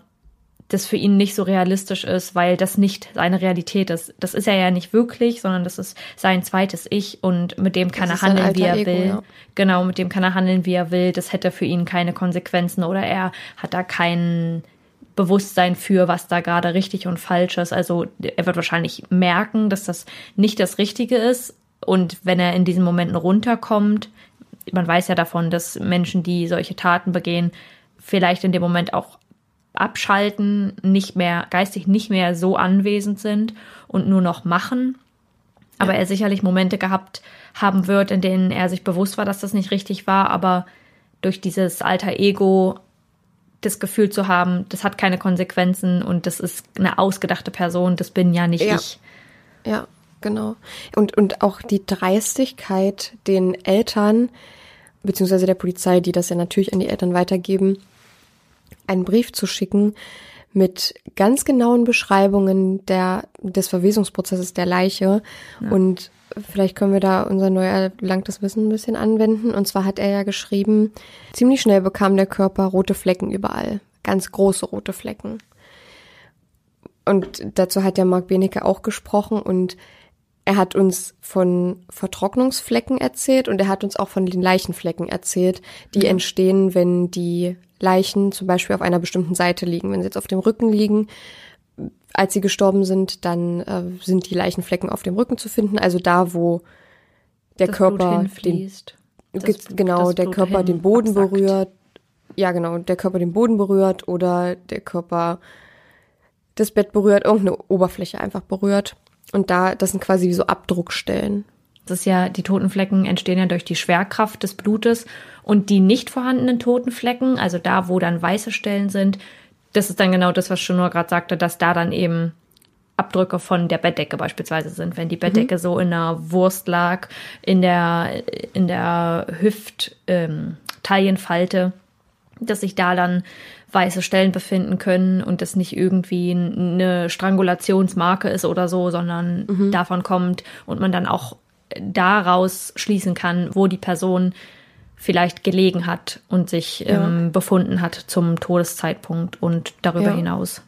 das 0.69 0.87
für 0.87 0.95
ihn 0.95 1.17
nicht 1.17 1.35
so 1.35 1.43
realistisch 1.43 2.03
ist, 2.03 2.33
weil 2.33 2.57
das 2.57 2.77
nicht 2.77 3.09
seine 3.13 3.41
Realität 3.41 3.89
ist. 3.89 4.13
Das 4.19 4.33
ist 4.33 4.47
er 4.47 4.55
ja 4.55 4.71
nicht 4.71 4.91
wirklich, 4.91 5.41
sondern 5.41 5.63
das 5.63 5.77
ist 5.77 5.95
sein 6.15 6.41
zweites 6.41 6.87
Ich 6.89 7.23
und 7.23 7.57
mit 7.59 7.75
dem 7.75 7.91
kann 7.91 8.09
Das 8.09 8.23
er 8.23 8.29
handeln, 8.29 8.55
wie 8.55 8.61
er 8.63 8.75
Ego, 8.75 8.85
will. 8.87 9.05
ja. 9.07 9.23
Genau, 9.55 9.83
mit 9.83 9.97
dem 9.99 10.09
kann 10.09 10.23
er 10.23 10.33
handeln, 10.33 10.65
wie 10.65 10.73
er 10.73 10.89
will. 10.89 11.11
Das 11.11 11.31
hätte 11.31 11.51
für 11.51 11.65
ihn 11.65 11.85
keine 11.85 12.13
Konsequenzen 12.13 12.83
oder 12.83 13.01
er 13.01 13.31
hat 13.57 13.73
da 13.73 13.83
kein 13.83 14.63
Bewusstsein 15.15 15.75
für, 15.75 16.07
was 16.07 16.27
da 16.27 16.39
gerade 16.41 16.73
richtig 16.73 17.05
und 17.05 17.19
falsch 17.19 17.57
ist. 17.59 17.71
Also 17.71 18.07
er 18.19 18.45
wird 18.45 18.55
wahrscheinlich 18.55 19.03
merken, 19.09 19.69
dass 19.69 19.83
das 19.83 20.07
nicht 20.35 20.59
das 20.59 20.79
Richtige 20.79 21.17
ist. 21.17 21.53
Und 21.85 22.17
wenn 22.23 22.39
er 22.39 22.53
in 22.55 22.65
diesen 22.65 22.83
Momenten 22.83 23.15
runterkommt, 23.15 24.09
man 24.71 24.87
weiß 24.87 25.09
ja 25.09 25.15
davon, 25.15 25.51
dass 25.51 25.79
Menschen, 25.79 26.23
die 26.23 26.47
solche 26.47 26.75
Taten 26.75 27.11
begehen, 27.11 27.51
vielleicht 27.99 28.43
in 28.43 28.51
dem 28.51 28.61
Moment 28.61 28.93
auch 28.93 29.19
abschalten, 29.83 30.73
nicht 30.81 31.15
mehr, 31.15 31.45
geistig 31.49 31.87
nicht 31.87 32.09
mehr 32.09 32.35
so 32.35 32.55
anwesend 32.55 33.19
sind 33.19 33.53
und 33.87 34.07
nur 34.07 34.21
noch 34.21 34.45
machen. 34.45 34.97
Aber 35.77 35.93
er 35.95 36.05
sicherlich 36.05 36.43
Momente 36.43 36.77
gehabt 36.77 37.21
haben 37.53 37.87
wird, 37.87 38.11
in 38.11 38.21
denen 38.21 38.51
er 38.51 38.69
sich 38.69 38.83
bewusst 38.83 39.17
war, 39.17 39.25
dass 39.25 39.41
das 39.41 39.53
nicht 39.53 39.71
richtig 39.71 40.07
war, 40.07 40.29
aber 40.29 40.65
durch 41.21 41.41
dieses 41.41 41.81
alter 41.81 42.19
Ego 42.19 42.79
das 43.61 43.79
Gefühl 43.79 44.09
zu 44.09 44.27
haben, 44.27 44.65
das 44.69 44.83
hat 44.83 44.97
keine 44.97 45.17
Konsequenzen 45.17 46.01
und 46.01 46.25
das 46.25 46.39
ist 46.39 46.65
eine 46.77 46.97
ausgedachte 46.97 47.51
Person, 47.51 47.95
das 47.95 48.11
bin 48.11 48.33
ja 48.33 48.47
nicht 48.47 48.65
Ja. 48.65 48.75
ich. 48.75 48.99
Ja, 49.65 49.87
genau. 50.21 50.55
Und, 50.95 51.17
und 51.17 51.41
auch 51.41 51.61
die 51.61 51.85
Dreistigkeit, 51.85 53.13
den 53.27 53.53
Eltern, 53.65 54.29
beziehungsweise 55.03 55.45
der 55.45 55.55
Polizei, 55.55 55.99
die 55.99 56.11
das 56.11 56.29
ja 56.29 56.35
natürlich 56.35 56.73
an 56.73 56.79
die 56.79 56.89
Eltern 56.89 57.13
weitergeben, 57.13 57.77
einen 58.87 59.05
Brief 59.05 59.33
zu 59.33 59.47
schicken 59.47 59.93
mit 60.51 60.93
ganz 61.15 61.45
genauen 61.45 61.83
Beschreibungen 61.83 62.85
der, 62.85 63.23
des 63.41 63.67
Verwesungsprozesses 63.67 64.53
der 64.53 64.65
Leiche 64.67 65.23
und 65.69 66.11
vielleicht 66.39 66.75
können 66.75 66.93
wir 66.93 66.99
da 66.99 67.23
unser 67.23 67.49
neu 67.49 67.65
erlangtes 67.65 68.41
Wissen 68.41 68.67
ein 68.67 68.69
bisschen 68.69 68.95
anwenden. 68.95 69.51
Und 69.51 69.67
zwar 69.67 69.85
hat 69.85 69.99
er 69.99 70.09
ja 70.09 70.23
geschrieben, 70.23 70.91
ziemlich 71.33 71.61
schnell 71.61 71.81
bekam 71.81 72.15
der 72.15 72.25
Körper 72.25 72.65
rote 72.65 72.93
Flecken 72.93 73.31
überall. 73.31 73.79
Ganz 74.03 74.31
große 74.31 74.65
rote 74.65 74.93
Flecken. 74.93 75.37
Und 77.05 77.43
dazu 77.55 77.83
hat 77.83 77.97
ja 77.97 78.05
Mark 78.05 78.27
Benecke 78.27 78.63
auch 78.63 78.81
gesprochen 78.81 79.41
und 79.41 79.77
er 80.45 80.57
hat 80.57 80.75
uns 80.75 81.15
von 81.21 81.85
Vertrocknungsflecken 81.89 82.97
erzählt 82.97 83.47
und 83.47 83.59
er 83.59 83.67
hat 83.67 83.83
uns 83.83 83.95
auch 83.95 84.09
von 84.09 84.25
den 84.25 84.41
Leichenflecken 84.41 85.07
erzählt, 85.07 85.61
die 85.93 86.01
ja. 86.01 86.09
entstehen, 86.09 86.73
wenn 86.73 87.11
die 87.11 87.55
Leichen 87.83 88.31
zum 88.31 88.47
Beispiel 88.47 88.75
auf 88.75 88.81
einer 88.81 88.99
bestimmten 88.99 89.35
Seite 89.35 89.65
liegen. 89.65 89.91
Wenn 89.91 90.01
sie 90.01 90.07
jetzt 90.07 90.17
auf 90.17 90.27
dem 90.27 90.39
Rücken 90.39 90.71
liegen, 90.71 91.07
als 92.13 92.33
sie 92.33 92.41
gestorben 92.41 92.85
sind, 92.85 93.25
dann 93.25 93.61
äh, 93.61 93.83
sind 94.01 94.29
die 94.29 94.35
Leichenflecken 94.35 94.89
auf 94.89 95.03
dem 95.03 95.15
Rücken 95.15 95.37
zu 95.37 95.49
finden, 95.49 95.77
also 95.77 95.99
da, 95.99 96.33
wo 96.33 96.61
der 97.59 97.67
das 97.67 97.75
Körper 97.75 98.25
den, 98.43 98.71
das, 99.33 99.65
genau 99.75 100.11
der 100.11 100.23
Blut 100.23 100.35
Körper 100.35 100.63
den 100.63 100.81
Boden 100.81 101.09
absackt. 101.09 101.31
berührt. 101.31 101.69
Ja, 102.35 102.51
genau, 102.51 102.77
der 102.79 102.95
Körper 102.95 103.19
den 103.19 103.33
Boden 103.33 103.57
berührt 103.57 104.07
oder 104.07 104.55
der 104.55 104.81
Körper 104.81 105.39
das 106.55 106.71
Bett 106.71 106.91
berührt, 106.91 107.25
irgendeine 107.25 107.57
Oberfläche 107.67 108.19
einfach 108.19 108.41
berührt. 108.41 108.95
Und 109.33 109.49
da, 109.49 109.75
das 109.75 109.91
sind 109.91 110.01
quasi 110.01 110.27
wie 110.27 110.33
so 110.33 110.45
Abdruckstellen. 110.45 111.45
Das 111.85 111.99
ist 111.99 112.05
ja, 112.05 112.29
die 112.29 112.43
toten 112.43 112.69
Flecken 112.69 113.05
entstehen 113.05 113.39
ja 113.39 113.45
durch 113.45 113.65
die 113.65 113.75
Schwerkraft 113.75 114.43
des 114.43 114.53
Blutes 114.53 115.05
und 115.43 115.69
die 115.69 115.79
nicht 115.79 116.09
vorhandenen 116.09 116.59
toten 116.59 116.91
Flecken, 116.91 117.37
also 117.37 117.57
da, 117.57 117.87
wo 117.87 117.99
dann 117.99 118.21
weiße 118.21 118.51
Stellen 118.51 118.89
sind, 118.89 119.19
das 119.73 119.89
ist 119.89 119.99
dann 119.99 120.11
genau 120.11 120.31
das, 120.31 120.49
was 120.49 120.59
Schunur 120.59 120.89
gerade 120.89 121.09
sagte, 121.09 121.37
dass 121.37 121.57
da 121.57 121.73
dann 121.73 121.91
eben 121.91 122.33
Abdrücke 122.95 123.39
von 123.39 123.67
der 123.67 123.79
Bettdecke 123.79 124.17
beispielsweise 124.17 124.69
sind. 124.69 124.97
Wenn 124.97 125.09
die 125.09 125.17
Bettdecke 125.17 125.55
mhm. 125.55 125.59
so 125.59 125.79
in 125.79 125.91
einer 125.91 126.31
Wurst 126.31 126.67
lag, 126.67 127.07
in 127.41 127.63
der, 127.63 128.21
in 128.53 128.67
der 128.67 129.25
Hüft-Taillenfalte, 129.39 131.57
ähm, 131.57 131.73
dass 132.39 132.61
sich 132.61 132.75
da 132.75 132.95
dann 132.95 133.23
weiße 133.71 134.03
Stellen 134.03 134.31
befinden 134.31 134.77
können 134.77 135.23
und 135.23 135.41
das 135.41 135.55
nicht 135.55 135.75
irgendwie 135.75 136.29
eine 136.31 137.09
Strangulationsmarke 137.09 138.29
ist 138.29 138.45
oder 138.45 138.67
so, 138.67 138.91
sondern 138.91 139.47
mhm. 139.47 139.71
davon 139.71 140.03
kommt 140.03 140.43
und 140.67 140.79
man 140.79 140.91
dann 140.91 141.07
auch 141.07 141.37
daraus 141.79 142.73
schließen 142.75 143.15
kann, 143.15 143.49
wo 143.53 143.65
die 143.65 143.77
Person 143.77 144.35
vielleicht 144.95 145.43
gelegen 145.43 145.85
hat 145.85 146.21
und 146.29 146.49
sich 146.49 146.79
ja. 146.79 147.05
ähm, 147.05 147.31
befunden 147.31 147.81
hat 147.81 147.95
zum 147.95 148.39
Todeszeitpunkt 148.39 149.41
und 149.41 149.73
darüber 149.81 150.11
ja. 150.11 150.15
hinaus. 150.15 150.61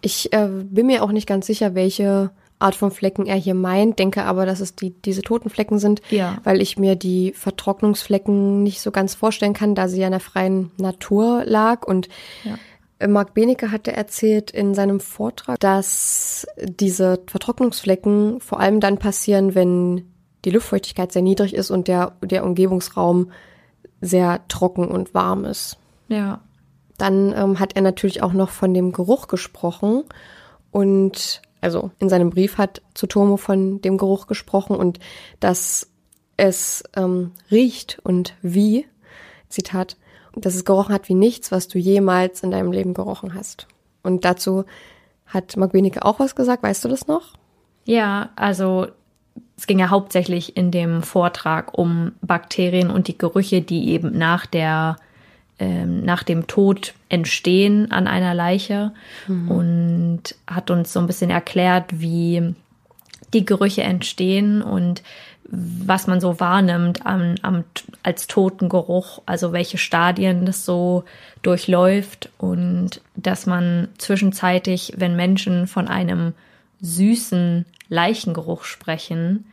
Ich 0.00 0.32
äh, 0.32 0.48
bin 0.48 0.86
mir 0.86 1.02
auch 1.02 1.12
nicht 1.12 1.26
ganz 1.26 1.46
sicher, 1.46 1.74
welche 1.74 2.30
Art 2.58 2.74
von 2.74 2.90
Flecken 2.90 3.26
er 3.26 3.36
hier 3.36 3.54
meint, 3.54 3.98
denke 3.98 4.24
aber, 4.24 4.44
dass 4.44 4.60
es 4.60 4.74
die, 4.74 4.90
diese 4.90 5.22
toten 5.22 5.50
Flecken 5.50 5.78
sind, 5.78 6.02
ja. 6.10 6.38
weil 6.44 6.60
ich 6.60 6.76
mir 6.76 6.96
die 6.96 7.32
Vertrocknungsflecken 7.32 8.62
nicht 8.62 8.80
so 8.80 8.90
ganz 8.90 9.14
vorstellen 9.14 9.52
kann, 9.52 9.74
da 9.74 9.88
sie 9.88 10.00
ja 10.00 10.06
in 10.06 10.12
der 10.12 10.20
freien 10.20 10.72
Natur 10.76 11.44
lag. 11.44 11.86
Und 11.86 12.08
ja. 12.44 13.06
Marc 13.06 13.34
Benecke 13.34 13.70
hatte 13.70 13.92
erzählt 13.92 14.50
in 14.50 14.74
seinem 14.74 14.98
Vortrag, 14.98 15.60
dass 15.60 16.46
diese 16.60 17.20
Vertrocknungsflecken 17.28 18.40
vor 18.40 18.58
allem 18.58 18.80
dann 18.80 18.98
passieren, 18.98 19.54
wenn 19.54 20.04
die 20.48 20.54
Luftfeuchtigkeit 20.54 21.12
sehr 21.12 21.20
niedrig 21.20 21.54
ist 21.54 21.70
und 21.70 21.88
der, 21.88 22.12
der 22.22 22.42
Umgebungsraum 22.42 23.32
sehr 24.00 24.40
trocken 24.48 24.88
und 24.88 25.12
warm 25.12 25.44
ist. 25.44 25.76
Ja. 26.08 26.40
Dann 26.96 27.34
ähm, 27.36 27.60
hat 27.60 27.76
er 27.76 27.82
natürlich 27.82 28.22
auch 28.22 28.32
noch 28.32 28.48
von 28.48 28.72
dem 28.72 28.92
Geruch 28.92 29.28
gesprochen 29.28 30.04
und 30.70 31.42
also 31.60 31.90
in 31.98 32.08
seinem 32.08 32.30
Brief 32.30 32.56
hat 32.56 32.80
Tsutomo 32.94 33.36
von 33.36 33.82
dem 33.82 33.98
Geruch 33.98 34.26
gesprochen 34.26 34.74
und 34.74 35.00
dass 35.38 35.90
es 36.38 36.82
ähm, 36.96 37.32
riecht 37.50 37.98
und 38.02 38.34
wie, 38.40 38.86
Zitat, 39.50 39.98
dass 40.34 40.54
es 40.54 40.64
gerochen 40.64 40.94
hat 40.94 41.10
wie 41.10 41.14
nichts, 41.14 41.52
was 41.52 41.68
du 41.68 41.78
jemals 41.78 42.42
in 42.42 42.52
deinem 42.52 42.72
Leben 42.72 42.94
gerochen 42.94 43.34
hast. 43.34 43.66
Und 44.02 44.24
dazu 44.24 44.64
hat 45.26 45.58
Mark 45.58 45.72
Benecke 45.72 46.06
auch 46.06 46.20
was 46.20 46.34
gesagt, 46.34 46.62
weißt 46.62 46.86
du 46.86 46.88
das 46.88 47.06
noch? 47.06 47.34
Ja, 47.84 48.30
also 48.36 48.86
es 49.58 49.66
ging 49.66 49.80
ja 49.80 49.90
hauptsächlich 49.90 50.56
in 50.56 50.70
dem 50.70 51.02
Vortrag 51.02 51.76
um 51.76 52.12
Bakterien 52.22 52.90
und 52.90 53.08
die 53.08 53.18
Gerüche, 53.18 53.60
die 53.60 53.88
eben 53.88 54.16
nach 54.16 54.46
der 54.46 54.96
ähm, 55.58 56.04
nach 56.04 56.22
dem 56.22 56.46
Tod 56.46 56.94
entstehen 57.08 57.90
an 57.90 58.06
einer 58.06 58.32
Leiche 58.34 58.92
mhm. 59.26 59.50
und 59.50 60.22
hat 60.46 60.70
uns 60.70 60.92
so 60.92 61.00
ein 61.00 61.08
bisschen 61.08 61.30
erklärt, 61.30 61.86
wie 61.90 62.54
die 63.34 63.44
Gerüche 63.44 63.82
entstehen 63.82 64.62
und 64.62 65.02
was 65.50 66.06
man 66.06 66.20
so 66.20 66.38
wahrnimmt 66.38 67.04
am, 67.06 67.34
am, 67.42 67.64
als 68.04 68.28
Totengeruch, 68.28 69.22
also 69.26 69.52
welche 69.52 69.78
Stadien 69.78 70.46
das 70.46 70.64
so 70.64 71.04
durchläuft 71.42 72.30
und 72.38 73.00
dass 73.16 73.46
man 73.46 73.88
zwischenzeitlich, 73.98 74.92
wenn 74.98 75.16
Menschen 75.16 75.66
von 75.66 75.88
einem 75.88 76.34
süßen 76.80 77.64
Leichengeruch 77.88 78.64
sprechen, 78.64 79.44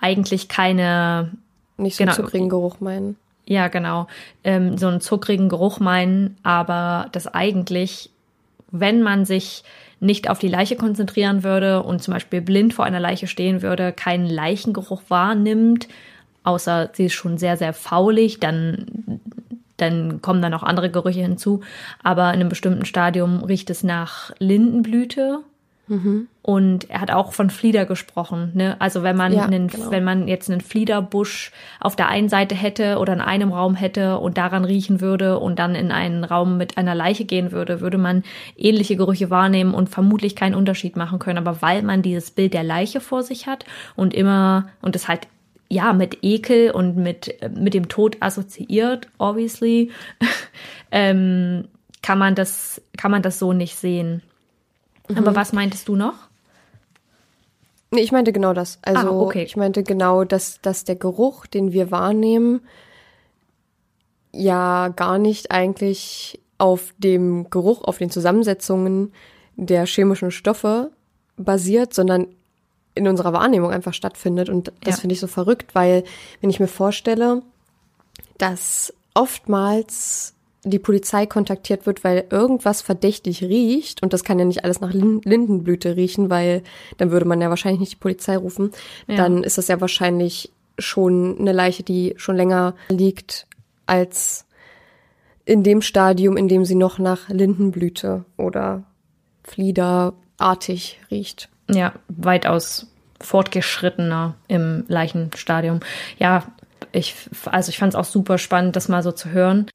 eigentlich 0.00 0.48
keine 0.48 1.32
nicht 1.76 1.96
so 1.96 2.04
genau, 2.04 2.14
zuckrigen 2.14 2.48
Geruch 2.48 2.80
meinen. 2.80 3.16
Ja, 3.46 3.68
genau. 3.68 4.06
Ähm, 4.44 4.78
so 4.78 4.86
einen 4.86 5.00
zuckrigen 5.00 5.48
Geruch 5.48 5.80
meinen, 5.80 6.36
aber 6.42 7.08
das 7.12 7.26
eigentlich, 7.26 8.10
wenn 8.70 9.02
man 9.02 9.24
sich 9.24 9.64
nicht 9.98 10.30
auf 10.30 10.38
die 10.38 10.48
Leiche 10.48 10.76
konzentrieren 10.76 11.42
würde 11.42 11.82
und 11.82 12.02
zum 12.02 12.14
Beispiel 12.14 12.40
blind 12.40 12.72
vor 12.74 12.84
einer 12.84 13.00
Leiche 13.00 13.26
stehen 13.26 13.60
würde, 13.62 13.92
keinen 13.92 14.26
Leichengeruch 14.26 15.02
wahrnimmt, 15.08 15.88
außer 16.44 16.90
sie 16.92 17.06
ist 17.06 17.14
schon 17.14 17.38
sehr, 17.38 17.56
sehr 17.56 17.72
faulig, 17.74 18.40
dann, 18.40 19.20
dann 19.76 20.22
kommen 20.22 20.40
da 20.40 20.48
noch 20.48 20.62
andere 20.62 20.90
Gerüche 20.90 21.20
hinzu. 21.20 21.60
Aber 22.02 22.28
in 22.28 22.40
einem 22.40 22.48
bestimmten 22.48 22.86
Stadium 22.86 23.44
riecht 23.44 23.68
es 23.68 23.82
nach 23.82 24.32
Lindenblüte 24.38 25.40
Mhm. 25.90 26.28
Und 26.42 26.88
er 26.88 27.00
hat 27.00 27.10
auch 27.10 27.32
von 27.32 27.50
Flieder 27.50 27.84
gesprochen. 27.84 28.52
Ne? 28.54 28.76
Also 28.78 29.02
wenn 29.02 29.16
man, 29.16 29.32
ja, 29.32 29.44
einen, 29.44 29.66
genau. 29.66 29.90
wenn 29.90 30.04
man 30.04 30.28
jetzt 30.28 30.48
einen 30.48 30.60
Fliederbusch 30.60 31.50
auf 31.80 31.96
der 31.96 32.08
einen 32.08 32.28
Seite 32.28 32.54
hätte 32.54 32.98
oder 32.98 33.12
in 33.12 33.20
einem 33.20 33.52
Raum 33.52 33.74
hätte 33.74 34.18
und 34.18 34.38
daran 34.38 34.64
riechen 34.64 35.00
würde 35.00 35.40
und 35.40 35.58
dann 35.58 35.74
in 35.74 35.90
einen 35.90 36.22
Raum 36.22 36.58
mit 36.58 36.78
einer 36.78 36.94
Leiche 36.94 37.24
gehen 37.24 37.50
würde, 37.50 37.80
würde 37.80 37.98
man 37.98 38.22
ähnliche 38.56 38.94
Gerüche 38.94 39.30
wahrnehmen 39.30 39.74
und 39.74 39.88
vermutlich 39.88 40.36
keinen 40.36 40.54
Unterschied 40.54 40.96
machen 40.96 41.18
können. 41.18 41.38
Aber 41.38 41.60
weil 41.60 41.82
man 41.82 42.02
dieses 42.02 42.30
Bild 42.30 42.54
der 42.54 42.62
Leiche 42.62 43.00
vor 43.00 43.24
sich 43.24 43.48
hat 43.48 43.64
und 43.96 44.14
immer 44.14 44.68
und 44.82 44.94
es 44.94 45.08
halt 45.08 45.26
ja 45.68 45.92
mit 45.92 46.18
Ekel 46.22 46.70
und 46.70 46.96
mit 46.96 47.34
mit 47.56 47.74
dem 47.74 47.88
Tod 47.88 48.16
assoziiert, 48.20 49.08
obviously, 49.18 49.90
ähm, 50.92 51.64
kann 52.00 52.18
man 52.18 52.36
das 52.36 52.80
kann 52.96 53.10
man 53.10 53.22
das 53.22 53.40
so 53.40 53.52
nicht 53.52 53.74
sehen. 53.74 54.22
Mhm. 55.10 55.18
Aber 55.18 55.34
was 55.34 55.52
meintest 55.52 55.88
du 55.88 55.96
noch? 55.96 56.14
Nee, 57.90 58.00
ich 58.00 58.12
meinte 58.12 58.32
genau 58.32 58.52
das. 58.52 58.78
Also 58.82 59.08
ah, 59.08 59.20
okay. 59.20 59.42
ich 59.42 59.56
meinte 59.56 59.82
genau, 59.82 60.24
dass, 60.24 60.60
dass 60.60 60.84
der 60.84 60.96
Geruch, 60.96 61.46
den 61.46 61.72
wir 61.72 61.90
wahrnehmen, 61.90 62.60
ja 64.32 64.88
gar 64.88 65.18
nicht 65.18 65.50
eigentlich 65.50 66.40
auf 66.58 66.94
dem 66.98 67.50
Geruch, 67.50 67.82
auf 67.82 67.98
den 67.98 68.10
Zusammensetzungen 68.10 69.12
der 69.56 69.86
chemischen 69.86 70.30
Stoffe 70.30 70.92
basiert, 71.36 71.92
sondern 71.94 72.28
in 72.94 73.08
unserer 73.08 73.32
Wahrnehmung 73.32 73.72
einfach 73.72 73.94
stattfindet. 73.94 74.48
Und 74.48 74.72
das 74.82 74.96
ja. 74.96 75.00
finde 75.00 75.14
ich 75.14 75.20
so 75.20 75.26
verrückt, 75.26 75.74
weil 75.74 76.04
wenn 76.40 76.50
ich 76.50 76.60
mir 76.60 76.68
vorstelle, 76.68 77.42
dass 78.38 78.92
oftmals 79.14 80.34
die 80.64 80.78
Polizei 80.78 81.26
kontaktiert 81.26 81.86
wird, 81.86 82.04
weil 82.04 82.26
irgendwas 82.30 82.82
verdächtig 82.82 83.42
riecht, 83.42 84.02
und 84.02 84.12
das 84.12 84.24
kann 84.24 84.38
ja 84.38 84.44
nicht 84.44 84.64
alles 84.64 84.80
nach 84.80 84.92
Lindenblüte 84.92 85.96
riechen, 85.96 86.28
weil 86.28 86.62
dann 86.98 87.10
würde 87.10 87.26
man 87.26 87.40
ja 87.40 87.48
wahrscheinlich 87.48 87.80
nicht 87.80 87.92
die 87.92 87.96
Polizei 87.96 88.36
rufen, 88.36 88.70
ja. 89.06 89.16
dann 89.16 89.42
ist 89.42 89.58
das 89.58 89.68
ja 89.68 89.80
wahrscheinlich 89.80 90.52
schon 90.78 91.38
eine 91.38 91.52
Leiche, 91.52 91.82
die 91.82 92.14
schon 92.16 92.36
länger 92.36 92.74
liegt 92.88 93.46
als 93.86 94.46
in 95.44 95.62
dem 95.62 95.82
Stadium, 95.82 96.36
in 96.36 96.48
dem 96.48 96.64
sie 96.64 96.74
noch 96.74 96.98
nach 96.98 97.28
Lindenblüte 97.28 98.24
oder 98.36 98.84
Fliederartig 99.44 101.00
riecht. 101.10 101.48
Ja, 101.68 101.94
weitaus 102.08 102.86
fortgeschrittener 103.20 104.36
im 104.48 104.84
Leichenstadium. 104.88 105.80
Ja, 106.18 106.44
ich, 106.92 107.14
also 107.46 107.70
ich 107.70 107.78
fand 107.78 107.94
es 107.94 107.98
auch 107.98 108.04
super 108.04 108.38
spannend, 108.38 108.76
das 108.76 108.88
mal 108.88 109.02
so 109.02 109.12
zu 109.12 109.30
hören. 109.30 109.66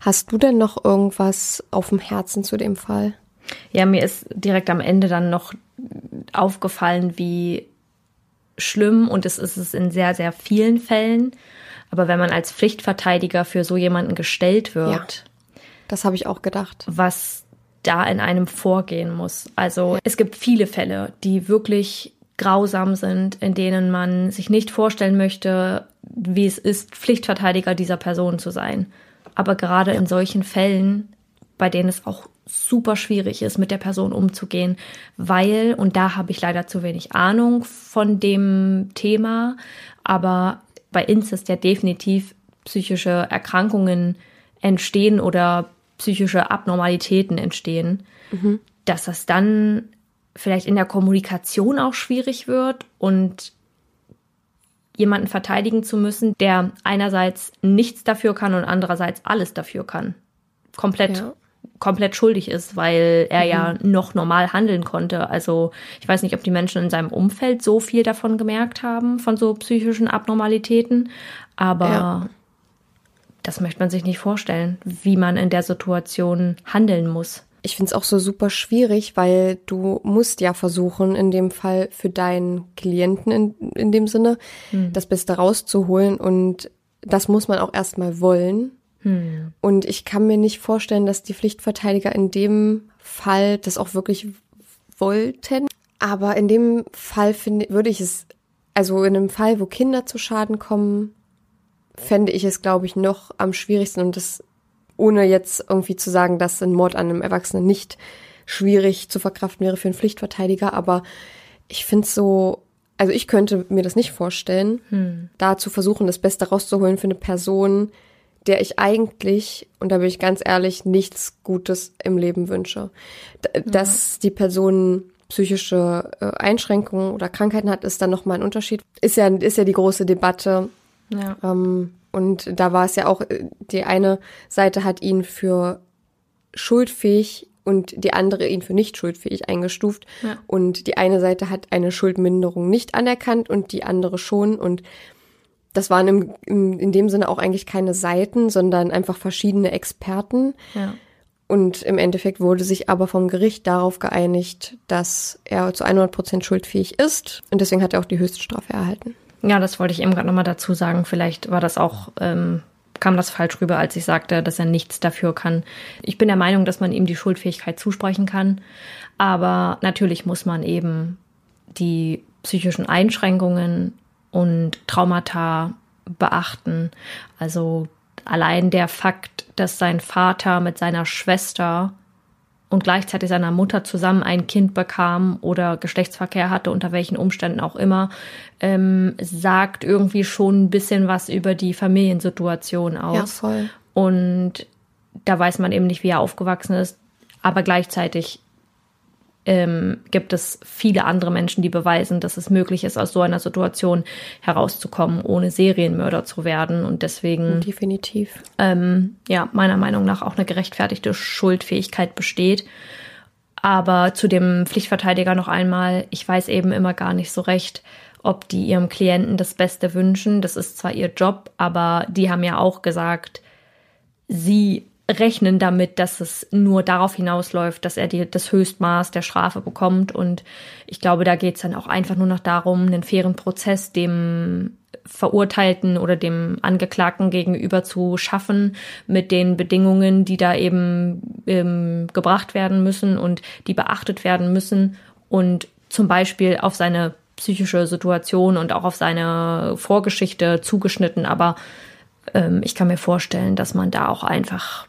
Hast 0.00 0.32
du 0.32 0.38
denn 0.38 0.58
noch 0.58 0.84
irgendwas 0.84 1.64
auf 1.70 1.88
dem 1.88 1.98
Herzen 1.98 2.44
zu 2.44 2.56
dem 2.56 2.76
Fall? 2.76 3.14
Ja, 3.72 3.86
mir 3.86 4.02
ist 4.02 4.26
direkt 4.34 4.70
am 4.70 4.80
Ende 4.80 5.08
dann 5.08 5.30
noch 5.30 5.54
aufgefallen, 6.32 7.18
wie 7.18 7.66
schlimm 8.58 9.08
und 9.08 9.24
es 9.24 9.38
ist 9.38 9.56
es 9.56 9.74
in 9.74 9.90
sehr, 9.90 10.14
sehr 10.14 10.32
vielen 10.32 10.78
Fällen. 10.78 11.32
Aber 11.90 12.08
wenn 12.08 12.18
man 12.18 12.30
als 12.30 12.52
Pflichtverteidiger 12.52 13.44
für 13.44 13.64
so 13.64 13.76
jemanden 13.76 14.14
gestellt 14.14 14.74
wird. 14.74 15.24
Ja, 15.56 15.62
das 15.88 16.04
habe 16.04 16.16
ich 16.16 16.26
auch 16.26 16.42
gedacht. 16.42 16.84
Was 16.86 17.44
da 17.82 18.04
in 18.04 18.20
einem 18.20 18.46
vorgehen 18.46 19.14
muss. 19.14 19.50
Also 19.56 19.98
es 20.04 20.16
gibt 20.16 20.36
viele 20.36 20.66
Fälle, 20.66 21.12
die 21.24 21.48
wirklich 21.48 22.12
grausam 22.36 22.94
sind, 22.94 23.36
in 23.36 23.54
denen 23.54 23.90
man 23.90 24.30
sich 24.30 24.50
nicht 24.50 24.70
vorstellen 24.70 25.16
möchte, 25.16 25.86
wie 26.02 26.46
es 26.46 26.58
ist, 26.58 26.94
Pflichtverteidiger 26.94 27.74
dieser 27.74 27.96
Person 27.96 28.38
zu 28.38 28.50
sein. 28.50 28.92
Aber 29.38 29.54
gerade 29.54 29.92
in 29.92 30.06
solchen 30.06 30.42
Fällen, 30.42 31.10
bei 31.58 31.70
denen 31.70 31.88
es 31.88 32.04
auch 32.08 32.28
super 32.44 32.96
schwierig 32.96 33.40
ist, 33.40 33.56
mit 33.56 33.70
der 33.70 33.78
Person 33.78 34.12
umzugehen, 34.12 34.76
weil, 35.16 35.74
und 35.74 35.94
da 35.94 36.16
habe 36.16 36.32
ich 36.32 36.40
leider 36.40 36.66
zu 36.66 36.82
wenig 36.82 37.12
Ahnung 37.12 37.62
von 37.62 38.18
dem 38.18 38.90
Thema, 38.94 39.56
aber 40.02 40.60
bei 40.90 41.04
Inzest 41.04 41.48
ja 41.48 41.54
definitiv 41.54 42.34
psychische 42.64 43.28
Erkrankungen 43.30 44.16
entstehen 44.60 45.20
oder 45.20 45.70
psychische 45.98 46.50
Abnormalitäten 46.50 47.38
entstehen, 47.38 48.02
mhm. 48.32 48.58
dass 48.86 49.04
das 49.04 49.24
dann 49.24 49.84
vielleicht 50.34 50.66
in 50.66 50.74
der 50.74 50.84
Kommunikation 50.84 51.78
auch 51.78 51.94
schwierig 51.94 52.48
wird 52.48 52.86
und 52.98 53.52
jemanden 54.98 55.28
verteidigen 55.28 55.82
zu 55.82 55.96
müssen, 55.96 56.34
der 56.38 56.72
einerseits 56.84 57.52
nichts 57.62 58.04
dafür 58.04 58.34
kann 58.34 58.52
und 58.52 58.64
andererseits 58.64 59.22
alles 59.24 59.54
dafür 59.54 59.86
kann. 59.86 60.14
Komplett. 60.76 61.18
Ja 61.18 61.32
komplett 61.78 62.16
schuldig 62.16 62.50
ist, 62.50 62.76
weil 62.76 63.26
er 63.30 63.44
mhm. 63.44 63.50
ja 63.50 63.74
noch 63.82 64.14
normal 64.14 64.52
handeln 64.52 64.84
konnte. 64.84 65.30
Also 65.30 65.70
ich 66.00 66.08
weiß 66.08 66.22
nicht, 66.22 66.34
ob 66.34 66.42
die 66.42 66.50
Menschen 66.50 66.82
in 66.82 66.90
seinem 66.90 67.08
Umfeld 67.08 67.62
so 67.62 67.80
viel 67.80 68.02
davon 68.02 68.36
gemerkt 68.36 68.82
haben, 68.82 69.18
von 69.18 69.36
so 69.36 69.54
psychischen 69.54 70.08
Abnormalitäten, 70.08 71.10
aber 71.56 71.88
ja. 71.88 72.28
das 73.42 73.60
möchte 73.60 73.80
man 73.80 73.90
sich 73.90 74.04
nicht 74.04 74.18
vorstellen, 74.18 74.78
wie 74.84 75.16
man 75.16 75.36
in 75.36 75.50
der 75.50 75.62
Situation 75.62 76.56
handeln 76.64 77.06
muss. 77.06 77.44
Ich 77.62 77.76
finde 77.76 77.90
es 77.90 77.92
auch 77.92 78.04
so 78.04 78.18
super 78.18 78.50
schwierig, 78.50 79.16
weil 79.16 79.58
du 79.66 80.00
musst 80.04 80.40
ja 80.40 80.54
versuchen, 80.54 81.14
in 81.16 81.30
dem 81.30 81.50
Fall 81.50 81.88
für 81.90 82.10
deinen 82.10 82.74
Klienten 82.76 83.32
in, 83.32 83.54
in 83.74 83.92
dem 83.92 84.06
Sinne, 84.06 84.38
hm. 84.70 84.92
das 84.92 85.06
Beste 85.06 85.34
rauszuholen. 85.34 86.16
Und 86.18 86.70
das 87.00 87.28
muss 87.28 87.48
man 87.48 87.58
auch 87.58 87.74
erstmal 87.74 88.20
wollen. 88.20 88.72
Hm. 89.00 89.52
Und 89.60 89.84
ich 89.84 90.04
kann 90.04 90.26
mir 90.26 90.36
nicht 90.36 90.58
vorstellen, 90.58 91.06
dass 91.06 91.22
die 91.22 91.34
Pflichtverteidiger 91.34 92.14
in 92.14 92.30
dem 92.30 92.90
Fall 92.98 93.58
das 93.58 93.78
auch 93.78 93.94
wirklich 93.94 94.28
wollten. 94.96 95.66
Aber 95.98 96.36
in 96.36 96.48
dem 96.48 96.84
Fall 96.92 97.34
finde, 97.34 97.66
würde 97.70 97.90
ich 97.90 98.00
es, 98.00 98.26
also 98.74 99.02
in 99.04 99.16
einem 99.16 99.28
Fall, 99.28 99.58
wo 99.58 99.66
Kinder 99.66 100.06
zu 100.06 100.18
Schaden 100.18 100.58
kommen, 100.58 101.14
fände 101.96 102.32
ich 102.32 102.44
es, 102.44 102.62
glaube 102.62 102.86
ich, 102.86 102.94
noch 102.94 103.32
am 103.38 103.52
schwierigsten 103.52 104.00
und 104.00 104.16
das 104.16 104.42
ohne 104.98 105.24
jetzt 105.24 105.64
irgendwie 105.70 105.96
zu 105.96 106.10
sagen, 106.10 106.38
dass 106.38 106.62
ein 106.62 106.74
Mord 106.74 106.94
an 106.94 107.08
einem 107.08 107.22
Erwachsenen 107.22 107.64
nicht 107.64 107.96
schwierig 108.44 109.08
zu 109.08 109.18
verkraften 109.18 109.64
wäre 109.64 109.78
für 109.78 109.88
einen 109.88 109.94
Pflichtverteidiger, 109.94 110.74
aber 110.74 111.02
ich 111.68 111.86
finde 111.86 112.04
es 112.04 112.14
so, 112.14 112.62
also 112.98 113.12
ich 113.12 113.26
könnte 113.28 113.64
mir 113.68 113.82
das 113.82 113.96
nicht 113.96 114.12
vorstellen, 114.12 114.80
hm. 114.90 115.30
da 115.38 115.56
zu 115.56 115.70
versuchen, 115.70 116.06
das 116.06 116.18
Beste 116.18 116.48
rauszuholen 116.48 116.98
für 116.98 117.04
eine 117.04 117.14
Person, 117.14 117.90
der 118.46 118.60
ich 118.60 118.78
eigentlich, 118.78 119.68
und 119.80 119.92
da 119.92 119.98
bin 119.98 120.08
ich 120.08 120.18
ganz 120.18 120.40
ehrlich, 120.44 120.84
nichts 120.84 121.38
Gutes 121.44 121.92
im 122.02 122.18
Leben 122.18 122.48
wünsche. 122.48 122.90
D 123.44 123.50
ja. 123.54 123.60
Dass 123.66 124.18
die 124.18 124.30
Person 124.30 125.04
psychische 125.28 126.10
äh, 126.20 126.30
Einschränkungen 126.38 127.12
oder 127.12 127.28
Krankheiten 127.28 127.70
hat, 127.70 127.84
ist 127.84 128.00
dann 128.00 128.10
nochmal 128.10 128.38
ein 128.38 128.42
Unterschied. 128.42 128.82
Ist 129.02 129.16
ja, 129.16 129.28
ist 129.28 129.58
ja 129.58 129.64
die 129.64 129.72
große 129.72 130.06
Debatte. 130.06 130.70
Ja. 131.10 131.36
Ähm, 131.42 131.92
und 132.12 132.58
da 132.58 132.72
war 132.72 132.84
es 132.84 132.96
ja 132.96 133.06
auch, 133.06 133.20
äh, 133.22 133.44
die 133.60 133.84
eine 133.84 134.18
Seite 134.48 134.84
hat 134.84 135.02
ihn 135.02 135.24
für 135.24 135.80
schuldfähig 136.54 137.48
und 137.64 137.92
die 138.02 138.14
andere 138.14 138.48
ihn 138.48 138.62
für 138.62 138.72
nicht 138.72 138.96
schuldfähig 138.96 139.48
eingestuft. 139.48 140.06
Ja. 140.22 140.38
Und 140.46 140.86
die 140.86 140.96
eine 140.96 141.20
Seite 141.20 141.50
hat 141.50 141.66
eine 141.70 141.92
Schuldminderung 141.92 142.70
nicht 142.70 142.94
anerkannt 142.94 143.50
und 143.50 143.72
die 143.72 143.84
andere 143.84 144.16
schon. 144.16 144.56
Und 144.56 144.82
das 145.74 145.90
waren 145.90 146.08
im, 146.08 146.34
im, 146.46 146.78
in 146.78 146.92
dem 146.92 147.10
Sinne 147.10 147.28
auch 147.28 147.36
eigentlich 147.36 147.66
keine 147.66 147.92
Seiten, 147.92 148.48
sondern 148.48 148.90
einfach 148.90 149.18
verschiedene 149.18 149.70
Experten. 149.72 150.54
Ja. 150.74 150.94
Und 151.46 151.82
im 151.82 151.98
Endeffekt 151.98 152.40
wurde 152.40 152.64
sich 152.64 152.88
aber 152.88 153.06
vom 153.06 153.28
Gericht 153.28 153.66
darauf 153.66 153.98
geeinigt, 153.98 154.78
dass 154.86 155.38
er 155.44 155.72
zu 155.74 155.84
100 155.84 156.10
Prozent 156.10 156.44
schuldfähig 156.44 156.98
ist. 156.98 157.42
Und 157.50 157.60
deswegen 157.60 157.82
hat 157.82 157.92
er 157.92 158.00
auch 158.00 158.06
die 158.06 158.18
Höchststrafe 158.18 158.72
erhalten. 158.72 159.14
Ja, 159.42 159.58
das 159.60 159.78
wollte 159.78 159.92
ich 159.92 160.02
eben 160.02 160.14
gerade 160.14 160.26
nochmal 160.26 160.44
dazu 160.44 160.74
sagen. 160.74 161.04
Vielleicht 161.04 161.50
war 161.50 161.60
das 161.60 161.78
auch, 161.78 162.10
ähm, 162.20 162.62
kam 163.00 163.16
das 163.16 163.30
falsch 163.30 163.60
rüber, 163.60 163.78
als 163.78 163.94
ich 163.94 164.04
sagte, 164.04 164.42
dass 164.42 164.58
er 164.58 164.64
nichts 164.64 165.00
dafür 165.00 165.34
kann. 165.34 165.62
Ich 166.02 166.18
bin 166.18 166.28
der 166.28 166.36
Meinung, 166.36 166.64
dass 166.64 166.80
man 166.80 166.92
ihm 166.92 167.06
die 167.06 167.16
Schuldfähigkeit 167.16 167.78
zusprechen 167.78 168.26
kann. 168.26 168.60
Aber 169.16 169.78
natürlich 169.82 170.26
muss 170.26 170.44
man 170.44 170.62
eben 170.62 171.18
die 171.66 172.24
psychischen 172.42 172.88
Einschränkungen 172.88 173.92
und 174.30 174.86
Traumata 174.86 175.74
beachten. 176.18 176.90
Also 177.38 177.88
allein 178.24 178.70
der 178.70 178.88
Fakt, 178.88 179.46
dass 179.56 179.78
sein 179.78 180.00
Vater 180.00 180.60
mit 180.60 180.78
seiner 180.78 181.06
Schwester 181.06 181.92
und 182.70 182.84
gleichzeitig 182.84 183.28
seiner 183.28 183.50
Mutter 183.50 183.84
zusammen 183.84 184.22
ein 184.22 184.46
Kind 184.46 184.74
bekam 184.74 185.38
oder 185.40 185.76
Geschlechtsverkehr 185.76 186.50
hatte, 186.50 186.70
unter 186.70 186.92
welchen 186.92 187.16
Umständen 187.16 187.60
auch 187.60 187.76
immer, 187.76 188.10
ähm, 188.60 189.14
sagt 189.20 189.84
irgendwie 189.84 190.24
schon 190.24 190.64
ein 190.64 190.70
bisschen 190.70 191.08
was 191.08 191.28
über 191.28 191.54
die 191.54 191.72
Familiensituation 191.72 192.96
aus. 192.96 193.16
Ja, 193.16 193.26
voll. 193.26 193.70
Und 193.94 194.66
da 195.24 195.38
weiß 195.38 195.58
man 195.58 195.72
eben 195.72 195.86
nicht, 195.86 196.02
wie 196.02 196.10
er 196.10 196.20
aufgewachsen 196.20 196.74
ist, 196.74 196.98
aber 197.42 197.62
gleichzeitig 197.62 198.40
ähm, 199.48 200.00
gibt 200.10 200.34
es 200.34 200.60
viele 200.62 201.06
andere 201.06 201.30
Menschen, 201.30 201.62
die 201.62 201.70
beweisen, 201.70 202.20
dass 202.20 202.36
es 202.36 202.50
möglich 202.50 202.84
ist, 202.84 202.98
aus 202.98 203.14
so 203.14 203.22
einer 203.22 203.40
Situation 203.40 204.04
herauszukommen, 204.42 205.22
ohne 205.22 205.50
Serienmörder 205.50 206.24
zu 206.24 206.44
werden. 206.44 206.84
Und 206.84 207.00
deswegen. 207.00 207.62
Definitiv. 207.62 208.42
Ähm, 208.58 209.16
ja, 209.26 209.48
meiner 209.52 209.78
Meinung 209.78 210.04
nach 210.04 210.20
auch 210.20 210.36
eine 210.36 210.44
gerechtfertigte 210.44 211.14
Schuldfähigkeit 211.14 212.14
besteht. 212.14 212.66
Aber 213.56 214.12
zu 214.12 214.28
dem 214.28 214.66
Pflichtverteidiger 214.66 215.34
noch 215.34 215.48
einmal, 215.48 216.04
ich 216.10 216.28
weiß 216.28 216.48
eben 216.48 216.70
immer 216.70 216.92
gar 216.92 217.14
nicht 217.14 217.32
so 217.32 217.40
recht, 217.40 217.82
ob 218.22 218.50
die 218.50 218.66
ihrem 218.66 218.90
Klienten 218.90 219.38
das 219.38 219.54
Beste 219.54 219.94
wünschen. 219.94 220.42
Das 220.42 220.56
ist 220.56 220.76
zwar 220.76 220.92
ihr 220.92 221.10
Job, 221.16 221.50
aber 221.56 222.04
die 222.10 222.30
haben 222.30 222.44
ja 222.44 222.58
auch 222.58 222.82
gesagt, 222.82 223.40
sie 224.28 224.84
rechnen 225.10 225.58
damit, 225.58 225.98
dass 225.98 226.20
es 226.20 226.46
nur 226.50 226.82
darauf 226.82 227.14
hinausläuft, 227.14 227.84
dass 227.84 227.96
er 227.96 228.08
die, 228.08 228.30
das 228.30 228.52
Höchstmaß 228.52 229.10
der 229.10 229.22
Strafe 229.22 229.60
bekommt. 229.60 230.14
Und 230.14 230.44
ich 230.86 231.00
glaube, 231.00 231.24
da 231.24 231.36
geht 231.36 231.56
es 231.56 231.62
dann 231.62 231.74
auch 231.74 231.86
einfach 231.86 232.14
nur 232.14 232.26
noch 232.26 232.40
darum, 232.40 232.86
einen 232.86 233.02
fairen 233.02 233.34
Prozess 233.34 233.92
dem 233.92 234.76
Verurteilten 235.06 235.96
oder 235.96 236.16
dem 236.16 236.58
Angeklagten 236.60 237.30
gegenüber 237.30 237.82
zu 237.82 238.18
schaffen 238.18 238.76
mit 239.06 239.30
den 239.30 239.56
Bedingungen, 239.56 240.26
die 240.26 240.36
da 240.36 240.54
eben 240.54 241.42
ähm, 241.46 242.08
gebracht 242.12 242.52
werden 242.52 242.82
müssen 242.82 243.16
und 243.16 243.40
die 243.66 243.74
beachtet 243.74 244.24
werden 244.24 244.52
müssen 244.52 244.98
und 245.30 245.68
zum 245.88 246.08
Beispiel 246.08 246.58
auf 246.60 246.74
seine 246.74 247.14
psychische 247.36 247.86
Situation 247.86 248.58
und 248.58 248.72
auch 248.72 248.84
auf 248.84 248.96
seine 248.96 249.74
Vorgeschichte 249.76 250.60
zugeschnitten. 250.60 251.24
Aber 251.24 251.56
ähm, 252.34 252.60
ich 252.62 252.74
kann 252.74 252.88
mir 252.88 252.98
vorstellen, 252.98 253.56
dass 253.56 253.72
man 253.72 253.90
da 253.90 254.08
auch 254.08 254.24
einfach 254.24 254.87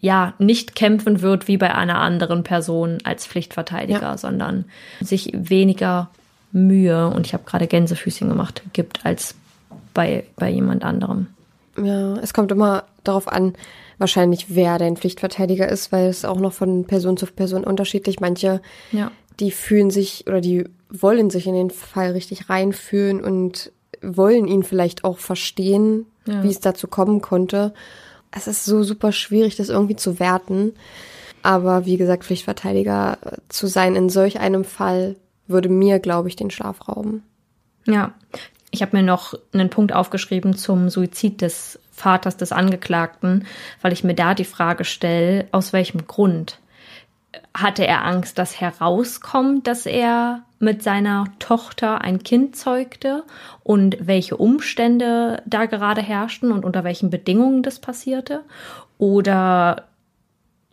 ja 0.00 0.34
nicht 0.38 0.74
kämpfen 0.74 1.20
wird 1.20 1.48
wie 1.48 1.56
bei 1.56 1.74
einer 1.74 1.98
anderen 1.98 2.42
Person 2.42 2.98
als 3.04 3.26
Pflichtverteidiger, 3.26 4.00
ja. 4.00 4.18
sondern 4.18 4.64
sich 5.00 5.30
weniger 5.34 6.10
Mühe, 6.52 7.08
und 7.08 7.26
ich 7.26 7.34
habe 7.34 7.44
gerade 7.44 7.66
Gänsefüßchen 7.66 8.28
gemacht, 8.28 8.62
gibt 8.72 9.04
als 9.06 9.34
bei, 9.94 10.24
bei 10.36 10.50
jemand 10.50 10.84
anderem. 10.84 11.28
Ja, 11.76 12.16
es 12.16 12.34
kommt 12.34 12.50
immer 12.50 12.84
darauf 13.04 13.28
an, 13.28 13.54
wahrscheinlich, 13.98 14.46
wer 14.48 14.78
dein 14.78 14.96
Pflichtverteidiger 14.96 15.68
ist, 15.68 15.92
weil 15.92 16.08
es 16.08 16.24
auch 16.24 16.40
noch 16.40 16.52
von 16.52 16.86
Person 16.86 17.16
zu 17.16 17.26
Person 17.26 17.64
unterschiedlich. 17.64 18.18
Manche, 18.18 18.60
ja. 18.92 19.12
die 19.38 19.50
fühlen 19.50 19.90
sich 19.90 20.24
oder 20.26 20.40
die 20.40 20.64
wollen 20.90 21.30
sich 21.30 21.46
in 21.46 21.54
den 21.54 21.70
Fall 21.70 22.12
richtig 22.12 22.50
reinfühlen 22.50 23.22
und 23.22 23.70
wollen 24.02 24.48
ihn 24.48 24.64
vielleicht 24.64 25.04
auch 25.04 25.18
verstehen, 25.18 26.06
ja. 26.26 26.42
wie 26.42 26.48
es 26.48 26.60
dazu 26.60 26.88
kommen 26.88 27.20
konnte 27.20 27.72
es 28.32 28.46
ist 28.46 28.64
so 28.64 28.82
super 28.82 29.12
schwierig, 29.12 29.56
das 29.56 29.68
irgendwie 29.68 29.96
zu 29.96 30.18
werten. 30.20 30.74
Aber 31.42 31.86
wie 31.86 31.96
gesagt, 31.96 32.24
Pflichtverteidiger 32.24 33.18
zu 33.48 33.66
sein 33.66 33.96
in 33.96 34.08
solch 34.10 34.40
einem 34.40 34.64
Fall 34.64 35.16
würde 35.46 35.68
mir, 35.68 35.98
glaube 35.98 36.28
ich, 36.28 36.36
den 36.36 36.50
Schlaf 36.50 36.88
rauben. 36.88 37.22
Ja, 37.86 38.12
ich 38.70 38.82
habe 38.82 38.96
mir 38.96 39.02
noch 39.02 39.34
einen 39.52 39.70
Punkt 39.70 39.92
aufgeschrieben 39.92 40.56
zum 40.56 40.90
Suizid 40.90 41.40
des 41.40 41.78
Vaters 41.92 42.36
des 42.36 42.52
Angeklagten, 42.52 43.46
weil 43.82 43.92
ich 43.92 44.04
mir 44.04 44.14
da 44.14 44.34
die 44.34 44.44
Frage 44.44 44.84
stelle, 44.84 45.48
aus 45.50 45.72
welchem 45.72 46.06
Grund 46.06 46.60
hatte 47.54 47.86
er 47.86 48.04
Angst, 48.04 48.38
dass 48.38 48.60
herauskommt, 48.60 49.66
dass 49.66 49.86
er 49.86 50.42
mit 50.60 50.82
seiner 50.82 51.24
Tochter 51.38 52.02
ein 52.02 52.22
Kind 52.22 52.54
zeugte 52.54 53.24
und 53.64 53.96
welche 53.98 54.36
Umstände 54.36 55.42
da 55.46 55.64
gerade 55.64 56.02
herrschten 56.02 56.52
und 56.52 56.64
unter 56.64 56.84
welchen 56.84 57.08
Bedingungen 57.08 57.62
das 57.62 57.80
passierte? 57.80 58.42
Oder 58.98 59.88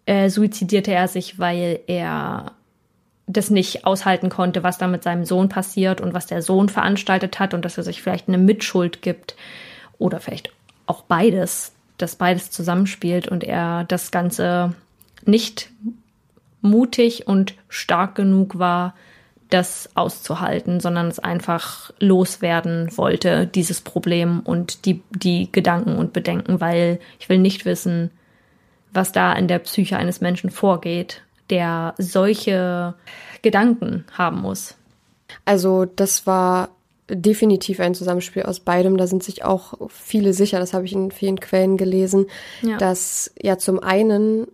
äh, 0.05 0.29
suizidierte 0.29 0.91
er 0.91 1.07
sich, 1.07 1.39
weil 1.39 1.79
er 1.87 2.51
das 3.27 3.49
nicht 3.49 3.85
aushalten 3.85 4.29
konnte, 4.29 4.61
was 4.61 4.77
da 4.77 4.87
mit 4.87 5.03
seinem 5.03 5.23
Sohn 5.23 5.47
passiert 5.47 6.01
und 6.01 6.13
was 6.13 6.27
der 6.27 6.41
Sohn 6.41 6.67
veranstaltet 6.67 7.39
hat 7.39 7.53
und 7.53 7.63
dass 7.63 7.77
er 7.77 7.83
sich 7.83 8.01
vielleicht 8.01 8.27
eine 8.27 8.37
Mitschuld 8.37 9.01
gibt 9.01 9.37
oder 9.97 10.19
vielleicht 10.19 10.51
auch 10.85 11.01
beides, 11.03 11.71
dass 11.97 12.17
beides 12.17 12.51
zusammenspielt 12.51 13.29
und 13.29 13.43
er 13.45 13.85
das 13.85 14.11
Ganze 14.11 14.73
nicht 15.25 15.69
mutig 16.61 17.27
und 17.27 17.53
stark 17.69 18.15
genug 18.15 18.59
war, 18.59 18.93
das 19.49 19.89
auszuhalten, 19.95 20.79
sondern 20.79 21.07
es 21.07 21.19
einfach 21.19 21.91
loswerden 21.99 22.89
wollte, 22.97 23.47
dieses 23.47 23.81
Problem 23.81 24.41
und 24.41 24.85
die, 24.85 25.01
die 25.11 25.49
Gedanken 25.51 25.95
und 25.97 26.13
Bedenken, 26.13 26.59
weil 26.59 26.99
ich 27.19 27.29
will 27.29 27.37
nicht 27.37 27.65
wissen, 27.65 28.11
was 28.91 29.11
da 29.11 29.33
in 29.33 29.47
der 29.47 29.59
Psyche 29.59 29.97
eines 29.97 30.21
Menschen 30.21 30.49
vorgeht, 30.49 31.21
der 31.49 31.93
solche 31.97 32.95
Gedanken 33.41 34.05
haben 34.17 34.41
muss. 34.41 34.75
Also 35.45 35.85
das 35.85 36.27
war 36.27 36.69
definitiv 37.09 37.79
ein 37.79 37.95
Zusammenspiel 37.95 38.43
aus 38.43 38.59
beidem. 38.59 38.97
Da 38.97 39.07
sind 39.07 39.23
sich 39.23 39.45
auch 39.45 39.75
viele 39.89 40.33
sicher, 40.33 40.59
das 40.59 40.73
habe 40.73 40.85
ich 40.85 40.93
in 40.93 41.11
vielen 41.11 41.39
Quellen 41.39 41.77
gelesen, 41.77 42.27
ja. 42.61 42.77
dass 42.77 43.31
ja 43.41 43.57
zum 43.57 43.79
einen 43.79 44.47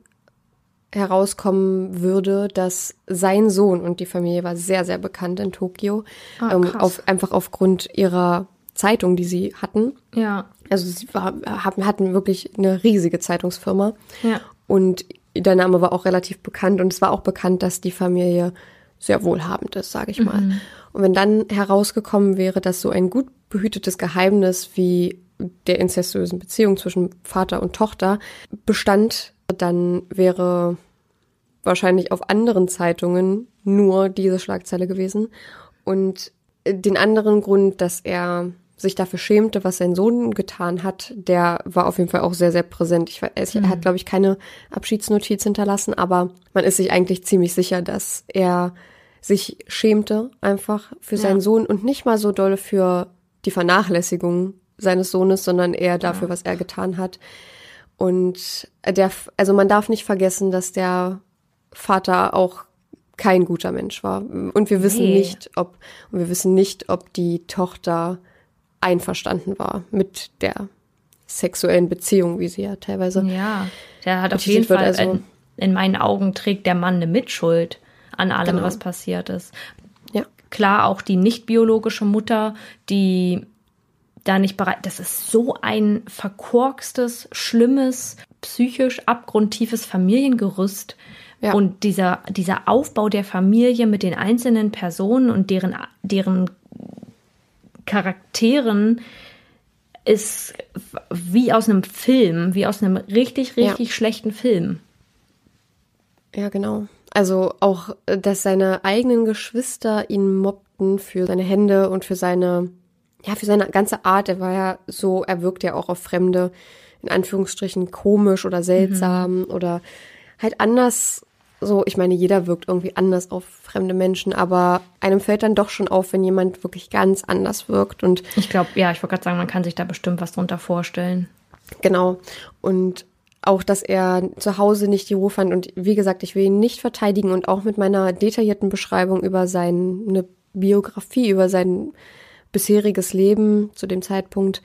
herauskommen 0.93 2.01
würde, 2.01 2.47
dass 2.47 2.95
sein 3.07 3.49
Sohn 3.49 3.81
und 3.81 3.99
die 3.99 4.05
Familie 4.05 4.43
war 4.43 4.55
sehr, 4.55 4.85
sehr 4.85 4.97
bekannt 4.97 5.39
in 5.39 5.51
Tokio, 5.51 6.03
ah, 6.39 6.53
ähm, 6.53 6.75
auf, 6.75 7.01
einfach 7.07 7.31
aufgrund 7.31 7.89
ihrer 7.93 8.47
Zeitung, 8.73 9.15
die 9.15 9.25
sie 9.25 9.53
hatten. 9.55 9.93
Ja. 10.15 10.45
Also 10.69 10.85
sie 10.85 11.07
war, 11.13 11.33
hatten 11.45 12.13
wirklich 12.13 12.57
eine 12.57 12.83
riesige 12.83 13.19
Zeitungsfirma. 13.19 13.93
Ja. 14.23 14.41
Und 14.67 15.05
der 15.35 15.55
Name 15.55 15.81
war 15.81 15.93
auch 15.93 16.05
relativ 16.05 16.39
bekannt 16.39 16.81
und 16.81 16.93
es 16.93 17.01
war 17.01 17.11
auch 17.11 17.21
bekannt, 17.21 17.63
dass 17.63 17.81
die 17.81 17.91
Familie 17.91 18.53
sehr 18.99 19.23
wohlhabend 19.23 19.75
ist, 19.75 19.91
sage 19.91 20.11
ich 20.11 20.23
mal. 20.23 20.41
Mhm. 20.41 20.61
Und 20.93 21.01
wenn 21.01 21.13
dann 21.13 21.45
herausgekommen 21.49 22.37
wäre, 22.37 22.61
dass 22.61 22.81
so 22.81 22.89
ein 22.89 23.09
gut 23.09 23.27
behütetes 23.49 23.97
Geheimnis 23.97 24.71
wie 24.75 25.19
der 25.67 25.79
incestuösen 25.79 26.39
Beziehung 26.39 26.77
zwischen 26.77 27.09
Vater 27.23 27.61
und 27.61 27.73
Tochter 27.73 28.19
bestand, 28.65 29.32
dann 29.47 30.03
wäre 30.09 30.77
wahrscheinlich 31.63 32.11
auf 32.11 32.29
anderen 32.29 32.67
Zeitungen 32.67 33.47
nur 33.63 34.09
diese 34.09 34.39
Schlagzeile 34.39 34.87
gewesen. 34.87 35.29
Und 35.83 36.31
den 36.67 36.97
anderen 36.97 37.41
Grund, 37.41 37.81
dass 37.81 37.99
er 38.01 38.51
sich 38.75 38.95
dafür 38.95 39.19
schämte, 39.19 39.63
was 39.63 39.77
sein 39.77 39.95
Sohn 39.95 40.33
getan 40.33 40.83
hat, 40.83 41.13
der 41.15 41.59
war 41.65 41.87
auf 41.87 41.97
jeden 41.97 42.09
Fall 42.09 42.21
auch 42.21 42.33
sehr, 42.33 42.51
sehr 42.51 42.63
präsent. 42.63 43.09
Ich, 43.09 43.21
er 43.21 43.61
mhm. 43.61 43.69
hat, 43.69 43.81
glaube 43.81 43.97
ich, 43.97 44.05
keine 44.05 44.37
Abschiedsnotiz 44.71 45.43
hinterlassen, 45.43 45.93
aber 45.93 46.31
man 46.53 46.65
ist 46.65 46.77
sich 46.77 46.91
eigentlich 46.91 47.23
ziemlich 47.23 47.53
sicher, 47.53 47.81
dass 47.81 48.25
er 48.27 48.73
sich 49.21 49.57
schämte 49.67 50.31
einfach 50.41 50.91
für 50.99 51.15
seinen 51.15 51.39
Sohn 51.39 51.65
und 51.65 51.85
nicht 51.85 52.03
mal 52.03 52.17
so 52.17 52.33
doll 52.33 52.57
für 52.57 53.07
die 53.45 53.51
Vernachlässigung 53.51 54.55
seines 54.77 55.11
Sohnes, 55.11 55.45
sondern 55.45 55.73
eher 55.73 55.97
dafür, 55.97 56.27
ja. 56.27 56.33
was 56.33 56.41
er 56.41 56.57
getan 56.57 56.97
hat. 56.97 57.19
Und 57.97 58.67
der, 58.85 59.11
also 59.37 59.53
man 59.53 59.67
darf 59.67 59.89
nicht 59.89 60.03
vergessen, 60.03 60.51
dass 60.51 60.71
der 60.71 61.19
Vater 61.71 62.33
auch 62.33 62.65
kein 63.17 63.45
guter 63.45 63.71
Mensch 63.71 64.03
war. 64.03 64.21
Und 64.21 64.69
wir 64.69 64.83
wissen 64.83 65.05
nee. 65.05 65.19
nicht, 65.19 65.51
ob, 65.55 65.77
und 66.11 66.19
wir 66.19 66.29
wissen 66.29 66.53
nicht, 66.53 66.89
ob 66.89 67.13
die 67.13 67.45
Tochter 67.47 68.19
einverstanden 68.81 69.57
war 69.57 69.83
mit 69.91 70.31
der 70.41 70.67
sexuellen 71.25 71.89
Beziehung, 71.89 72.39
wie 72.39 72.47
sie 72.47 72.63
ja 72.63 72.75
teilweise. 72.75 73.23
Ja, 73.25 73.67
der 74.05 74.21
hat 74.21 74.33
auf 74.33 74.45
jeden 74.45 74.65
Fall, 74.65 74.77
also, 74.77 75.01
in, 75.01 75.23
in, 75.57 75.73
meinen 75.73 75.95
Augen 75.95 76.33
trägt 76.33 76.65
der 76.65 76.75
Mann 76.75 76.95
eine 76.95 77.07
Mitschuld 77.07 77.79
an 78.15 78.31
allem, 78.31 78.55
genau. 78.55 78.67
was 78.67 78.77
passiert 78.77 79.29
ist. 79.29 79.53
Ja. 80.11 80.25
Klar, 80.49 80.85
auch 80.85 81.01
die 81.01 81.15
nicht 81.15 81.45
biologische 81.45 82.05
Mutter, 82.05 82.55
die 82.89 83.45
da 84.23 84.39
nicht 84.39 84.57
bereit, 84.57 84.79
das 84.83 84.99
ist 84.99 85.29
so 85.29 85.55
ein 85.61 86.03
verkorkstes, 86.07 87.27
schlimmes, 87.31 88.17
psychisch 88.41 89.01
abgrundtiefes 89.05 89.85
Familiengerüst. 89.85 90.95
Ja. 91.41 91.53
Und 91.53 91.83
dieser, 91.83 92.21
dieser 92.29 92.69
Aufbau 92.69 93.09
der 93.09 93.25
Familie 93.25 93.85
mit 93.85 94.01
den 94.01 94.13
einzelnen 94.13 94.71
Personen 94.71 95.29
und 95.29 95.49
deren, 95.49 95.75
deren 96.01 96.49
Charakteren 97.85 99.01
ist 100.05 100.53
wie 101.09 101.51
aus 101.53 101.69
einem 101.69 101.83
Film, 101.83 102.55
wie 102.55 102.65
aus 102.65 102.81
einem 102.81 102.97
richtig, 102.97 103.57
richtig 103.57 103.89
ja. 103.89 103.93
schlechten 103.93 104.31
Film. 104.31 104.79
Ja, 106.35 106.49
genau. 106.49 106.87
Also 107.13 107.53
auch, 107.59 107.95
dass 108.05 108.41
seine 108.41 108.83
eigenen 108.83 109.25
Geschwister 109.25 110.09
ihn 110.09 110.37
mobbten 110.37 110.99
für 110.99 111.27
seine 111.27 111.43
Hände 111.43 111.89
und 111.89 112.05
für 112.05 112.15
seine, 112.15 112.69
ja, 113.25 113.35
für 113.35 113.45
seine 113.45 113.67
ganze 113.67 114.05
Art. 114.05 114.29
Er 114.29 114.39
war 114.39 114.53
ja 114.53 114.79
so, 114.87 115.23
er 115.23 115.41
wirkt 115.41 115.63
ja 115.63 115.73
auch 115.73 115.89
auf 115.89 115.99
Fremde, 115.99 116.51
in 117.01 117.09
Anführungsstrichen, 117.09 117.91
komisch 117.91 118.45
oder 118.45 118.63
seltsam 118.63 119.39
mhm. 119.39 119.45
oder 119.45 119.81
halt 120.39 120.59
anders 120.59 121.25
so, 121.65 121.83
ich 121.85 121.97
meine, 121.97 122.13
jeder 122.13 122.47
wirkt 122.47 122.67
irgendwie 122.67 122.95
anders 122.95 123.31
auf 123.31 123.45
fremde 123.45 123.93
Menschen, 123.93 124.33
aber 124.33 124.81
einem 124.99 125.19
fällt 125.19 125.43
dann 125.43 125.55
doch 125.55 125.69
schon 125.69 125.87
auf, 125.87 126.13
wenn 126.13 126.23
jemand 126.23 126.63
wirklich 126.63 126.89
ganz 126.89 127.23
anders 127.23 127.69
wirkt. 127.69 128.03
Und 128.03 128.23
ich 128.35 128.49
glaube, 128.49 128.69
ja, 128.75 128.91
ich 128.91 129.01
wollte 129.01 129.15
gerade 129.15 129.23
sagen, 129.23 129.37
man 129.37 129.47
kann 129.47 129.63
sich 129.63 129.75
da 129.75 129.83
bestimmt 129.83 130.21
was 130.21 130.33
drunter 130.33 130.57
vorstellen. 130.57 131.29
Genau. 131.81 132.19
Und 132.61 133.05
auch, 133.41 133.63
dass 133.63 133.81
er 133.83 134.29
zu 134.37 134.57
Hause 134.57 134.87
nicht 134.87 135.09
die 135.09 135.15
Ruhe 135.15 135.29
fand. 135.29 135.51
Und 135.53 135.69
wie 135.75 135.95
gesagt, 135.95 136.23
ich 136.23 136.35
will 136.35 136.43
ihn 136.43 136.59
nicht 136.59 136.81
verteidigen 136.81 137.31
und 137.31 137.47
auch 137.47 137.63
mit 137.63 137.77
meiner 137.77 138.13
detaillierten 138.13 138.69
Beschreibung 138.69 139.21
über 139.21 139.47
seine 139.47 140.25
Biografie, 140.53 141.29
über 141.29 141.49
sein 141.49 141.93
bisheriges 142.53 143.11
Leben 143.11 143.71
zu 143.75 143.85
dem 143.87 144.01
Zeitpunkt, 144.01 144.61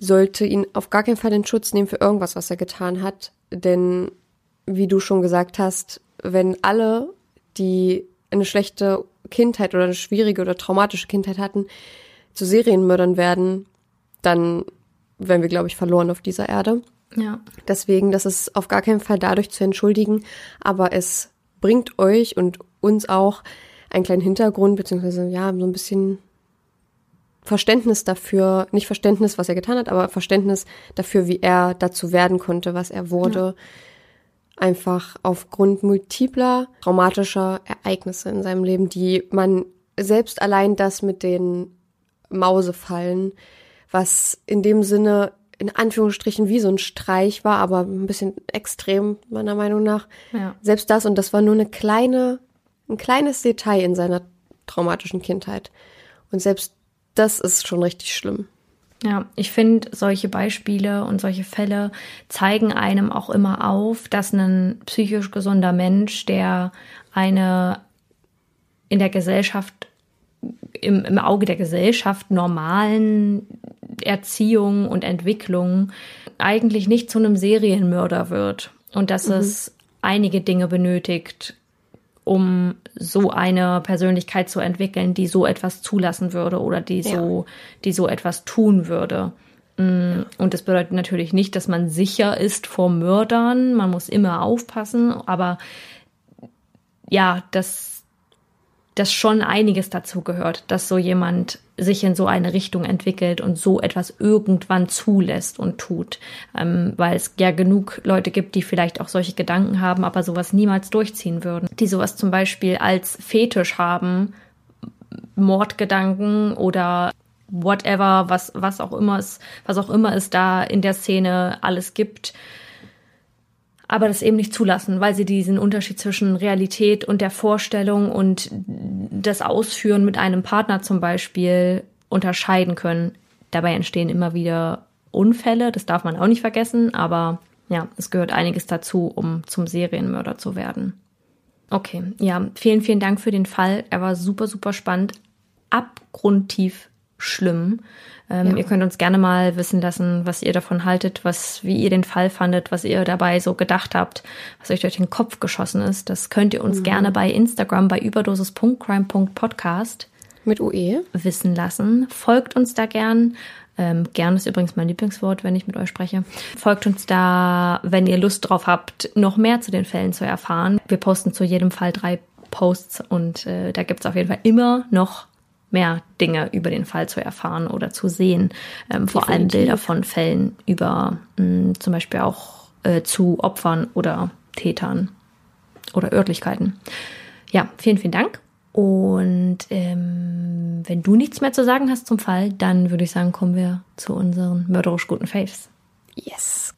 sollte 0.00 0.44
ihn 0.44 0.66
auf 0.72 0.90
gar 0.90 1.04
keinen 1.04 1.16
Fall 1.16 1.32
in 1.32 1.44
Schutz 1.44 1.72
nehmen 1.72 1.86
für 1.86 2.00
irgendwas, 2.00 2.34
was 2.34 2.50
er 2.50 2.56
getan 2.56 3.02
hat. 3.02 3.30
Denn, 3.52 4.10
wie 4.66 4.88
du 4.88 4.98
schon 4.98 5.22
gesagt 5.22 5.60
hast, 5.60 6.00
wenn 6.22 6.56
alle, 6.62 7.12
die 7.56 8.04
eine 8.30 8.44
schlechte 8.44 9.04
Kindheit 9.30 9.74
oder 9.74 9.84
eine 9.84 9.94
schwierige 9.94 10.42
oder 10.42 10.56
traumatische 10.56 11.06
Kindheit 11.06 11.38
hatten, 11.38 11.66
zu 12.32 12.44
Serienmördern 12.44 13.16
werden, 13.16 13.66
dann 14.22 14.64
wären 15.18 15.42
wir, 15.42 15.48
glaube 15.48 15.68
ich, 15.68 15.76
verloren 15.76 16.10
auf 16.10 16.20
dieser 16.20 16.48
Erde. 16.48 16.82
Ja. 17.16 17.40
Deswegen, 17.66 18.12
das 18.12 18.26
ist 18.26 18.54
auf 18.54 18.68
gar 18.68 18.82
keinen 18.82 19.00
Fall 19.00 19.18
dadurch 19.18 19.50
zu 19.50 19.64
entschuldigen, 19.64 20.24
aber 20.60 20.92
es 20.92 21.30
bringt 21.60 21.98
euch 21.98 22.36
und 22.36 22.58
uns 22.80 23.08
auch 23.08 23.42
einen 23.90 24.04
kleinen 24.04 24.22
Hintergrund, 24.22 24.76
beziehungsweise 24.76 25.26
ja, 25.26 25.52
so 25.52 25.64
ein 25.64 25.72
bisschen 25.72 26.18
Verständnis 27.48 28.04
dafür, 28.04 28.66
nicht 28.70 28.86
Verständnis, 28.86 29.38
was 29.38 29.48
er 29.48 29.54
getan 29.54 29.78
hat, 29.78 29.88
aber 29.88 30.08
Verständnis 30.08 30.66
dafür, 30.94 31.26
wie 31.26 31.40
er 31.40 31.74
dazu 31.74 32.12
werden 32.12 32.38
konnte, 32.38 32.74
was 32.74 32.90
er 32.90 33.10
wurde. 33.10 33.54
Ja 33.56 33.64
einfach 34.60 35.16
aufgrund 35.22 35.82
multipler 35.82 36.68
traumatischer 36.80 37.60
Ereignisse 37.64 38.30
in 38.30 38.42
seinem 38.42 38.64
Leben, 38.64 38.88
die 38.88 39.24
man 39.30 39.64
selbst 39.98 40.42
allein 40.42 40.76
das 40.76 41.02
mit 41.02 41.22
den 41.22 41.76
Mausefallen, 42.28 43.32
was 43.90 44.40
in 44.46 44.62
dem 44.62 44.82
Sinne 44.82 45.32
in 45.58 45.74
Anführungsstrichen 45.74 46.48
wie 46.48 46.60
so 46.60 46.68
ein 46.68 46.78
Streich 46.78 47.44
war, 47.44 47.58
aber 47.58 47.80
ein 47.80 48.06
bisschen 48.06 48.34
extrem 48.52 49.16
meiner 49.28 49.56
Meinung 49.56 49.82
nach. 49.82 50.06
Ja. 50.32 50.54
Selbst 50.60 50.88
das 50.90 51.04
und 51.04 51.16
das 51.16 51.32
war 51.32 51.42
nur 51.42 51.54
eine 51.54 51.66
kleine, 51.66 52.38
ein 52.88 52.96
kleines 52.96 53.42
Detail 53.42 53.82
in 53.82 53.96
seiner 53.96 54.22
traumatischen 54.66 55.20
Kindheit. 55.20 55.72
Und 56.30 56.40
selbst 56.40 56.74
das 57.18 57.40
ist 57.40 57.66
schon 57.66 57.82
richtig 57.82 58.14
schlimm. 58.14 58.46
Ja, 59.04 59.26
ich 59.36 59.52
finde, 59.52 59.90
solche 59.92 60.28
Beispiele 60.28 61.04
und 61.04 61.20
solche 61.20 61.44
Fälle 61.44 61.92
zeigen 62.28 62.72
einem 62.72 63.12
auch 63.12 63.30
immer 63.30 63.68
auf, 63.70 64.08
dass 64.08 64.32
ein 64.32 64.80
psychisch 64.86 65.30
gesunder 65.30 65.72
Mensch, 65.72 66.26
der 66.26 66.72
eine 67.12 67.80
in 68.88 68.98
der 68.98 69.08
Gesellschaft, 69.08 69.86
im, 70.72 71.04
im 71.04 71.18
Auge 71.18 71.46
der 71.46 71.56
Gesellschaft 71.56 72.30
normalen 72.30 73.46
Erziehung 74.02 74.88
und 74.88 75.04
Entwicklung 75.04 75.92
eigentlich 76.38 76.88
nicht 76.88 77.10
zu 77.10 77.18
einem 77.18 77.36
Serienmörder 77.36 78.30
wird 78.30 78.72
und 78.92 79.10
dass 79.10 79.28
mhm. 79.28 79.34
es 79.34 79.74
einige 80.02 80.40
Dinge 80.40 80.68
benötigt, 80.68 81.54
um 82.28 82.74
so 82.94 83.30
eine 83.30 83.80
Persönlichkeit 83.80 84.50
zu 84.50 84.60
entwickeln, 84.60 85.14
die 85.14 85.26
so 85.26 85.46
etwas 85.46 85.82
zulassen 85.82 86.32
würde 86.32 86.60
oder 86.60 86.80
die 86.80 87.02
so, 87.02 87.46
ja. 87.46 87.52
die 87.84 87.92
so 87.92 88.06
etwas 88.06 88.44
tun 88.44 88.86
würde. 88.86 89.32
Mm, 89.78 90.22
und 90.36 90.54
das 90.54 90.62
bedeutet 90.62 90.92
natürlich 90.92 91.32
nicht, 91.32 91.56
dass 91.56 91.68
man 91.68 91.88
sicher 91.88 92.38
ist 92.38 92.66
vor 92.66 92.90
Mördern. 92.90 93.74
Man 93.74 93.90
muss 93.90 94.08
immer 94.08 94.42
aufpassen. 94.42 95.12
Aber 95.12 95.58
ja, 97.08 97.44
das, 97.50 97.97
dass 98.98 99.12
schon 99.12 99.42
einiges 99.42 99.90
dazu 99.90 100.22
gehört, 100.22 100.64
dass 100.68 100.88
so 100.88 100.98
jemand 100.98 101.58
sich 101.76 102.02
in 102.02 102.14
so 102.14 102.26
eine 102.26 102.52
Richtung 102.52 102.84
entwickelt 102.84 103.40
und 103.40 103.56
so 103.56 103.80
etwas 103.80 104.14
irgendwann 104.18 104.88
zulässt 104.88 105.58
und 105.58 105.78
tut. 105.78 106.18
Ähm, 106.56 106.94
weil 106.96 107.16
es 107.16 107.34
ja 107.38 107.52
genug 107.52 108.00
Leute 108.04 108.30
gibt, 108.30 108.54
die 108.54 108.62
vielleicht 108.62 109.00
auch 109.00 109.08
solche 109.08 109.34
Gedanken 109.34 109.80
haben, 109.80 110.04
aber 110.04 110.22
sowas 110.22 110.52
niemals 110.52 110.90
durchziehen 110.90 111.44
würden. 111.44 111.68
Die 111.78 111.86
sowas 111.86 112.16
zum 112.16 112.30
Beispiel 112.30 112.76
als 112.78 113.16
Fetisch 113.20 113.78
haben, 113.78 114.34
Mordgedanken 115.36 116.54
oder 116.54 117.12
whatever, 117.48 118.24
was, 118.28 118.52
was 118.54 118.80
auch 118.80 118.92
immer 118.92 119.18
es, 119.18 119.38
was 119.64 119.78
auch 119.78 119.90
immer 119.90 120.14
es 120.14 120.30
da 120.30 120.62
in 120.62 120.82
der 120.82 120.94
Szene 120.94 121.58
alles 121.62 121.94
gibt 121.94 122.34
aber 123.88 124.06
das 124.06 124.22
eben 124.22 124.36
nicht 124.36 124.52
zulassen, 124.52 125.00
weil 125.00 125.14
sie 125.14 125.24
diesen 125.24 125.58
Unterschied 125.58 125.98
zwischen 125.98 126.36
Realität 126.36 127.04
und 127.06 127.22
der 127.22 127.30
Vorstellung 127.30 128.12
und 128.12 128.50
das 128.52 129.40
Ausführen 129.40 130.04
mit 130.04 130.18
einem 130.18 130.42
Partner 130.42 130.82
zum 130.82 131.00
Beispiel 131.00 131.82
unterscheiden 132.10 132.74
können. 132.74 133.12
Dabei 133.50 133.74
entstehen 133.74 134.10
immer 134.10 134.34
wieder 134.34 134.84
Unfälle, 135.10 135.72
das 135.72 135.86
darf 135.86 136.04
man 136.04 136.16
auch 136.16 136.26
nicht 136.26 136.42
vergessen, 136.42 136.94
aber 136.94 137.40
ja, 137.70 137.88
es 137.96 138.10
gehört 138.10 138.32
einiges 138.32 138.66
dazu, 138.66 139.10
um 139.14 139.42
zum 139.46 139.66
Serienmörder 139.66 140.36
zu 140.36 140.54
werden. 140.54 140.92
Okay, 141.70 142.02
ja, 142.18 142.46
vielen, 142.54 142.82
vielen 142.82 143.00
Dank 143.00 143.20
für 143.20 143.30
den 143.30 143.46
Fall. 143.46 143.84
Er 143.90 144.00
war 144.00 144.16
super, 144.16 144.46
super 144.46 144.72
spannend, 144.72 145.12
abgrundtief 145.70 146.88
schlimm. 147.18 147.80
Ähm, 148.30 148.48
ja. 148.48 148.56
Ihr 148.58 148.64
könnt 148.64 148.82
uns 148.82 148.98
gerne 148.98 149.16
mal 149.18 149.56
wissen 149.56 149.80
lassen, 149.80 150.22
was 150.24 150.42
ihr 150.42 150.52
davon 150.52 150.84
haltet, 150.84 151.20
was, 151.24 151.64
wie 151.64 151.76
ihr 151.76 151.90
den 151.90 152.04
Fall 152.04 152.30
fandet, 152.30 152.70
was 152.70 152.84
ihr 152.84 153.04
dabei 153.04 153.40
so 153.40 153.54
gedacht 153.54 153.94
habt, 153.94 154.22
was 154.60 154.70
euch 154.70 154.80
durch 154.80 154.96
den 154.96 155.10
Kopf 155.10 155.40
geschossen 155.40 155.82
ist. 155.82 156.10
Das 156.10 156.30
könnt 156.30 156.54
ihr 156.54 156.62
uns 156.62 156.78
mhm. 156.78 156.84
gerne 156.84 157.10
bei 157.10 157.28
Instagram 157.30 157.88
bei 157.88 157.98
überdosis.crime.podcast 157.98 160.08
mit 160.44 160.60
UE 160.60 161.02
wissen 161.12 161.54
lassen. 161.54 162.06
Folgt 162.10 162.56
uns 162.56 162.74
da 162.74 162.86
gern. 162.86 163.36
Ähm, 163.78 164.04
gern 164.12 164.36
ist 164.36 164.46
übrigens 164.46 164.76
mein 164.76 164.88
Lieblingswort, 164.88 165.44
wenn 165.44 165.54
ich 165.54 165.66
mit 165.66 165.76
euch 165.76 165.88
spreche. 165.88 166.24
Folgt 166.56 166.86
uns 166.86 167.06
da, 167.06 167.80
wenn 167.84 168.08
ihr 168.08 168.18
Lust 168.18 168.48
drauf 168.48 168.66
habt, 168.66 169.10
noch 169.14 169.36
mehr 169.36 169.60
zu 169.60 169.70
den 169.70 169.84
Fällen 169.84 170.12
zu 170.12 170.26
erfahren. 170.26 170.80
Wir 170.88 170.98
posten 170.98 171.32
zu 171.32 171.44
jedem 171.44 171.70
Fall 171.70 171.92
drei 171.92 172.18
Posts 172.50 173.04
und 173.08 173.46
äh, 173.46 173.72
da 173.72 173.84
gibt's 173.84 174.06
auf 174.06 174.16
jeden 174.16 174.28
Fall 174.28 174.40
immer 174.42 174.84
noch 174.90 175.27
mehr 175.70 176.02
Dinge 176.20 176.50
über 176.52 176.70
den 176.70 176.84
Fall 176.84 177.08
zu 177.08 177.24
erfahren 177.24 177.66
oder 177.66 177.90
zu 177.90 178.08
sehen. 178.08 178.50
Ähm, 178.90 179.08
vor 179.08 179.28
allem 179.28 179.48
Bilder 179.48 179.76
von 179.76 180.04
Fällen 180.04 180.56
über 180.66 181.18
mh, 181.36 181.44
mm, 181.44 181.72
zum 181.78 181.92
Beispiel 181.92 182.20
auch 182.20 182.68
äh, 182.82 183.02
zu 183.02 183.38
Opfern 183.40 183.88
oder 183.94 184.30
Tätern 184.56 185.10
oder 185.94 186.12
Örtlichkeiten. 186.12 186.78
Ja, 187.50 187.68
vielen, 187.78 187.98
vielen 187.98 188.12
Dank. 188.12 188.40
Und 188.72 189.58
ähm, 189.70 190.82
wenn 190.86 191.02
du 191.02 191.16
nichts 191.16 191.40
mehr 191.40 191.52
zu 191.52 191.64
sagen 191.64 191.90
hast 191.90 192.06
zum 192.06 192.18
Fall, 192.18 192.52
dann 192.52 192.90
würde 192.90 193.04
ich 193.04 193.10
sagen, 193.10 193.32
kommen 193.32 193.56
wir 193.56 193.82
zu 193.96 194.14
unseren 194.14 194.66
mörderisch 194.68 195.06
guten 195.06 195.26
Faves. 195.26 195.68
Yes. 196.14 196.74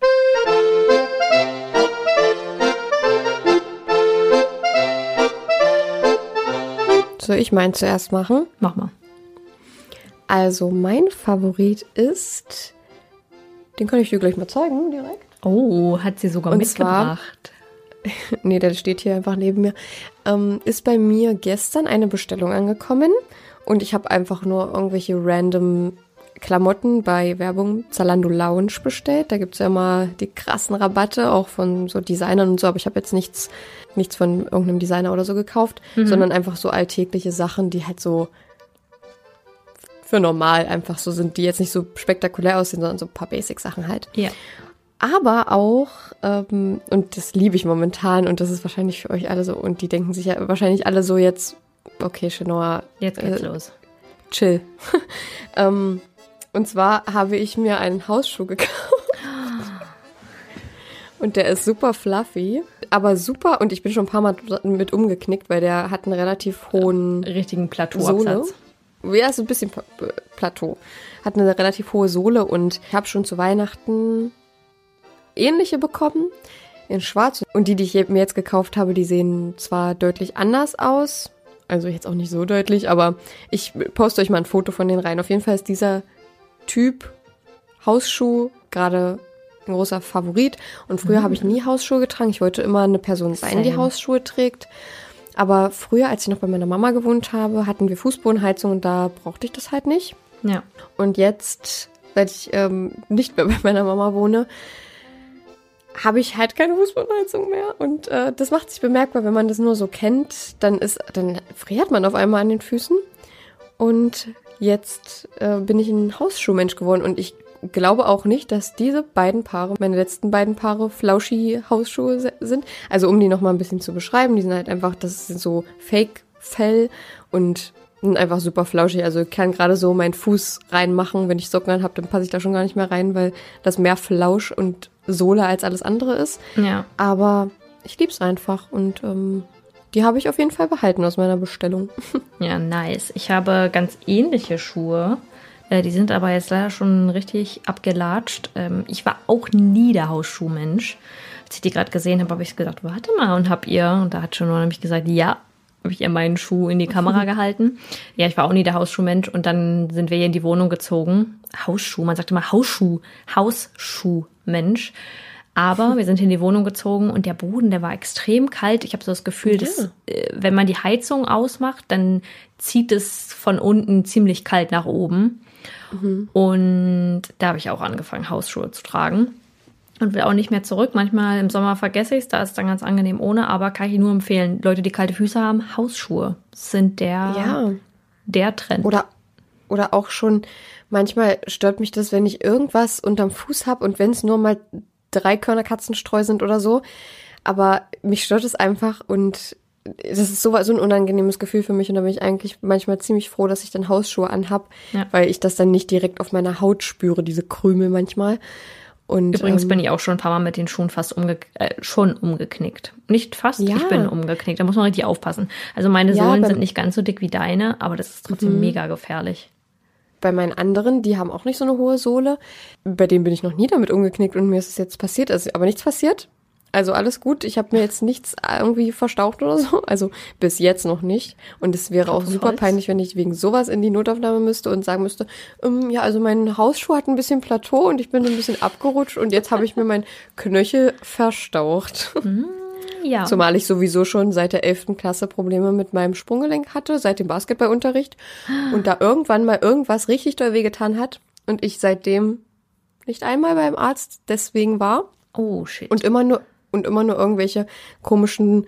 Soll 7.20 7.36
ich 7.36 7.52
meinen 7.52 7.74
zuerst 7.74 8.12
machen? 8.12 8.46
Mach 8.60 8.76
mal. 8.76 8.90
Also, 10.26 10.70
mein 10.70 11.08
Favorit 11.10 11.84
ist. 11.94 12.74
Den 13.78 13.86
kann 13.86 14.00
ich 14.00 14.10
dir 14.10 14.18
gleich 14.18 14.36
mal 14.36 14.46
zeigen, 14.46 14.90
direkt. 14.90 15.24
Oh, 15.42 15.98
hat 15.98 16.20
sie 16.20 16.28
sogar 16.28 16.52
Und 16.52 16.58
mitgebracht. 16.58 17.52
Zwar, 18.04 18.38
nee, 18.42 18.58
der 18.58 18.74
steht 18.74 19.00
hier 19.00 19.14
einfach 19.14 19.36
neben 19.36 19.62
mir. 19.62 19.74
Ähm, 20.24 20.60
ist 20.64 20.84
bei 20.84 20.98
mir 20.98 21.34
gestern 21.34 21.86
eine 21.86 22.06
Bestellung 22.06 22.52
angekommen 22.52 23.10
und 23.64 23.82
ich 23.82 23.94
habe 23.94 24.10
einfach 24.10 24.44
nur 24.44 24.72
irgendwelche 24.74 25.14
random 25.16 25.96
Klamotten 26.40 27.02
bei 27.02 27.38
Werbung 27.38 27.84
Zalando 27.90 28.28
Lounge 28.28 28.74
bestellt. 28.82 29.30
Da 29.30 29.38
gibt 29.38 29.54
es 29.54 29.58
ja 29.58 29.66
immer 29.66 30.08
die 30.20 30.26
krassen 30.26 30.74
Rabatte, 30.74 31.32
auch 31.32 31.48
von 31.48 31.88
so 31.88 32.00
Designern 32.00 32.48
und 32.48 32.60
so, 32.60 32.66
aber 32.66 32.76
ich 32.76 32.86
habe 32.86 32.98
jetzt 32.98 33.12
nichts, 33.12 33.50
nichts 33.94 34.16
von 34.16 34.44
irgendeinem 34.44 34.78
Designer 34.78 35.12
oder 35.12 35.24
so 35.24 35.34
gekauft, 35.34 35.80
mhm. 35.96 36.06
sondern 36.06 36.32
einfach 36.32 36.56
so 36.56 36.70
alltägliche 36.70 37.32
Sachen, 37.32 37.70
die 37.70 37.86
halt 37.86 38.00
so 38.00 38.28
für 40.10 40.18
normal 40.18 40.66
einfach 40.66 40.98
so 40.98 41.12
sind, 41.12 41.36
die 41.36 41.44
jetzt 41.44 41.60
nicht 41.60 41.70
so 41.70 41.86
spektakulär 41.94 42.58
aussehen, 42.58 42.80
sondern 42.80 42.98
so 42.98 43.06
ein 43.06 43.12
paar 43.12 43.28
Basic-Sachen 43.28 43.86
halt. 43.86 44.08
Ja. 44.14 44.30
Aber 44.98 45.52
auch, 45.52 45.88
ähm, 46.22 46.80
und 46.90 47.16
das 47.16 47.34
liebe 47.34 47.54
ich 47.54 47.64
momentan, 47.64 48.26
und 48.26 48.40
das 48.40 48.50
ist 48.50 48.64
wahrscheinlich 48.64 49.02
für 49.02 49.10
euch 49.10 49.30
alle 49.30 49.44
so, 49.44 49.54
und 49.56 49.82
die 49.82 49.88
denken 49.88 50.12
sich 50.12 50.26
ja 50.26 50.48
wahrscheinlich 50.48 50.86
alle 50.86 51.02
so 51.02 51.16
jetzt, 51.16 51.56
okay, 52.02 52.28
Chenoa. 52.28 52.82
Jetzt 52.98 53.20
geht's 53.20 53.40
äh, 53.40 53.46
los. 53.46 53.72
Chill. 54.30 54.60
ähm, 55.56 56.00
und 56.52 56.68
zwar 56.68 57.04
habe 57.12 57.36
ich 57.36 57.56
mir 57.56 57.78
einen 57.78 58.06
Hausschuh 58.08 58.46
gekauft. 58.46 58.70
Und 61.20 61.36
der 61.36 61.48
ist 61.48 61.66
super 61.66 61.92
fluffy, 61.92 62.62
aber 62.88 63.16
super. 63.16 63.60
Und 63.60 63.72
ich 63.72 63.82
bin 63.82 63.92
schon 63.92 64.04
ein 64.04 64.08
paar 64.08 64.22
Mal 64.22 64.36
mit 64.62 64.92
umgeknickt, 64.92 65.50
weil 65.50 65.60
der 65.60 65.90
hat 65.90 66.06
einen 66.06 66.14
relativ 66.14 66.72
hohen. 66.72 67.22
Richtigen 67.24 67.68
Plateauabsatz. 67.68 68.54
Ja, 69.02 69.28
ist 69.28 69.38
ein 69.38 69.46
bisschen 69.46 69.70
Plateau. 70.36 70.78
Hat 71.24 71.36
eine 71.36 71.58
relativ 71.58 71.92
hohe 71.92 72.08
Sohle 72.08 72.46
und 72.46 72.80
ich 72.88 72.94
habe 72.94 73.06
schon 73.06 73.24
zu 73.24 73.36
Weihnachten 73.36 74.32
ähnliche 75.36 75.78
bekommen. 75.78 76.30
In 76.88 77.00
schwarz. 77.00 77.44
Und 77.52 77.68
die, 77.68 77.76
die 77.76 77.84
ich 77.84 78.08
mir 78.08 78.18
jetzt 78.18 78.34
gekauft 78.34 78.76
habe, 78.76 78.94
die 78.94 79.04
sehen 79.04 79.54
zwar 79.58 79.94
deutlich 79.94 80.36
anders 80.36 80.76
aus. 80.76 81.30
Also 81.68 81.86
jetzt 81.86 82.06
auch 82.06 82.14
nicht 82.14 82.30
so 82.30 82.44
deutlich, 82.46 82.88
aber 82.90 83.14
ich 83.50 83.72
poste 83.94 84.22
euch 84.22 84.30
mal 84.30 84.38
ein 84.38 84.44
Foto 84.44 84.72
von 84.72 84.88
denen 84.88 85.00
rein. 85.00 85.20
Auf 85.20 85.30
jeden 85.30 85.40
Fall 85.40 85.54
ist 85.54 85.68
dieser 85.68 86.02
Typ 86.70 87.10
Hausschuh 87.84 88.50
gerade 88.70 89.18
ein 89.66 89.74
großer 89.74 90.00
Favorit. 90.00 90.56
Und 90.86 91.00
früher 91.00 91.18
mhm. 91.18 91.24
habe 91.24 91.34
ich 91.34 91.42
nie 91.42 91.64
Hausschuhe 91.64 91.98
getragen. 91.98 92.30
Ich 92.30 92.40
wollte 92.40 92.62
immer 92.62 92.82
eine 92.82 93.00
Person 93.00 93.34
sein, 93.34 93.64
die 93.64 93.76
Hausschuhe 93.76 94.22
trägt. 94.22 94.68
Aber 95.34 95.72
früher, 95.72 96.08
als 96.08 96.22
ich 96.22 96.28
noch 96.28 96.38
bei 96.38 96.46
meiner 96.46 96.66
Mama 96.66 96.92
gewohnt 96.92 97.32
habe, 97.32 97.66
hatten 97.66 97.88
wir 97.88 97.96
Fußbodenheizung 97.96 98.70
und 98.70 98.84
da 98.84 99.10
brauchte 99.22 99.46
ich 99.46 99.52
das 99.52 99.72
halt 99.72 99.88
nicht. 99.88 100.14
Ja. 100.44 100.62
Und 100.96 101.18
jetzt, 101.18 101.88
seit 102.14 102.30
ich 102.30 102.50
ähm, 102.52 102.92
nicht 103.08 103.36
mehr 103.36 103.46
bei 103.46 103.56
meiner 103.64 103.82
Mama 103.82 104.12
wohne, 104.12 104.46
habe 106.04 106.20
ich 106.20 106.36
halt 106.36 106.54
keine 106.54 106.76
Fußbodenheizung 106.76 107.50
mehr. 107.50 107.74
Und 107.80 108.06
äh, 108.06 108.32
das 108.32 108.52
macht 108.52 108.70
sich 108.70 108.80
bemerkbar, 108.80 109.24
wenn 109.24 109.34
man 109.34 109.48
das 109.48 109.58
nur 109.58 109.74
so 109.74 109.88
kennt, 109.88 110.62
dann 110.62 110.78
ist, 110.78 111.00
dann 111.14 111.40
friert 111.56 111.90
man 111.90 112.04
auf 112.04 112.14
einmal 112.14 112.42
an 112.42 112.48
den 112.48 112.60
Füßen. 112.60 112.96
Und 113.76 114.28
jetzt 114.60 115.28
äh, 115.38 115.58
bin 115.58 115.78
ich 115.78 115.88
ein 115.88 116.18
Hausschuhmensch 116.20 116.76
geworden 116.76 117.02
und 117.02 117.18
ich 117.18 117.34
glaube 117.72 118.06
auch 118.06 118.24
nicht, 118.24 118.52
dass 118.52 118.74
diese 118.74 119.02
beiden 119.02 119.44
Paare, 119.44 119.74
meine 119.80 119.96
letzten 119.96 120.30
beiden 120.30 120.54
Paare, 120.54 120.90
flauschi 120.90 121.62
Hausschuhe 121.68 122.32
sind. 122.40 122.64
Also 122.88 123.08
um 123.08 123.20
die 123.20 123.28
nochmal 123.28 123.52
ein 123.52 123.58
bisschen 123.58 123.80
zu 123.80 123.92
beschreiben, 123.92 124.36
die 124.36 124.42
sind 124.42 124.54
halt 124.54 124.68
einfach, 124.68 124.94
das 124.94 125.26
sind 125.26 125.40
so 125.40 125.64
Fake-Fell 125.78 126.88
und 127.30 127.72
sind 128.00 128.16
einfach 128.16 128.40
super 128.40 128.64
flauschig. 128.64 129.04
Also 129.04 129.20
ich 129.20 129.30
kann 129.30 129.52
gerade 129.52 129.76
so 129.76 129.92
meinen 129.92 130.14
Fuß 130.14 130.60
reinmachen. 130.70 131.28
Wenn 131.28 131.38
ich 131.38 131.50
Socken 131.50 131.72
an 131.72 131.82
habe, 131.82 131.94
dann 132.00 132.06
passe 132.06 132.24
ich 132.24 132.30
da 132.30 132.40
schon 132.40 132.54
gar 132.54 132.62
nicht 132.62 132.76
mehr 132.76 132.90
rein, 132.90 133.14
weil 133.14 133.32
das 133.62 133.78
mehr 133.78 133.96
Flausch 133.96 134.52
und 134.52 134.90
Sohle 135.06 135.44
als 135.44 135.64
alles 135.64 135.82
andere 135.82 136.14
ist. 136.14 136.40
Ja. 136.56 136.86
Aber 136.96 137.50
ich 137.84 137.98
lieb's 137.98 138.20
einfach 138.20 138.72
und 138.72 139.02
ähm, 139.04 139.44
die 139.94 140.04
habe 140.04 140.18
ich 140.18 140.28
auf 140.28 140.38
jeden 140.38 140.50
Fall 140.50 140.68
behalten 140.68 141.04
aus 141.04 141.16
meiner 141.16 141.36
Bestellung. 141.36 141.88
Ja, 142.42 142.58
nice. 142.58 143.12
Ich 143.14 143.30
habe 143.30 143.68
ganz 143.70 143.98
ähnliche 144.06 144.56
Schuhe. 144.56 145.18
Äh, 145.68 145.82
die 145.82 145.90
sind 145.90 146.10
aber 146.10 146.30
jetzt 146.30 146.48
leider 146.48 146.70
schon 146.70 147.10
richtig 147.10 147.60
abgelatscht. 147.66 148.48
Ähm, 148.54 148.84
ich 148.88 149.04
war 149.04 149.16
auch 149.26 149.50
nie 149.50 149.92
der 149.92 150.08
Hausschuhmensch. 150.08 150.96
Als 151.44 151.56
ich 151.56 151.60
die 151.60 151.70
gerade 151.70 151.90
gesehen 151.90 152.20
habe, 152.20 152.30
habe 152.30 152.42
ich 152.42 152.56
gesagt, 152.56 152.82
warte 152.82 153.10
mal 153.18 153.36
und 153.36 153.50
hab 153.50 153.66
ihr. 153.66 153.98
Und 154.02 154.14
da 154.14 154.22
hat 154.22 154.36
schon 154.36 154.48
nämlich 154.48 154.80
gesagt, 154.80 155.06
ja, 155.06 155.36
habe 155.82 155.92
ich 155.92 156.00
ihr 156.00 156.08
meinen 156.08 156.36
Schuh 156.36 156.68
in 156.68 156.78
die 156.78 156.86
Kamera 156.86 157.24
gehalten. 157.26 157.78
Ja, 158.16 158.26
ich 158.26 158.36
war 158.36 158.44
auch 158.44 158.52
nie 158.52 158.62
der 158.62 158.74
Hausschuhmensch 158.74 159.28
und 159.28 159.46
dann 159.46 159.90
sind 159.90 160.10
wir 160.10 160.16
hier 160.16 160.26
in 160.26 160.32
die 160.32 160.42
Wohnung 160.42 160.68
gezogen. 160.70 161.40
Hausschuh, 161.66 162.04
man 162.04 162.16
sagt 162.16 162.30
immer 162.30 162.52
Hausschuh, 162.52 163.00
Hausschuhmensch. 163.34 164.92
Aber 165.54 165.96
wir 165.96 166.04
sind 166.04 166.20
in 166.20 166.30
die 166.30 166.40
Wohnung 166.40 166.64
gezogen 166.64 167.10
und 167.10 167.26
der 167.26 167.34
Boden, 167.34 167.70
der 167.70 167.82
war 167.82 167.92
extrem 167.92 168.50
kalt. 168.50 168.84
Ich 168.84 168.92
habe 168.92 169.02
so 169.02 169.10
das 169.10 169.24
Gefühl, 169.24 169.52
ja. 169.52 169.58
dass 169.58 169.90
äh, 170.06 170.28
wenn 170.32 170.54
man 170.54 170.66
die 170.66 170.76
Heizung 170.76 171.26
ausmacht, 171.26 171.84
dann 171.88 172.22
zieht 172.58 172.92
es 172.92 173.32
von 173.32 173.58
unten 173.58 174.04
ziemlich 174.04 174.44
kalt 174.44 174.70
nach 174.70 174.86
oben. 174.86 175.40
Mhm. 175.92 176.28
Und 176.32 177.22
da 177.38 177.48
habe 177.48 177.58
ich 177.58 177.70
auch 177.70 177.80
angefangen, 177.80 178.30
Hausschuhe 178.30 178.70
zu 178.70 178.82
tragen. 178.82 179.34
Und 179.98 180.14
will 180.14 180.22
auch 180.22 180.32
nicht 180.32 180.50
mehr 180.50 180.62
zurück. 180.62 180.92
Manchmal 180.94 181.40
im 181.40 181.50
Sommer 181.50 181.76
vergesse 181.76 182.14
ich 182.14 182.22
es, 182.22 182.28
da 182.28 182.42
ist 182.42 182.50
es 182.50 182.54
dann 182.54 182.66
ganz 182.66 182.82
angenehm 182.82 183.20
ohne, 183.20 183.48
aber 183.48 183.70
kann 183.70 183.90
ich 183.90 183.98
nur 183.98 184.10
empfehlen. 184.10 184.60
Leute, 184.62 184.80
die 184.80 184.92
kalte 184.92 185.12
Füße 185.12 185.38
haben, 185.38 185.76
Hausschuhe 185.76 186.36
sind 186.54 187.00
der, 187.00 187.34
ja. 187.36 187.70
der 188.24 188.56
Trend. 188.56 188.86
Oder, 188.86 189.04
oder 189.68 189.92
auch 189.92 190.08
schon, 190.08 190.40
manchmal 190.88 191.38
stört 191.46 191.80
mich 191.80 191.90
das, 191.90 192.12
wenn 192.12 192.24
ich 192.24 192.42
irgendwas 192.42 192.98
unterm 192.98 193.30
Fuß 193.30 193.66
habe 193.66 193.84
und 193.84 193.98
wenn 193.98 194.10
es 194.12 194.22
nur 194.22 194.38
mal 194.38 194.58
drei 195.10 195.36
Körner 195.36 195.62
Katzenstreu 195.64 196.22
sind 196.24 196.42
oder 196.42 196.60
so. 196.60 196.82
Aber 197.44 197.82
mich 198.02 198.24
stört 198.24 198.44
es 198.44 198.54
einfach 198.54 199.00
und 199.06 199.56
das 199.84 200.18
ist 200.18 200.42
so, 200.42 200.54
so 200.62 200.72
ein 200.74 200.78
unangenehmes 200.78 201.38
Gefühl 201.38 201.62
für 201.62 201.72
mich 201.72 201.88
und 201.88 201.94
da 201.94 202.02
bin 202.02 202.10
ich 202.10 202.20
eigentlich 202.22 202.58
manchmal 202.60 202.98
ziemlich 202.98 203.30
froh, 203.30 203.46
dass 203.46 203.64
ich 203.64 203.70
dann 203.70 203.88
Hausschuhe 203.88 204.28
anhab, 204.28 204.68
Ja. 204.92 205.06
weil 205.10 205.30
ich 205.30 205.40
das 205.40 205.56
dann 205.56 205.70
nicht 205.70 205.90
direkt 205.90 206.20
auf 206.20 206.32
meiner 206.32 206.60
Haut 206.60 206.82
spüre, 206.82 207.22
diese 207.22 207.42
Krümel 207.42 207.88
manchmal. 207.88 208.38
Und, 209.06 209.34
Übrigens 209.36 209.62
ähm, 209.64 209.68
bin 209.70 209.80
ich 209.80 209.90
auch 209.90 209.98
schon 209.98 210.14
ein 210.14 210.18
paar 210.18 210.30
Mal 210.30 210.38
mit 210.44 210.56
den 210.56 210.68
Schuhen 210.68 210.88
fast 210.90 211.16
umge 211.16 211.38
äh, 211.54 211.70
schon 211.80 212.12
umgeknickt. 212.12 212.92
Nicht 213.08 213.34
fast, 213.34 213.58
Ja. 213.60 213.74
ich 213.76 213.88
bin 213.88 214.06
umgeknickt. 214.06 214.60
Da 214.60 214.64
muss 214.64 214.76
man 214.76 214.84
richtig 214.84 215.04
aufpassen. 215.04 215.48
Also 215.74 215.88
meine 215.88 216.12
Ja, 216.12 216.24
Sohlen 216.24 216.44
sind 216.44 216.60
nicht 216.60 216.76
ganz 216.76 216.94
so 216.94 217.02
dick 217.02 217.20
wie 217.20 217.26
deine, 217.26 217.80
aber 217.80 217.96
das 217.96 218.10
ist 218.10 218.26
trotzdem 218.26 218.52
Mhm. 218.54 218.60
mega 218.60 218.86
gefährlich. 218.86 219.50
Bei 220.20 220.32
meinen 220.32 220.52
anderen, 220.52 221.02
die 221.02 221.16
haben 221.16 221.30
auch 221.30 221.44
nicht 221.44 221.58
so 221.58 221.64
eine 221.64 221.78
hohe 221.78 221.98
Sohle. 221.98 222.38
Bei 222.84 223.06
denen 223.06 223.24
bin 223.24 223.32
ich 223.32 223.42
noch 223.42 223.54
nie 223.54 223.66
damit 223.66 223.90
umgeknickt 223.90 224.36
und 224.36 224.48
mir 224.48 224.58
ist 224.58 224.68
es 224.68 224.78
jetzt 224.78 224.98
passiert, 224.98 225.30
also, 225.30 225.50
aber 225.54 225.66
nichts 225.66 225.82
passiert. 225.82 226.28
Also 226.72 226.92
alles 226.92 227.20
gut. 227.20 227.44
Ich 227.44 227.58
habe 227.58 227.68
mir 227.72 227.82
jetzt 227.82 228.02
nichts 228.02 228.36
irgendwie 228.58 228.92
verstaucht 228.92 229.42
oder 229.42 229.58
so. 229.58 229.82
Also 229.82 230.10
bis 230.38 230.58
jetzt 230.58 230.84
noch 230.84 231.02
nicht. 231.02 231.36
Und 231.58 231.74
es 231.74 231.90
wäre 231.90 232.12
auch 232.12 232.24
super 232.24 232.48
Holz. 232.48 232.60
peinlich, 232.60 232.86
wenn 232.86 232.98
ich 232.98 233.16
wegen 233.16 233.34
sowas 233.34 233.68
in 233.68 233.82
die 233.82 233.90
Notaufnahme 233.90 234.40
müsste 234.40 234.70
und 234.70 234.84
sagen 234.84 235.02
müsste, 235.02 235.26
ähm, 235.62 235.90
ja, 235.90 236.02
also 236.02 236.20
mein 236.20 236.56
Hausschuh 236.56 236.94
hat 236.94 237.08
ein 237.08 237.16
bisschen 237.16 237.40
Plateau 237.40 237.88
und 237.88 238.00
ich 238.00 238.10
bin 238.10 238.22
so 238.24 238.30
ein 238.30 238.36
bisschen 238.36 238.62
abgerutscht 238.62 239.18
und 239.18 239.32
jetzt 239.32 239.50
habe 239.50 239.64
ich 239.64 239.74
mir 239.76 239.84
mein 239.84 240.04
Knöchel 240.36 240.94
verstaucht. 241.02 242.14
Ja. 243.02 243.24
Zumal 243.24 243.56
ich 243.56 243.66
sowieso 243.66 244.04
schon 244.04 244.32
seit 244.32 244.52
der 244.52 244.64
11. 244.64 244.96
Klasse 244.96 245.26
Probleme 245.26 245.72
mit 245.72 245.92
meinem 245.92 246.14
Sprunggelenk 246.14 246.74
hatte, 246.74 246.98
seit 246.98 247.18
dem 247.18 247.26
Basketballunterricht. 247.26 248.16
Und 248.74 248.86
da 248.86 248.96
irgendwann 249.00 249.44
mal 249.44 249.58
irgendwas 249.60 250.08
richtig 250.08 250.36
doll 250.36 250.52
wehgetan 250.52 250.98
hat 250.98 251.20
und 251.46 251.64
ich 251.64 251.78
seitdem 251.78 252.40
nicht 253.06 253.22
einmal 253.22 253.54
beim 253.54 253.76
Arzt 253.76 254.20
deswegen 254.28 254.78
war 254.78 255.10
oh 255.36 255.66
shit. 255.66 255.90
und 255.90 256.04
immer 256.04 256.22
nur 256.22 256.42
und 256.70 256.86
immer 256.86 257.02
nur 257.02 257.16
irgendwelche 257.16 257.66
komischen 258.02 258.66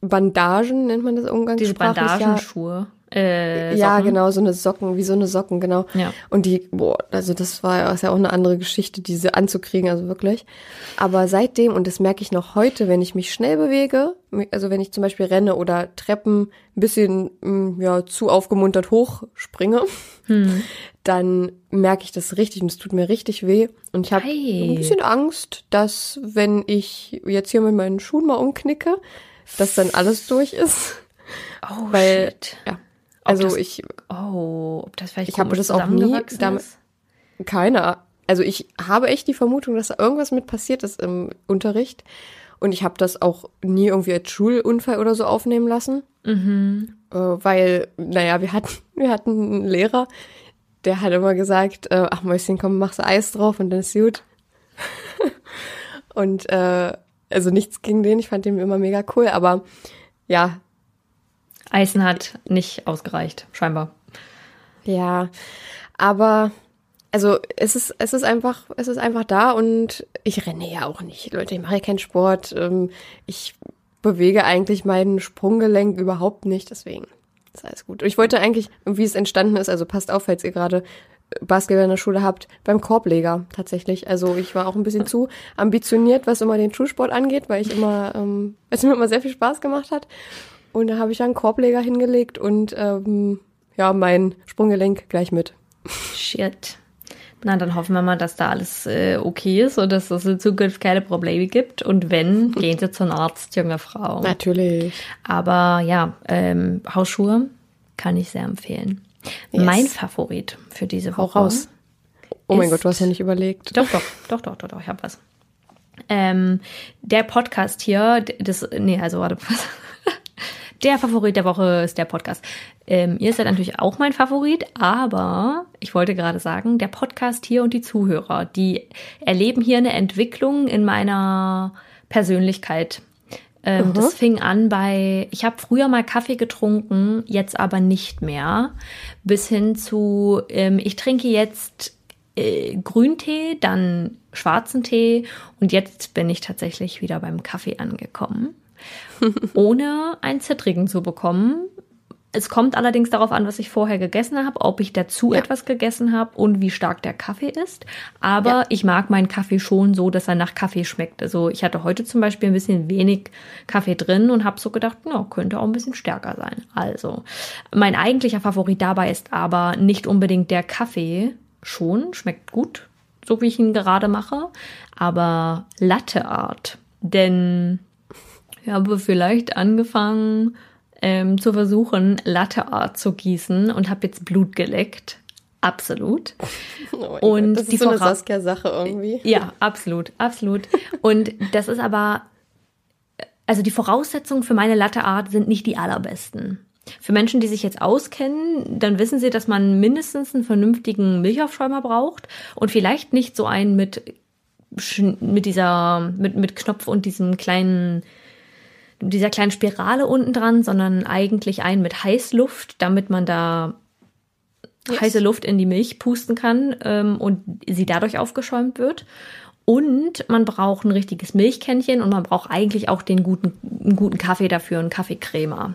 Bandagen 0.00 0.86
nennt 0.86 1.04
man 1.04 1.14
das 1.14 1.24
diese 1.24 1.34
umgangssprachlich 1.34 2.54
ja. 2.54 2.86
Äh, 3.14 3.76
Ja, 3.76 4.00
genau, 4.00 4.30
so 4.30 4.40
eine 4.40 4.52
Socken, 4.52 4.96
wie 4.96 5.02
so 5.04 5.12
eine 5.12 5.26
Socken, 5.26 5.60
genau. 5.60 5.86
Ja. 5.94 6.12
Und 6.30 6.46
die, 6.46 6.68
boah, 6.70 6.98
also 7.10 7.32
das 7.34 7.62
war 7.62 7.78
ja- 7.78 7.92
ist 7.92 8.02
ja 8.02 8.10
auch 8.10 8.16
eine 8.16 8.32
andere 8.32 8.58
Geschichte, 8.58 9.00
diese 9.02 9.34
anzukriegen, 9.34 9.88
also 9.88 10.06
wirklich. 10.08 10.44
Aber 10.96 11.28
seitdem, 11.28 11.72
und 11.72 11.86
das 11.86 12.00
merke 12.00 12.22
ich 12.22 12.32
noch 12.32 12.54
heute, 12.54 12.88
wenn 12.88 13.00
ich 13.02 13.14
mich 13.14 13.32
schnell 13.32 13.56
bewege, 13.56 14.14
also 14.50 14.68
wenn 14.70 14.80
ich 14.80 14.90
zum 14.92 15.02
Beispiel 15.02 15.26
renne 15.26 15.54
oder 15.54 15.94
Treppen 15.94 16.48
ein 16.76 16.80
bisschen, 16.80 17.30
mm, 17.40 17.80
ja, 17.80 18.04
zu 18.04 18.28
aufgemuntert 18.30 18.90
hochspringe, 18.90 19.82
dann 21.04 21.52
merke 21.70 22.04
ich 22.04 22.12
das 22.12 22.36
richtig 22.36 22.62
und 22.62 22.70
es 22.70 22.78
tut 22.78 22.92
mir 22.92 23.08
richtig 23.08 23.46
weh. 23.46 23.68
Und 23.92 24.06
ich 24.06 24.12
habe 24.12 24.24
Ei. 24.26 24.64
ein 24.70 24.74
bisschen 24.74 25.00
Angst, 25.00 25.64
dass 25.70 26.18
wenn 26.22 26.64
ich 26.66 27.20
jetzt 27.26 27.50
hier 27.50 27.60
mit 27.60 27.74
meinen 27.74 28.00
Schuhen 28.00 28.26
mal 28.26 28.36
umknicke, 28.36 28.96
dass 29.58 29.74
dann 29.74 29.90
alles 29.92 30.26
durch 30.26 30.52
ist. 30.54 30.96
Oh 31.62 31.86
Weil, 31.92 32.30
shit. 32.40 32.56
ja, 32.66 32.78
also 33.24 33.44
das- 33.44 33.56
ich, 33.56 33.82
Oh, 34.08 34.82
ob 34.84 34.96
das 34.96 35.12
vielleicht 35.12 35.30
Ich 35.30 35.38
habe 35.38 35.56
das 35.56 35.70
auch 35.70 35.86
nie 35.86 36.16
damit-? 36.38 36.78
Keiner. 37.46 38.04
Also 38.26 38.42
ich 38.42 38.68
habe 38.80 39.08
echt 39.08 39.26
die 39.28 39.34
Vermutung, 39.34 39.74
dass 39.76 39.88
da 39.88 39.96
irgendwas 39.98 40.30
mit 40.30 40.46
passiert 40.46 40.82
ist 40.82 41.02
im 41.02 41.30
Unterricht. 41.46 42.04
Und 42.60 42.72
ich 42.72 42.82
habe 42.82 42.94
das 42.96 43.20
auch 43.20 43.50
nie 43.62 43.88
irgendwie 43.88 44.12
als 44.14 44.30
Schulunfall 44.30 44.98
oder 44.98 45.14
so 45.14 45.24
aufnehmen 45.26 45.68
lassen. 45.68 46.02
Mhm. 46.24 46.94
Äh, 47.12 47.16
weil, 47.18 47.88
naja, 47.98 48.40
wir 48.40 48.52
hatten, 48.52 48.68
wir 48.94 49.10
hatten 49.10 49.30
einen 49.30 49.64
Lehrer, 49.66 50.08
der 50.84 51.00
hat 51.00 51.12
immer 51.12 51.34
gesagt, 51.34 51.90
äh, 51.90 52.06
ach 52.10 52.22
Mäuschen, 52.22 52.56
komm, 52.58 52.78
machst 52.78 52.98
du 52.98 53.04
Eis 53.04 53.32
drauf 53.32 53.60
und 53.60 53.70
dann 53.70 53.80
ist 53.80 53.92
gut. 53.94 54.22
und 56.14 56.48
äh, 56.50 56.92
also 57.30 57.50
nichts 57.50 57.82
gegen 57.82 58.02
den, 58.02 58.18
ich 58.18 58.28
fand 58.28 58.44
den 58.44 58.58
immer 58.58 58.78
mega 58.78 59.02
cool, 59.16 59.28
aber 59.28 59.64
ja, 60.26 60.60
Eisen 61.70 62.04
hat 62.04 62.38
nicht 62.48 62.86
ausgereicht, 62.86 63.46
scheinbar. 63.52 63.90
Ja, 64.84 65.30
aber 65.96 66.50
also 67.10 67.38
es 67.56 67.76
ist 67.76 67.94
es 67.98 68.12
ist 68.12 68.24
einfach 68.24 68.64
es 68.76 68.88
ist 68.88 68.98
einfach 68.98 69.24
da 69.24 69.52
und 69.52 70.06
ich 70.24 70.46
renne 70.46 70.70
ja 70.70 70.86
auch 70.86 71.00
nicht, 71.00 71.32
Leute. 71.32 71.54
Ich 71.54 71.60
mache 71.60 71.74
ja 71.74 71.80
keinen 71.80 71.98
Sport. 71.98 72.54
Ähm, 72.56 72.90
ich 73.26 73.54
bewege 74.02 74.44
eigentlich 74.44 74.84
mein 74.84 75.20
Sprunggelenk 75.20 75.98
überhaupt 75.98 76.44
nicht, 76.44 76.70
deswegen 76.70 77.06
ist 77.54 77.64
alles 77.64 77.86
gut. 77.86 78.02
Ich 78.02 78.18
wollte 78.18 78.38
eigentlich, 78.38 78.68
wie 78.84 79.04
es 79.04 79.14
entstanden 79.14 79.56
ist, 79.56 79.68
also 79.68 79.86
passt 79.86 80.10
auf, 80.10 80.24
falls 80.24 80.44
ihr 80.44 80.52
gerade 80.52 80.82
Basketball 81.40 81.84
in 81.84 81.90
der 81.90 81.96
Schule 81.96 82.22
habt, 82.22 82.48
beim 82.64 82.80
Korbleger 82.80 83.46
tatsächlich. 83.54 84.08
Also 84.08 84.36
ich 84.36 84.54
war 84.54 84.66
auch 84.66 84.76
ein 84.76 84.82
bisschen 84.82 85.06
zu 85.06 85.28
ambitioniert, 85.56 86.26
was 86.26 86.40
immer 86.40 86.58
den 86.58 86.74
Schulsport 86.74 87.10
angeht, 87.10 87.44
weil 87.48 87.62
ich 87.62 87.72
immer, 87.72 88.12
ähm, 88.14 88.56
es 88.70 88.82
mir 88.82 88.92
immer 88.92 89.08
sehr 89.08 89.22
viel 89.22 89.30
Spaß 89.30 89.60
gemacht 89.60 89.90
hat. 89.90 90.06
Und 90.74 90.88
da 90.88 90.98
habe 90.98 91.12
ich 91.12 91.22
einen 91.22 91.34
Korbleger 91.34 91.80
hingelegt 91.80 92.36
und 92.36 92.74
ähm, 92.76 93.38
ja, 93.76 93.92
mein 93.92 94.34
Sprunggelenk 94.44 95.08
gleich 95.08 95.30
mit. 95.30 95.54
Shit. 96.14 96.78
Na, 97.44 97.56
dann 97.56 97.76
hoffen 97.76 97.92
wir 97.94 98.02
mal, 98.02 98.18
dass 98.18 98.34
da 98.34 98.48
alles 98.48 98.84
äh, 98.86 99.18
okay 99.18 99.62
ist 99.62 99.78
und 99.78 99.92
dass 99.92 100.10
es 100.10 100.24
in 100.24 100.40
Zukunft 100.40 100.80
keine 100.80 101.00
Probleme 101.00 101.46
gibt. 101.46 101.82
Und 101.82 102.10
wenn, 102.10 102.50
gehen 102.56 102.76
Sie 102.76 102.90
zum 102.90 103.12
Arzt, 103.12 103.54
junge 103.54 103.78
Frau. 103.78 104.20
Natürlich. 104.22 104.94
Aber 105.22 105.80
ja, 105.80 106.14
ähm, 106.28 106.80
Hausschuhe 106.92 107.50
kann 107.96 108.16
ich 108.16 108.30
sehr 108.30 108.42
empfehlen. 108.42 109.02
Yes. 109.52 109.62
Mein 109.62 109.86
Favorit 109.86 110.58
für 110.70 110.88
diese 110.88 111.16
Hau 111.16 111.24
Woche. 111.28 111.38
raus. 111.38 111.68
Oh 112.48 112.56
mein 112.56 112.68
Gott, 112.68 112.82
du 112.82 112.88
hast 112.88 112.98
ja 112.98 113.06
nicht 113.06 113.20
überlegt. 113.20 113.76
Doch, 113.76 113.88
doch, 113.88 114.02
doch, 114.28 114.40
doch, 114.40 114.56
doch, 114.56 114.68
doch, 114.68 114.80
ich 114.80 114.88
hab 114.88 115.04
was. 115.04 115.20
Ähm, 116.08 116.58
der 117.02 117.22
Podcast 117.22 117.80
hier, 117.80 118.24
das, 118.40 118.68
nee, 118.76 118.98
also 119.00 119.20
warte, 119.20 119.36
was? 119.48 119.68
Der 120.84 120.98
Favorit 120.98 121.34
der 121.34 121.46
Woche 121.46 121.82
ist 121.82 121.96
der 121.96 122.04
Podcast. 122.04 122.44
Ähm, 122.86 123.16
ihr 123.18 123.32
seid 123.32 123.46
natürlich 123.46 123.78
auch 123.78 123.98
mein 123.98 124.12
Favorit, 124.12 124.66
aber 124.78 125.64
ich 125.80 125.94
wollte 125.94 126.14
gerade 126.14 126.40
sagen, 126.40 126.76
der 126.76 126.88
Podcast 126.88 127.46
hier 127.46 127.62
und 127.62 127.72
die 127.72 127.80
Zuhörer, 127.80 128.44
die 128.44 128.88
erleben 129.20 129.62
hier 129.62 129.78
eine 129.78 129.94
Entwicklung 129.94 130.68
in 130.68 130.84
meiner 130.84 131.72
Persönlichkeit. 132.10 133.00
Ähm, 133.62 133.94
das 133.94 134.12
fing 134.12 134.40
an 134.40 134.68
bei, 134.68 135.26
ich 135.30 135.46
habe 135.46 135.56
früher 135.58 135.88
mal 135.88 136.04
Kaffee 136.04 136.36
getrunken, 136.36 137.24
jetzt 137.26 137.58
aber 137.58 137.80
nicht 137.80 138.20
mehr. 138.20 138.74
Bis 139.22 139.48
hin 139.48 139.76
zu, 139.76 140.42
ähm, 140.50 140.78
ich 140.78 140.96
trinke 140.96 141.28
jetzt 141.28 141.96
äh, 142.36 142.76
Grüntee, 142.76 143.56
dann 143.58 144.18
schwarzen 144.34 144.82
Tee 144.82 145.24
und 145.60 145.72
jetzt 145.72 146.12
bin 146.12 146.28
ich 146.28 146.42
tatsächlich 146.42 147.00
wieder 147.00 147.20
beim 147.20 147.42
Kaffee 147.42 147.78
angekommen, 147.78 148.54
ohne 149.54 150.16
einen 150.20 150.40
zittrigen 150.40 150.86
zu 150.88 151.02
bekommen. 151.02 151.56
Es 152.36 152.48
kommt 152.48 152.76
allerdings 152.76 153.10
darauf 153.10 153.30
an, 153.30 153.46
was 153.46 153.60
ich 153.60 153.70
vorher 153.70 153.96
gegessen 153.96 154.44
habe, 154.44 154.60
ob 154.60 154.80
ich 154.80 154.92
dazu 154.92 155.32
Ja. 155.32 155.38
etwas 155.38 155.66
gegessen 155.66 156.10
habe 156.12 156.36
und 156.36 156.60
wie 156.60 156.70
stark 156.70 157.00
der 157.02 157.12
Kaffee 157.12 157.50
ist. 157.50 157.86
Aber 158.18 158.50
Ja. 158.50 158.64
ich 158.70 158.82
mag 158.82 159.08
meinen 159.08 159.28
Kaffee 159.28 159.60
schon 159.60 159.94
so, 159.94 160.10
dass 160.10 160.26
er 160.26 160.34
nach 160.34 160.56
Kaffee 160.56 160.84
schmeckt. 160.84 161.22
Also 161.22 161.48
ich 161.48 161.62
hatte 161.62 161.84
heute 161.84 162.02
zum 162.04 162.20
Beispiel 162.20 162.48
ein 162.48 162.52
bisschen 162.52 162.90
wenig 162.90 163.30
Kaffee 163.68 163.94
drin 163.94 164.30
und 164.32 164.42
habe 164.42 164.58
so 164.58 164.70
gedacht, 164.70 164.98
ja, 165.06 165.24
könnte 165.30 165.60
auch 165.60 165.64
ein 165.64 165.70
bisschen 165.70 165.94
stärker 165.94 166.34
sein. 166.36 166.64
Also 166.74 167.22
mein 167.72 167.94
eigentlicher 167.94 168.40
Favorit 168.40 168.82
dabei 168.82 169.12
ist 169.12 169.32
aber 169.32 169.76
nicht 169.76 170.08
unbedingt 170.08 170.50
der 170.50 170.64
Kaffee. 170.64 171.34
Schon, 171.62 172.14
schmeckt 172.14 172.50
gut, 172.50 172.88
so 173.24 173.40
wie 173.40 173.46
ich 173.46 173.60
ihn 173.60 173.72
gerade 173.72 174.08
mache, 174.08 174.48
aber 174.96 175.66
Latte 175.78 176.26
Art. 176.26 176.78
Denn 177.00 177.78
ich 178.64 178.72
habe 178.72 178.98
vielleicht 178.98 179.56
angefangen 179.56 180.56
ähm, 181.02 181.40
zu 181.40 181.52
versuchen, 181.52 182.16
Latte 182.24 182.72
Art 182.72 182.98
zu 182.98 183.12
gießen 183.12 183.70
und 183.70 183.90
habe 183.90 184.06
jetzt 184.06 184.24
Blut 184.24 184.56
geleckt. 184.56 185.18
Absolut. 185.60 186.34
Oh 186.92 187.18
Und 187.34 187.54
das 187.54 187.66
die 187.66 187.74
ist 187.74 187.82
so 187.82 187.88
eine 187.88 187.98
Saskia-Sache 187.98 188.68
irgendwie. 188.68 189.20
Ja, 189.24 189.52
absolut, 189.58 190.12
absolut. 190.16 190.68
Und 191.02 191.32
das 191.50 191.66
ist 191.66 191.80
aber, 191.80 192.22
also 193.46 193.62
die 193.62 193.72
Voraussetzungen 193.72 194.44
für 194.44 194.54
meine 194.54 194.76
Latte 194.76 195.04
Art 195.04 195.32
sind 195.32 195.48
nicht 195.48 195.66
die 195.66 195.76
allerbesten. 195.76 196.64
Für 197.00 197.12
Menschen, 197.12 197.40
die 197.40 197.48
sich 197.48 197.64
jetzt 197.64 197.82
auskennen, 197.82 198.78
dann 198.78 199.00
wissen 199.00 199.18
sie, 199.18 199.30
dass 199.30 199.48
man 199.48 199.80
mindestens 199.80 200.34
einen 200.34 200.44
vernünftigen 200.44 201.20
Milchaufschäumer 201.20 201.82
braucht 201.82 202.28
und 202.54 202.70
vielleicht 202.70 203.12
nicht 203.12 203.34
so 203.34 203.46
einen 203.46 203.74
mit, 203.74 204.14
mit 205.20 205.46
dieser, 205.46 206.12
mit, 206.16 206.36
mit 206.36 206.54
Knopf 206.54 206.86
und 206.86 207.06
diesem 207.06 207.36
kleinen, 207.36 208.04
dieser 209.08 209.30
kleinen 209.30 209.50
Spirale 209.50 210.06
unten 210.06 210.32
dran, 210.32 210.62
sondern 210.62 211.06
eigentlich 211.06 211.62
einen 211.62 211.82
mit 211.82 212.04
Heißluft, 212.04 212.80
damit 212.80 213.10
man 213.10 213.26
da 213.26 213.74
heiße 214.90 215.20
Luft 215.20 215.44
in 215.44 215.58
die 215.58 215.66
Milch 215.66 215.98
pusten 215.98 216.34
kann 216.34 216.76
ähm, 216.82 217.16
und 217.18 217.42
sie 217.68 217.86
dadurch 217.86 218.18
aufgeschäumt 218.18 218.78
wird. 218.78 219.06
Und 219.64 220.28
man 220.28 220.44
braucht 220.44 220.84
ein 220.84 220.90
richtiges 220.90 221.32
Milchkännchen 221.32 222.02
und 222.02 222.10
man 222.10 222.22
braucht 222.22 222.50
eigentlich 222.50 222.90
auch 222.90 223.00
den 223.00 223.22
guten, 223.22 223.58
einen 223.82 223.96
guten 223.96 224.18
Kaffee 224.18 224.48
dafür, 224.48 224.78
einen 224.78 224.90
Kaffeecremer. 224.90 225.74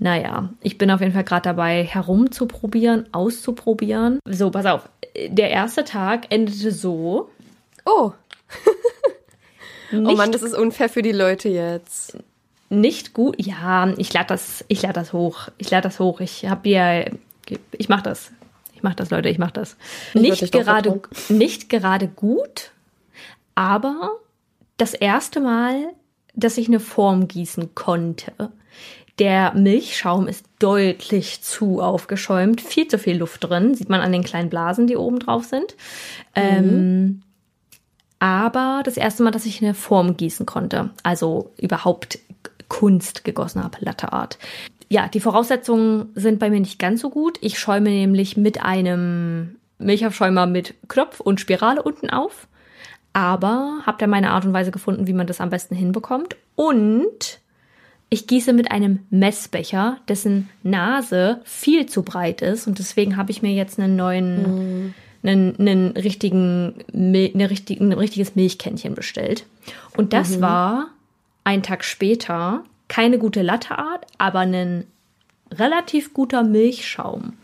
Naja, 0.00 0.50
ich 0.60 0.76
bin 0.76 0.90
auf 0.90 1.00
jeden 1.00 1.12
Fall 1.12 1.24
gerade 1.24 1.42
dabei, 1.42 1.84
herumzuprobieren, 1.84 3.06
auszuprobieren. 3.12 4.18
So, 4.28 4.50
pass 4.50 4.66
auf. 4.66 4.88
Der 5.28 5.50
erste 5.50 5.84
Tag 5.84 6.26
endete 6.30 6.72
so. 6.72 7.30
Oh, 7.84 8.12
oh 9.92 10.14
Mann, 10.14 10.32
das 10.32 10.42
ist 10.42 10.54
unfair 10.54 10.88
für 10.88 11.02
die 11.02 11.12
Leute 11.12 11.48
jetzt. 11.48 12.18
Nicht 12.68 13.14
gut. 13.14 13.36
Ja, 13.38 13.92
ich 13.96 14.12
lade 14.12 14.28
das, 14.28 14.64
ich 14.68 14.82
lade 14.82 14.94
das 14.94 15.12
hoch. 15.12 15.48
Ich 15.58 15.70
lade 15.70 15.82
das 15.82 15.98
hoch. 15.98 16.20
Ich 16.20 16.46
habe 16.46 16.68
ja, 16.68 17.04
ich 17.72 17.88
mache 17.88 18.02
das. 18.02 18.30
Ich 18.74 18.82
mache 18.82 18.96
das, 18.96 19.10
Leute. 19.10 19.28
Ich 19.28 19.38
mache 19.38 19.54
das. 19.54 19.76
dich 20.14 20.22
Nicht 20.22 20.52
gerade, 20.52 21.00
nicht 21.28 21.68
gerade 21.68 22.08
gut, 22.08 22.70
aber 23.54 24.12
das 24.76 24.94
erste 24.94 25.40
Mal, 25.40 25.88
dass 26.34 26.58
ich 26.58 26.68
eine 26.68 26.80
Form 26.80 27.26
gießen 27.26 27.74
konnte. 27.74 28.32
Der 29.18 29.52
Milchschaum 29.54 30.28
ist 30.28 30.46
deutlich 30.60 31.42
zu 31.42 31.80
aufgeschäumt, 31.82 32.60
viel 32.60 32.86
zu 32.86 32.98
viel 32.98 33.16
Luft 33.16 33.42
drin, 33.42 33.74
sieht 33.74 33.88
man 33.88 34.00
an 34.00 34.12
den 34.12 34.22
kleinen 34.22 34.48
Blasen, 34.48 34.86
die 34.86 34.96
oben 34.96 35.18
drauf 35.18 35.44
sind. 35.44 35.74
Ähm, 36.36 37.22
aber 38.20 38.82
das 38.84 38.96
erste 38.96 39.24
Mal, 39.24 39.32
dass 39.32 39.46
ich 39.46 39.60
eine 39.60 39.74
Form 39.74 40.16
gießen 40.16 40.46
konnte, 40.46 40.90
also 41.02 41.52
überhaupt 41.60 42.20
Kunst 42.68 43.24
gegossen 43.24 43.62
habe, 43.62 43.78
Latte 43.80 44.12
Art. 44.12 44.38
Ja, 44.88 45.08
die 45.08 45.20
Voraussetzungen 45.20 46.10
sind 46.14 46.38
bei 46.38 46.50
mir 46.50 46.60
nicht 46.60 46.78
ganz 46.78 47.00
so 47.00 47.10
gut. 47.10 47.38
Ich 47.40 47.58
schäume 47.58 47.90
nämlich 47.90 48.36
mit 48.36 48.62
einem 48.62 49.56
Milchaufschäumer 49.78 50.46
mit 50.46 50.74
Knopf 50.88 51.20
und 51.20 51.40
Spirale 51.40 51.82
unten 51.82 52.10
auf 52.10 52.48
aber 53.18 53.80
habe 53.84 53.98
da 53.98 54.06
meine 54.06 54.30
Art 54.30 54.44
und 54.44 54.52
Weise 54.52 54.70
gefunden, 54.70 55.08
wie 55.08 55.12
man 55.12 55.26
das 55.26 55.40
am 55.40 55.50
besten 55.50 55.74
hinbekommt. 55.74 56.36
Und 56.54 57.40
ich 58.10 58.28
gieße 58.28 58.52
mit 58.52 58.70
einem 58.70 59.00
Messbecher, 59.10 59.98
dessen 60.08 60.48
Nase 60.62 61.40
viel 61.44 61.86
zu 61.86 62.02
breit 62.02 62.42
ist. 62.42 62.68
Und 62.68 62.78
deswegen 62.78 63.16
habe 63.16 63.32
ich 63.32 63.42
mir 63.42 63.52
jetzt 63.52 63.80
einen 63.80 63.96
neuen, 63.96 64.94
einen, 65.24 65.58
einen 65.58 65.96
richtigen, 65.96 66.74
eine 66.92 67.50
richtig, 67.50 67.80
ein 67.80 67.92
richtiges 67.92 68.36
Milchkännchen 68.36 68.94
bestellt. 68.94 69.46
Und 69.96 70.12
das 70.12 70.40
war 70.40 70.88
einen 71.48 71.62
Tag 71.62 71.82
später 71.82 72.62
keine 72.88 73.18
gute 73.18 73.40
Latteart, 73.40 74.06
aber 74.18 74.40
ein 74.40 74.84
relativ 75.50 76.12
guter 76.12 76.42
Milchschaum. 76.42 77.38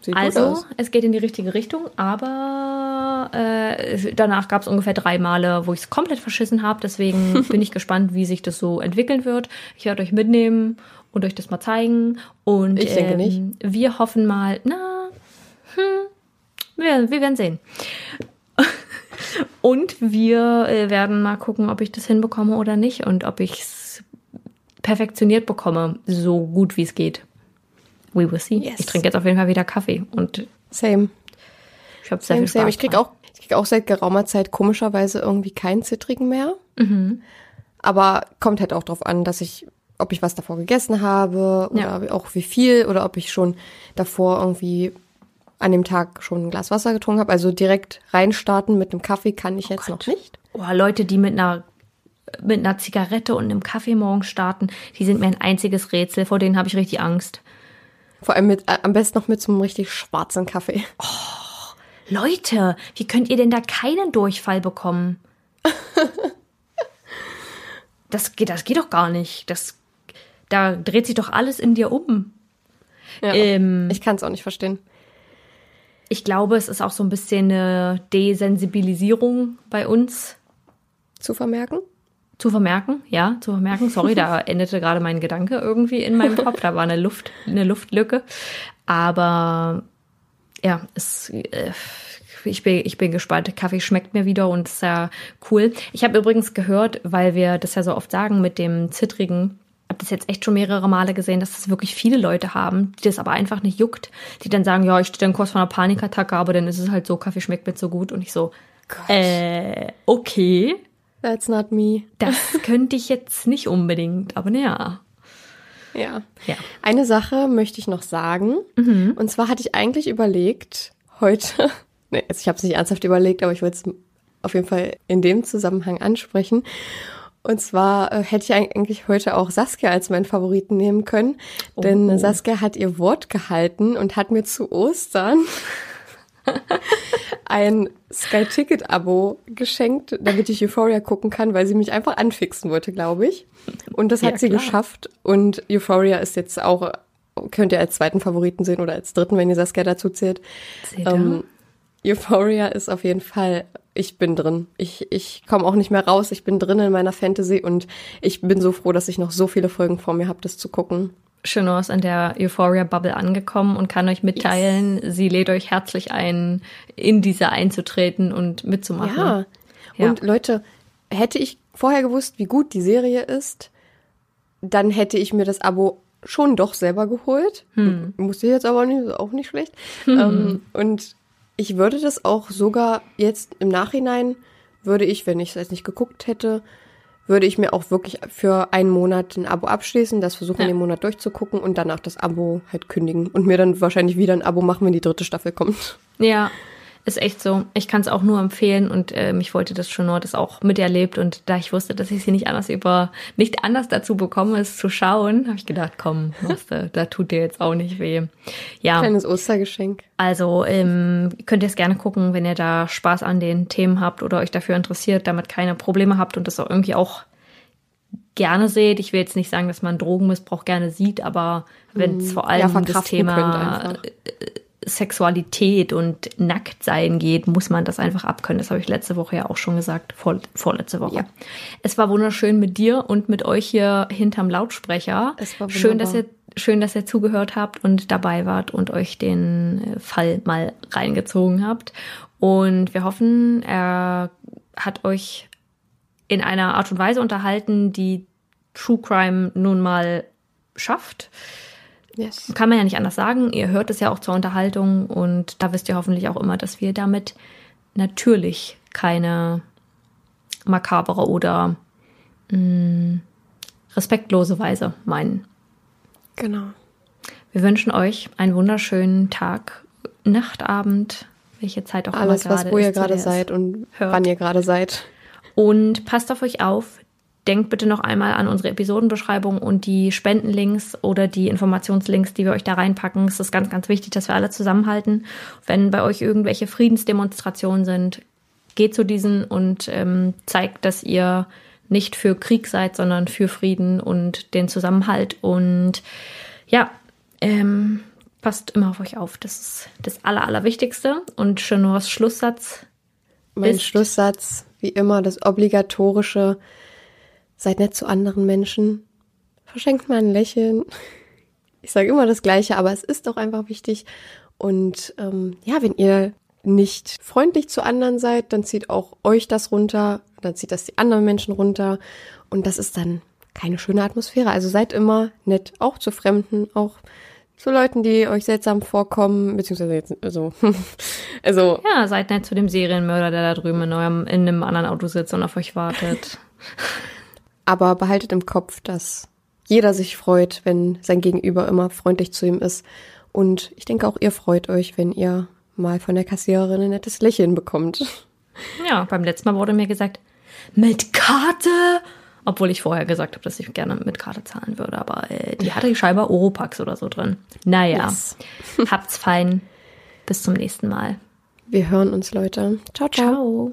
Sieht 0.00 0.16
Also, 0.16 0.64
es 0.78 0.90
geht 0.90 1.04
in 1.04 1.12
die 1.12 1.18
richtige 1.18 1.52
Richtung, 1.52 1.90
aber 1.96 3.28
äh, 3.34 4.14
danach 4.14 4.48
gab 4.48 4.62
es 4.62 4.68
ungefähr 4.68 4.94
drei 4.94 5.18
Male, 5.18 5.66
wo 5.66 5.74
ich 5.74 5.80
es 5.80 5.90
komplett 5.90 6.20
verschissen 6.20 6.62
habe. 6.62 6.80
Deswegen 6.82 7.44
bin 7.50 7.60
ich 7.60 7.70
gespannt, 7.70 8.14
wie 8.14 8.24
sich 8.24 8.40
das 8.40 8.58
so 8.58 8.80
entwickeln 8.80 9.26
wird. 9.26 9.50
Ich 9.76 9.84
werde 9.84 10.02
euch 10.02 10.12
mitnehmen 10.12 10.78
und 11.12 11.26
euch 11.26 11.34
das 11.34 11.50
mal 11.50 11.60
zeigen. 11.60 12.18
Und 12.44 12.82
Ich 12.82 12.94
denke 12.94 13.12
ähm, 13.12 13.18
nicht. 13.18 13.42
wir 13.62 13.98
hoffen 13.98 14.24
mal, 14.24 14.60
na, 14.64 15.10
hm, 15.74 16.06
wir, 16.76 17.10
wir 17.10 17.20
werden 17.20 17.36
sehen. 17.36 17.58
Und 19.62 19.96
wir 20.00 20.66
äh, 20.68 20.90
werden 20.90 21.22
mal 21.22 21.36
gucken, 21.36 21.68
ob 21.68 21.80
ich 21.80 21.92
das 21.92 22.06
hinbekomme 22.06 22.56
oder 22.56 22.76
nicht 22.76 23.06
und 23.06 23.24
ob 23.24 23.40
ich 23.40 23.60
es 23.60 24.02
perfektioniert 24.82 25.44
bekomme, 25.46 25.98
so 26.06 26.46
gut 26.46 26.76
wie 26.76 26.82
es 26.82 26.94
geht. 26.94 27.22
We 28.14 28.30
will 28.30 28.40
see. 28.40 28.56
Yes. 28.56 28.80
Ich 28.80 28.86
trinke 28.86 29.06
jetzt 29.08 29.16
auf 29.16 29.24
jeden 29.24 29.36
Fall 29.36 29.48
wieder 29.48 29.64
Kaffee 29.64 30.04
und 30.12 30.46
Same. 30.70 31.10
ich 32.02 32.10
habe 32.10 32.22
sehr 32.22 32.36
Same, 32.36 32.40
viel 32.40 32.48
Spaß 32.48 32.52
same. 32.60 32.68
Ich 32.70 32.78
krieg 32.78 32.90
dran. 32.92 33.00
auch, 33.04 33.10
ich 33.34 33.40
krieg 33.40 33.52
auch 33.52 33.66
seit 33.66 33.86
geraumer 33.86 34.24
Zeit 34.24 34.50
komischerweise 34.50 35.18
irgendwie 35.20 35.50
keinen 35.52 35.82
Zittrigen 35.82 36.28
mehr. 36.28 36.54
Mhm. 36.78 37.22
Aber 37.82 38.22
kommt 38.40 38.60
halt 38.60 38.72
auch 38.72 38.82
drauf 38.82 39.04
an, 39.06 39.24
dass 39.24 39.40
ich, 39.42 39.66
ob 39.98 40.12
ich 40.12 40.22
was 40.22 40.34
davor 40.34 40.56
gegessen 40.56 41.02
habe 41.02 41.68
oder 41.70 42.02
Ja. 42.06 42.12
auch 42.12 42.34
wie 42.34 42.42
viel 42.42 42.86
oder 42.86 43.04
ob 43.04 43.16
ich 43.16 43.30
schon 43.32 43.56
davor 43.94 44.40
irgendwie 44.40 44.92
an 45.60 45.72
dem 45.72 45.84
Tag 45.84 46.22
schon 46.22 46.46
ein 46.46 46.50
Glas 46.50 46.70
Wasser 46.70 46.92
getrunken 46.92 47.20
habe. 47.20 47.32
Also 47.32 47.52
direkt 47.52 48.00
reinstarten 48.12 48.76
mit 48.78 48.92
einem 48.92 49.02
Kaffee 49.02 49.32
kann 49.32 49.58
ich 49.58 49.68
jetzt 49.68 49.88
noch 49.88 50.04
nicht. 50.06 50.38
Oh, 50.52 50.64
Leute, 50.72 51.04
die 51.04 51.18
mit 51.18 51.32
einer 51.34 51.62
mit 52.42 52.60
einer 52.60 52.78
Zigarette 52.78 53.34
und 53.34 53.44
einem 53.44 53.62
Kaffee 53.62 53.96
morgens 53.96 54.28
starten, 54.28 54.68
die 54.98 55.04
sind 55.04 55.18
mir 55.18 55.26
ein 55.26 55.40
einziges 55.40 55.92
Rätsel, 55.92 56.24
vor 56.24 56.38
denen 56.38 56.56
habe 56.56 56.68
ich 56.68 56.76
richtig 56.76 57.00
Angst. 57.00 57.40
Vor 58.22 58.36
allem 58.36 58.46
mit, 58.46 58.68
äh, 58.68 58.78
am 58.82 58.92
besten 58.92 59.18
noch 59.18 59.28
mit 59.28 59.42
so 59.42 59.50
einem 59.50 59.60
richtig 59.60 59.92
schwarzen 59.92 60.46
Kaffee. 60.46 60.84
Leute, 62.08 62.76
wie 62.94 63.06
könnt 63.06 63.30
ihr 63.30 63.36
denn 63.36 63.50
da 63.50 63.60
keinen 63.60 64.12
Durchfall 64.12 64.60
bekommen? 64.60 65.18
das 68.10 68.36
geht, 68.36 68.48
das 68.48 68.64
geht 68.64 68.76
doch 68.76 68.90
gar 68.90 69.10
nicht. 69.10 69.50
Das, 69.50 69.76
da 70.48 70.76
dreht 70.76 71.06
sich 71.06 71.16
doch 71.16 71.30
alles 71.30 71.58
in 71.58 71.74
dir 71.74 71.90
um. 71.90 72.32
Ja. 73.22 73.34
Ähm, 73.34 73.88
ich 73.90 74.00
kann 74.00 74.16
es 74.16 74.22
auch 74.22 74.30
nicht 74.30 74.44
verstehen. 74.44 74.78
Ich 76.12 76.24
glaube, 76.24 76.56
es 76.56 76.68
ist 76.68 76.82
auch 76.82 76.90
so 76.90 77.04
ein 77.04 77.08
bisschen 77.08 77.50
eine 77.52 78.02
Desensibilisierung 78.12 79.58
bei 79.70 79.86
uns 79.86 80.36
Zu 81.18 81.34
vermerken? 81.34 81.78
zu 82.40 82.50
vermerken. 82.50 83.02
Ja, 83.08 83.36
zu 83.40 83.52
vermerken. 83.52 83.90
Sorry, 83.90 84.14
da 84.14 84.40
endete 84.46 84.80
gerade 84.80 85.00
mein 85.00 85.20
Gedanke 85.20 85.56
irgendwie 85.56 86.02
in 86.02 86.16
meinem 86.16 86.36
Kopf. 86.36 86.60
Da 86.60 86.74
war 86.74 86.82
eine 86.82 86.96
Luft, 86.96 87.30
eine 87.46 87.64
Luftlücke. 87.64 88.22
Aber 88.86 89.82
ja, 90.64 90.80
es, 90.94 91.30
äh, 91.30 91.72
ich 92.44 92.62
bin, 92.62 92.82
ich 92.84 92.98
bin 92.98 93.12
gespannt. 93.12 93.54
Kaffee 93.56 93.80
schmeckt 93.80 94.14
mir 94.14 94.24
wieder 94.24 94.48
und 94.48 94.68
ist 94.68 94.82
ja 94.82 95.10
cool. 95.50 95.72
Ich 95.92 96.02
habe 96.02 96.18
übrigens 96.18 96.54
gehört, 96.54 97.00
weil 97.04 97.34
wir 97.34 97.58
das 97.58 97.74
ja 97.74 97.82
so 97.82 97.94
oft 97.94 98.10
sagen 98.10 98.40
mit 98.40 98.58
dem 98.58 98.90
Zittrigen, 98.90 99.59
habe 99.90 99.98
das 99.98 100.10
jetzt 100.10 100.28
echt 100.28 100.44
schon 100.44 100.54
mehrere 100.54 100.88
Male 100.88 101.12
gesehen, 101.12 101.40
dass 101.40 101.52
das 101.52 101.68
wirklich 101.68 101.94
viele 101.94 102.16
Leute 102.16 102.54
haben, 102.54 102.92
die 103.00 103.08
das 103.08 103.18
aber 103.18 103.32
einfach 103.32 103.62
nicht 103.62 103.78
juckt, 103.78 104.10
die 104.42 104.48
dann 104.48 104.64
sagen, 104.64 104.84
ja, 104.84 105.00
ich 105.00 105.08
stehe 105.08 105.18
dann 105.18 105.32
kurz 105.32 105.50
vor 105.50 105.60
einer 105.60 105.68
Panikattacke, 105.68 106.36
aber 106.36 106.52
dann 106.52 106.68
ist 106.68 106.78
es 106.78 106.90
halt 106.90 107.06
so, 107.06 107.16
Kaffee 107.16 107.40
schmeckt 107.40 107.66
mir 107.66 107.76
so 107.76 107.88
gut 107.88 108.12
und 108.12 108.22
ich 108.22 108.32
so, 108.32 108.52
äh, 109.08 109.88
okay, 110.06 110.76
That's 111.22 111.48
not 111.48 111.72
me. 111.72 112.04
das 112.18 112.36
könnte 112.62 112.96
ich 112.96 113.08
jetzt 113.08 113.46
nicht 113.46 113.68
unbedingt, 113.68 114.36
aber 114.36 114.50
naja. 114.50 115.00
Ja. 115.92 116.22
Ja. 116.46 116.54
Eine 116.82 117.04
Sache 117.04 117.48
möchte 117.48 117.80
ich 117.80 117.88
noch 117.88 118.02
sagen. 118.02 118.58
Und 118.76 119.28
zwar 119.28 119.48
hatte 119.48 119.60
ich 119.60 119.74
eigentlich 119.74 120.08
überlegt, 120.08 120.92
heute, 121.20 121.68
nee, 122.10 122.22
also 122.28 122.40
ich 122.40 122.48
habe 122.48 122.56
es 122.56 122.62
nicht 122.62 122.76
ernsthaft 122.76 123.02
überlegt, 123.02 123.42
aber 123.42 123.52
ich 123.52 123.60
wollte 123.60 123.76
es 123.76 123.94
auf 124.42 124.54
jeden 124.54 124.68
Fall 124.68 124.96
in 125.08 125.20
dem 125.20 125.42
Zusammenhang 125.42 126.00
ansprechen. 126.00 126.62
Und 127.42 127.60
zwar 127.60 128.12
äh, 128.12 128.22
hätte 128.22 128.44
ich 128.44 128.52
eigentlich 128.52 129.08
heute 129.08 129.36
auch 129.36 129.50
Saskia 129.50 129.90
als 129.90 130.10
meinen 130.10 130.26
Favoriten 130.26 130.76
nehmen 130.76 131.04
können, 131.06 131.36
denn 131.76 132.10
Oh. 132.10 132.18
Saskia 132.18 132.60
hat 132.60 132.76
ihr 132.76 132.98
Wort 132.98 133.30
gehalten 133.30 133.96
und 133.96 134.16
hat 134.16 134.30
mir 134.30 134.44
zu 134.44 134.70
Ostern 134.70 135.38
ein 137.46 137.88
Sky-Ticket-Abo 138.12 139.38
geschenkt, 139.46 140.18
damit 140.20 140.48
ich 140.48 140.62
Euphoria 140.64 141.00
gucken 141.00 141.30
kann, 141.30 141.54
weil 141.54 141.66
sie 141.66 141.74
mich 141.74 141.92
einfach 141.92 142.16
anfixen 142.16 142.70
wollte, 142.70 142.92
glaube 142.92 143.26
ich. 143.26 143.46
Und 143.92 144.10
das 144.12 144.22
hat 144.22 144.32
Ja, 144.32 144.38
sie 144.38 144.48
klar. 144.48 144.60
geschafft. 144.60 145.08
Und 145.22 145.62
Euphoria 145.70 146.18
ist 146.18 146.36
jetzt 146.36 146.60
auch, 146.62 146.92
könnt 147.50 147.72
ihr 147.72 147.80
als 147.80 147.94
zweiten 147.96 148.20
Favoriten 148.20 148.64
sehen 148.64 148.80
oder 148.80 148.92
als 148.94 149.12
dritten, 149.14 149.36
wenn 149.36 149.48
ihr 149.48 149.56
Saskia 149.56 149.84
dazu 149.84 150.08
zählt. 150.10 150.40
Ähm, 150.96 151.44
Euphoria 152.04 152.68
ist 152.68 152.88
auf 152.88 153.04
jeden 153.04 153.20
Fall, 153.20 153.64
ich 153.94 154.18
bin 154.18 154.36
drin. 154.36 154.66
Ich, 154.76 155.06
ich 155.10 155.42
komme 155.46 155.64
auch 155.64 155.74
nicht 155.74 155.90
mehr 155.90 156.06
raus. 156.06 156.32
Ich 156.32 156.44
bin 156.44 156.58
drin 156.58 156.78
in 156.78 156.92
meiner 156.92 157.12
Fantasy 157.12 157.60
und 157.62 157.86
ich 158.20 158.40
bin 158.40 158.60
so 158.60 158.72
froh, 158.72 158.92
dass 158.92 159.08
ich 159.08 159.18
noch 159.18 159.30
so 159.30 159.46
viele 159.46 159.68
Folgen 159.68 159.98
vor 159.98 160.14
mir 160.14 160.28
habe, 160.28 160.40
das 160.40 160.56
zu 160.56 160.68
gucken. 160.68 161.10
Chino 161.42 161.78
ist 161.78 161.90
an 161.90 162.00
der 162.00 162.34
Euphoria-Bubble 162.38 163.16
angekommen 163.16 163.76
und 163.76 163.88
kann 163.88 164.08
euch 164.08 164.22
mitteilen, 164.22 165.00
sie 165.10 165.28
lädt 165.28 165.48
euch 165.48 165.70
herzlich 165.70 166.12
ein, 166.12 166.62
in 166.96 167.22
diese 167.22 167.50
einzutreten 167.50 168.32
und 168.32 168.64
mitzumachen. 168.64 169.16
Ja. 169.16 169.46
Ja. 169.96 170.10
Und 170.10 170.22
Leute, 170.22 170.62
hätte 171.10 171.38
ich 171.38 171.58
vorher 171.74 172.02
gewusst, 172.02 172.38
wie 172.38 172.44
gut 172.44 172.74
die 172.74 172.82
Serie 172.82 173.22
ist, 173.22 173.70
dann 174.60 174.90
hätte 174.90 175.18
ich 175.18 175.32
mir 175.32 175.44
das 175.44 175.60
Abo 175.60 176.02
schon 176.24 176.56
doch 176.56 176.74
selber 176.74 177.06
geholt. 177.06 177.64
Hm. 177.74 178.12
Musste 178.18 178.46
ich 178.46 178.52
jetzt 178.52 178.66
aber 178.66 178.84
nicht, 178.84 179.10
auch 179.12 179.32
nicht 179.32 179.48
schlecht. 179.48 179.72
Ähm, 180.06 180.62
und 180.72 181.16
ich 181.60 181.76
würde 181.76 182.00
das 182.00 182.24
auch 182.24 182.48
sogar 182.50 183.02
jetzt 183.18 183.54
im 183.58 183.68
Nachhinein, 183.68 184.36
würde 184.82 185.04
ich, 185.04 185.26
wenn 185.26 185.40
ich 185.40 185.50
es 185.50 185.54
jetzt 185.56 185.70
nicht 185.70 185.84
geguckt 185.84 186.26
hätte, 186.26 186.62
würde 187.26 187.44
ich 187.46 187.58
mir 187.58 187.74
auch 187.74 187.90
wirklich 187.90 188.18
für 188.28 188.72
einen 188.72 188.88
Monat 188.88 189.36
ein 189.36 189.46
Abo 189.46 189.66
abschließen, 189.66 190.20
das 190.22 190.34
versuchen, 190.34 190.62
Ja. 190.62 190.66
den 190.68 190.76
Monat 190.78 191.04
durchzugucken 191.04 191.60
und 191.60 191.76
danach 191.76 192.00
das 192.00 192.16
Abo 192.16 192.62
halt 192.72 192.88
kündigen 192.88 193.26
und 193.28 193.46
mir 193.46 193.58
dann 193.58 193.78
wahrscheinlich 193.80 194.16
wieder 194.16 194.32
ein 194.32 194.42
Abo 194.42 194.62
machen, 194.62 194.86
wenn 194.86 194.94
die 194.94 195.02
dritte 195.02 195.24
Staffel 195.24 195.52
kommt. 195.52 195.98
Ja, 196.18 196.50
ist 197.04 197.20
echt 197.20 197.42
so. 197.42 197.64
Ich 197.74 197.88
kann 197.88 198.00
es 198.00 198.08
auch 198.08 198.22
nur 198.22 198.38
empfehlen 198.38 198.90
und 198.90 199.12
ähm, 199.14 199.40
ich 199.40 199.54
wollte 199.54 199.74
das 199.74 199.88
schon 199.88 200.06
nur 200.06 200.20
das 200.20 200.34
auch 200.34 200.60
miterlebt 200.62 201.18
und 201.18 201.42
da 201.46 201.56
ich 201.56 201.72
wusste, 201.72 201.94
dass 201.94 202.10
ich 202.10 202.24
sie 202.24 202.30
nicht 202.30 202.46
anders 202.46 202.68
über 202.68 203.10
nicht 203.36 203.64
anders 203.64 203.88
dazu 203.88 204.16
bekomme, 204.16 204.58
es 204.58 204.76
zu 204.76 204.88
schauen, 204.88 205.46
habe 205.46 205.56
ich 205.56 205.66
gedacht, 205.66 205.94
komm, 205.98 206.34
du, 206.42 206.90
da 206.92 207.06
tut 207.06 207.30
dir 207.30 207.40
jetzt 207.40 207.60
auch 207.60 207.74
nicht 207.74 207.98
weh. 207.98 208.22
Ja, 208.80 209.00
Kleines 209.00 209.24
Ostergeschenk. 209.24 210.02
also 210.16 210.64
ähm, 210.64 211.30
könnt 211.46 211.62
ihr 211.62 211.68
es 211.68 211.76
gerne 211.76 211.96
gucken, 211.96 212.34
wenn 212.34 212.44
ihr 212.44 212.54
da 212.54 212.86
Spaß 212.86 213.22
an 213.22 213.40
den 213.40 213.68
Themen 213.68 214.00
habt 214.00 214.22
oder 214.22 214.38
euch 214.38 214.50
dafür 214.50 214.76
interessiert, 214.76 215.26
damit 215.26 215.48
keine 215.48 215.74
Probleme 215.74 216.18
habt 216.18 216.36
und 216.36 216.46
das 216.46 216.60
auch 216.60 216.68
irgendwie 216.68 216.94
auch 216.94 217.22
gerne 218.34 218.68
seht. 218.68 219.00
Ich 219.00 219.12
will 219.12 219.20
jetzt 219.20 219.36
nicht 219.36 219.50
sagen, 219.50 219.68
dass 219.68 219.82
man 219.82 219.98
Drogenmissbrauch 219.98 220.64
gerne 220.64 220.90
sieht, 220.90 221.22
aber 221.22 221.66
wenn 221.92 222.18
es 222.18 222.32
vor 222.32 222.48
allem 222.48 222.72
ja, 222.72 222.80
das 222.80 223.04
Thema. 223.04 223.94
Sexualität 224.84 225.92
und 225.92 226.30
Nacktsein 226.38 227.18
geht, 227.18 227.46
muss 227.46 227.68
man 227.68 227.84
das 227.84 227.98
einfach 227.98 228.24
abkönnen. 228.24 228.58
Das 228.58 228.70
habe 228.70 228.80
ich 228.80 228.88
letzte 228.88 229.16
Woche 229.16 229.36
ja 229.36 229.50
auch 229.50 229.56
schon 229.56 229.76
gesagt, 229.76 230.14
vor, 230.14 230.40
vorletzte 230.54 231.00
Woche. 231.00 231.16
Ja. 231.16 231.26
Es 231.82 231.98
war 231.98 232.08
wunderschön 232.08 232.58
mit 232.58 232.78
dir 232.78 233.04
und 233.08 233.28
mit 233.28 233.44
euch 233.44 233.66
hier 233.66 234.08
hinterm 234.10 234.48
Lautsprecher. 234.48 235.34
Es 235.36 235.60
war 235.60 235.68
schön, 235.68 235.98
dass 235.98 236.14
ihr 236.14 236.24
schön, 236.56 236.80
dass 236.80 236.96
ihr 236.96 237.06
zugehört 237.06 237.56
habt 237.56 237.84
und 237.84 238.10
dabei 238.10 238.46
wart 238.46 238.72
und 238.72 238.90
euch 238.90 239.18
den 239.18 239.96
Fall 239.98 240.40
mal 240.44 240.72
reingezogen 240.90 241.66
habt. 241.66 241.92
Und 242.38 242.94
wir 242.94 243.04
hoffen, 243.04 243.62
er 243.62 244.30
hat 244.76 245.04
euch 245.04 245.48
in 246.26 246.42
einer 246.42 246.74
Art 246.74 246.90
und 246.90 246.98
Weise 246.98 247.20
unterhalten, 247.20 247.92
die 247.92 248.26
True 248.74 248.98
Crime 249.02 249.52
nun 249.54 249.80
mal 249.80 250.24
schafft. 250.76 251.30
Yes. 252.16 252.52
Kann 252.54 252.68
man 252.68 252.78
ja 252.78 252.84
nicht 252.84 252.96
anders 252.96 253.14
sagen. 253.14 253.52
Ihr 253.52 253.68
hört 253.68 253.90
es 253.90 254.00
ja 254.00 254.10
auch 254.10 254.18
zur 254.18 254.34
Unterhaltung 254.34 255.06
und 255.06 255.62
da 255.62 255.72
wisst 255.72 255.88
ihr 255.88 255.96
hoffentlich 255.96 256.28
auch 256.28 256.36
immer, 256.36 256.56
dass 256.56 256.80
wir 256.80 256.92
damit 256.92 257.34
natürlich 257.94 258.76
keine 258.92 259.62
makabere 260.64 261.28
oder 261.28 261.76
mh, 262.50 262.58
mm, 262.58 263.20
respektlose 263.96 264.58
Weise 264.58 264.94
meinen. 265.04 265.46
Genau. 266.36 266.68
Wir 267.52 267.62
wünschen 267.62 267.90
euch 267.92 268.30
einen 268.36 268.54
wunderschönen 268.54 269.30
Tag, 269.30 269.84
Nachtabend, 270.24 271.26
welche 271.60 271.84
Zeit 271.84 272.08
auch 272.08 272.12
Alles, 272.12 272.44
immer 272.44 272.54
gerade 272.54 272.66
was, 272.66 272.72
wo 272.72 272.78
ihr 272.78 272.92
gerade 272.92 273.18
seid 273.18 273.50
und 273.50 273.86
hört. 273.92 274.12
wann 274.12 274.24
ihr 274.24 274.36
gerade 274.36 274.62
seid. 274.62 275.04
Und 275.54 276.04
passt 276.04 276.30
auf 276.30 276.42
euch 276.42 276.60
auf, 276.60 276.99
denkt 277.50 277.68
bitte 277.68 277.86
noch 277.86 277.98
einmal 277.98 278.34
an 278.34 278.46
unsere 278.46 278.68
Episodenbeschreibung 278.68 279.58
und 279.58 279.84
die 279.84 280.12
Spendenlinks 280.12 280.96
oder 281.02 281.26
die 281.26 281.48
Informationslinks, 281.48 282.32
die 282.32 282.44
wir 282.44 282.52
euch 282.52 282.62
da 282.62 282.74
reinpacken. 282.74 283.26
Es 283.26 283.40
ist 283.40 283.50
ganz, 283.50 283.68
ganz 283.68 283.88
wichtig, 283.88 284.12
dass 284.12 284.28
wir 284.28 284.36
alle 284.36 284.50
zusammenhalten. 284.50 285.26
Wenn 285.66 285.90
bei 285.90 286.00
euch 286.02 286.22
irgendwelche 286.22 286.68
Friedensdemonstrationen 286.68 287.84
sind, 287.84 288.22
geht 288.76 288.94
zu 288.94 289.04
diesen 289.04 289.42
und 289.42 289.88
ähm, 289.88 290.34
zeigt, 290.46 290.84
dass 290.84 291.02
ihr 291.02 291.48
nicht 291.88 292.14
für 292.14 292.36
Krieg 292.36 292.68
seid, 292.68 292.94
sondern 292.94 293.26
für 293.26 293.48
Frieden 293.48 293.98
und 294.00 294.54
den 294.54 294.68
Zusammenhalt. 294.68 295.36
Und 295.40 296.04
ja, 296.68 296.88
ähm, 297.40 298.04
passt 298.42 298.70
immer 298.76 298.90
auf 298.90 299.00
euch 299.00 299.16
auf. 299.16 299.38
Das 299.38 299.58
ist 299.58 299.88
das 300.00 300.24
Aller, 300.24 300.46
Allerwichtigste. 300.46 301.22
Und 301.34 301.58
Chenors 301.58 302.08
Schlusssatz. 302.08 302.86
Mein 303.56 303.80
Schlusssatz, 303.80 304.66
wie 304.78 304.90
immer, 304.90 305.20
das 305.20 305.44
obligatorische 305.44 306.58
Seid 307.60 307.78
nett 307.78 307.94
zu 307.94 308.06
anderen 308.06 308.46
Menschen. 308.46 309.06
Verschenkt 309.66 310.08
mal 310.08 310.16
ein 310.16 310.32
Lächeln. 310.32 310.82
Ich 311.82 311.92
sage 311.92 312.08
immer 312.08 312.24
das 312.24 312.40
Gleiche, 312.40 312.78
aber 312.78 312.90
es 312.90 313.04
ist 313.04 313.26
doch 313.26 313.36
einfach 313.36 313.68
wichtig. 313.68 314.06
Und 314.56 315.12
ähm, 315.18 315.58
ja, 315.64 315.82
wenn 315.82 315.92
ihr 315.92 316.32
nicht 316.62 317.18
freundlich 317.22 317.68
zu 317.68 317.82
anderen 317.82 318.18
seid, 318.18 318.54
dann 318.54 318.64
zieht 318.64 318.88
auch 318.88 319.18
euch 319.24 319.46
das 319.46 319.72
runter, 319.72 320.22
dann 320.40 320.54
zieht 320.54 320.72
das 320.72 320.84
die 320.84 320.96
anderen 320.96 321.26
Menschen 321.26 321.52
runter 321.52 321.98
und 322.48 322.66
das 322.66 322.78
ist 322.78 322.96
dann 322.96 323.20
keine 323.52 323.78
schöne 323.78 324.04
Atmosphäre. 324.04 324.48
Also 324.48 324.70
seid 324.70 324.94
immer 324.94 325.30
nett, 325.44 325.74
auch 325.80 325.98
zu 325.98 326.12
Fremden, 326.12 326.70
auch 326.72 326.94
zu 327.58 327.70
Leuten, 327.70 328.02
die 328.02 328.26
euch 328.26 328.46
seltsam 328.46 328.80
vorkommen, 328.80 329.58
beziehungsweise 329.58 329.92
jetzt, 329.92 330.16
also, 330.24 330.54
also. 331.42 331.82
Ja, 331.94 332.08
seid 332.08 332.30
nett 332.30 332.46
zu 332.46 332.54
dem 332.54 332.70
Serienmörder, 332.70 333.30
der 333.30 333.54
da 333.54 333.60
drüben 333.60 333.82
in 333.82 333.92
eurem, 333.92 334.26
in 334.26 334.48
einem 334.48 334.62
anderen 334.62 334.86
Auto 334.86 335.08
sitzt 335.08 335.34
und 335.34 335.42
auf 335.42 335.58
euch 335.58 335.76
wartet. 335.76 336.38
Aber 337.70 337.94
behaltet 337.94 338.32
im 338.32 338.46
Kopf, 338.46 338.80
dass 338.80 339.28
jeder 339.68 339.94
sich 339.94 340.16
freut, 340.16 340.60
wenn 340.64 340.98
sein 341.02 341.20
Gegenüber 341.20 341.68
immer 341.68 341.88
freundlich 341.88 342.32
zu 342.32 342.44
ihm 342.44 342.58
ist. 342.58 342.84
Und 343.30 343.70
ich 343.76 343.84
denke 343.84 344.08
auch 344.08 344.16
ihr 344.18 344.32
freut 344.32 344.68
euch, 344.68 344.98
wenn 344.98 345.12
ihr 345.12 345.46
mal 345.76 346.00
von 346.00 346.16
der 346.16 346.24
Kassiererin 346.24 346.80
ein 346.80 346.90
nettes 346.90 347.20
Lächeln 347.20 347.54
bekommt. 347.54 348.04
Ja, 348.86 349.04
beim 349.04 349.22
letzten 349.22 349.48
Mal 349.48 349.54
wurde 349.54 349.72
mir 349.72 349.86
gesagt, 349.86 350.18
mit 350.74 351.12
Karte? 351.12 351.70
Obwohl 352.44 352.70
ich 352.70 352.82
vorher 352.82 353.06
gesagt 353.06 353.36
habe, 353.36 353.44
dass 353.44 353.60
ich 353.60 353.72
gerne 353.72 353.94
mit 353.94 354.18
Karte 354.18 354.42
zahlen 354.42 354.78
würde, 354.78 354.98
aber 354.98 355.30
äh, 355.30 355.56
die 355.56 355.72
hatte 355.72 355.94
scheinbar 355.94 356.28
Oropax 356.28 356.80
oder 356.80 356.96
so 356.96 357.08
drin. 357.08 357.36
Naja, 357.64 358.06
yes. 358.08 358.36
habt's 358.90 359.16
fein. 359.16 359.60
Bis 360.26 360.42
zum 360.42 360.54
nächsten 360.54 360.88
Mal. 360.88 361.16
Wir 361.68 361.88
hören 361.88 362.12
uns, 362.12 362.34
Leute. 362.34 362.80
Ciao, 362.92 363.08
ciao. 363.08 363.32
ciao. 363.32 363.72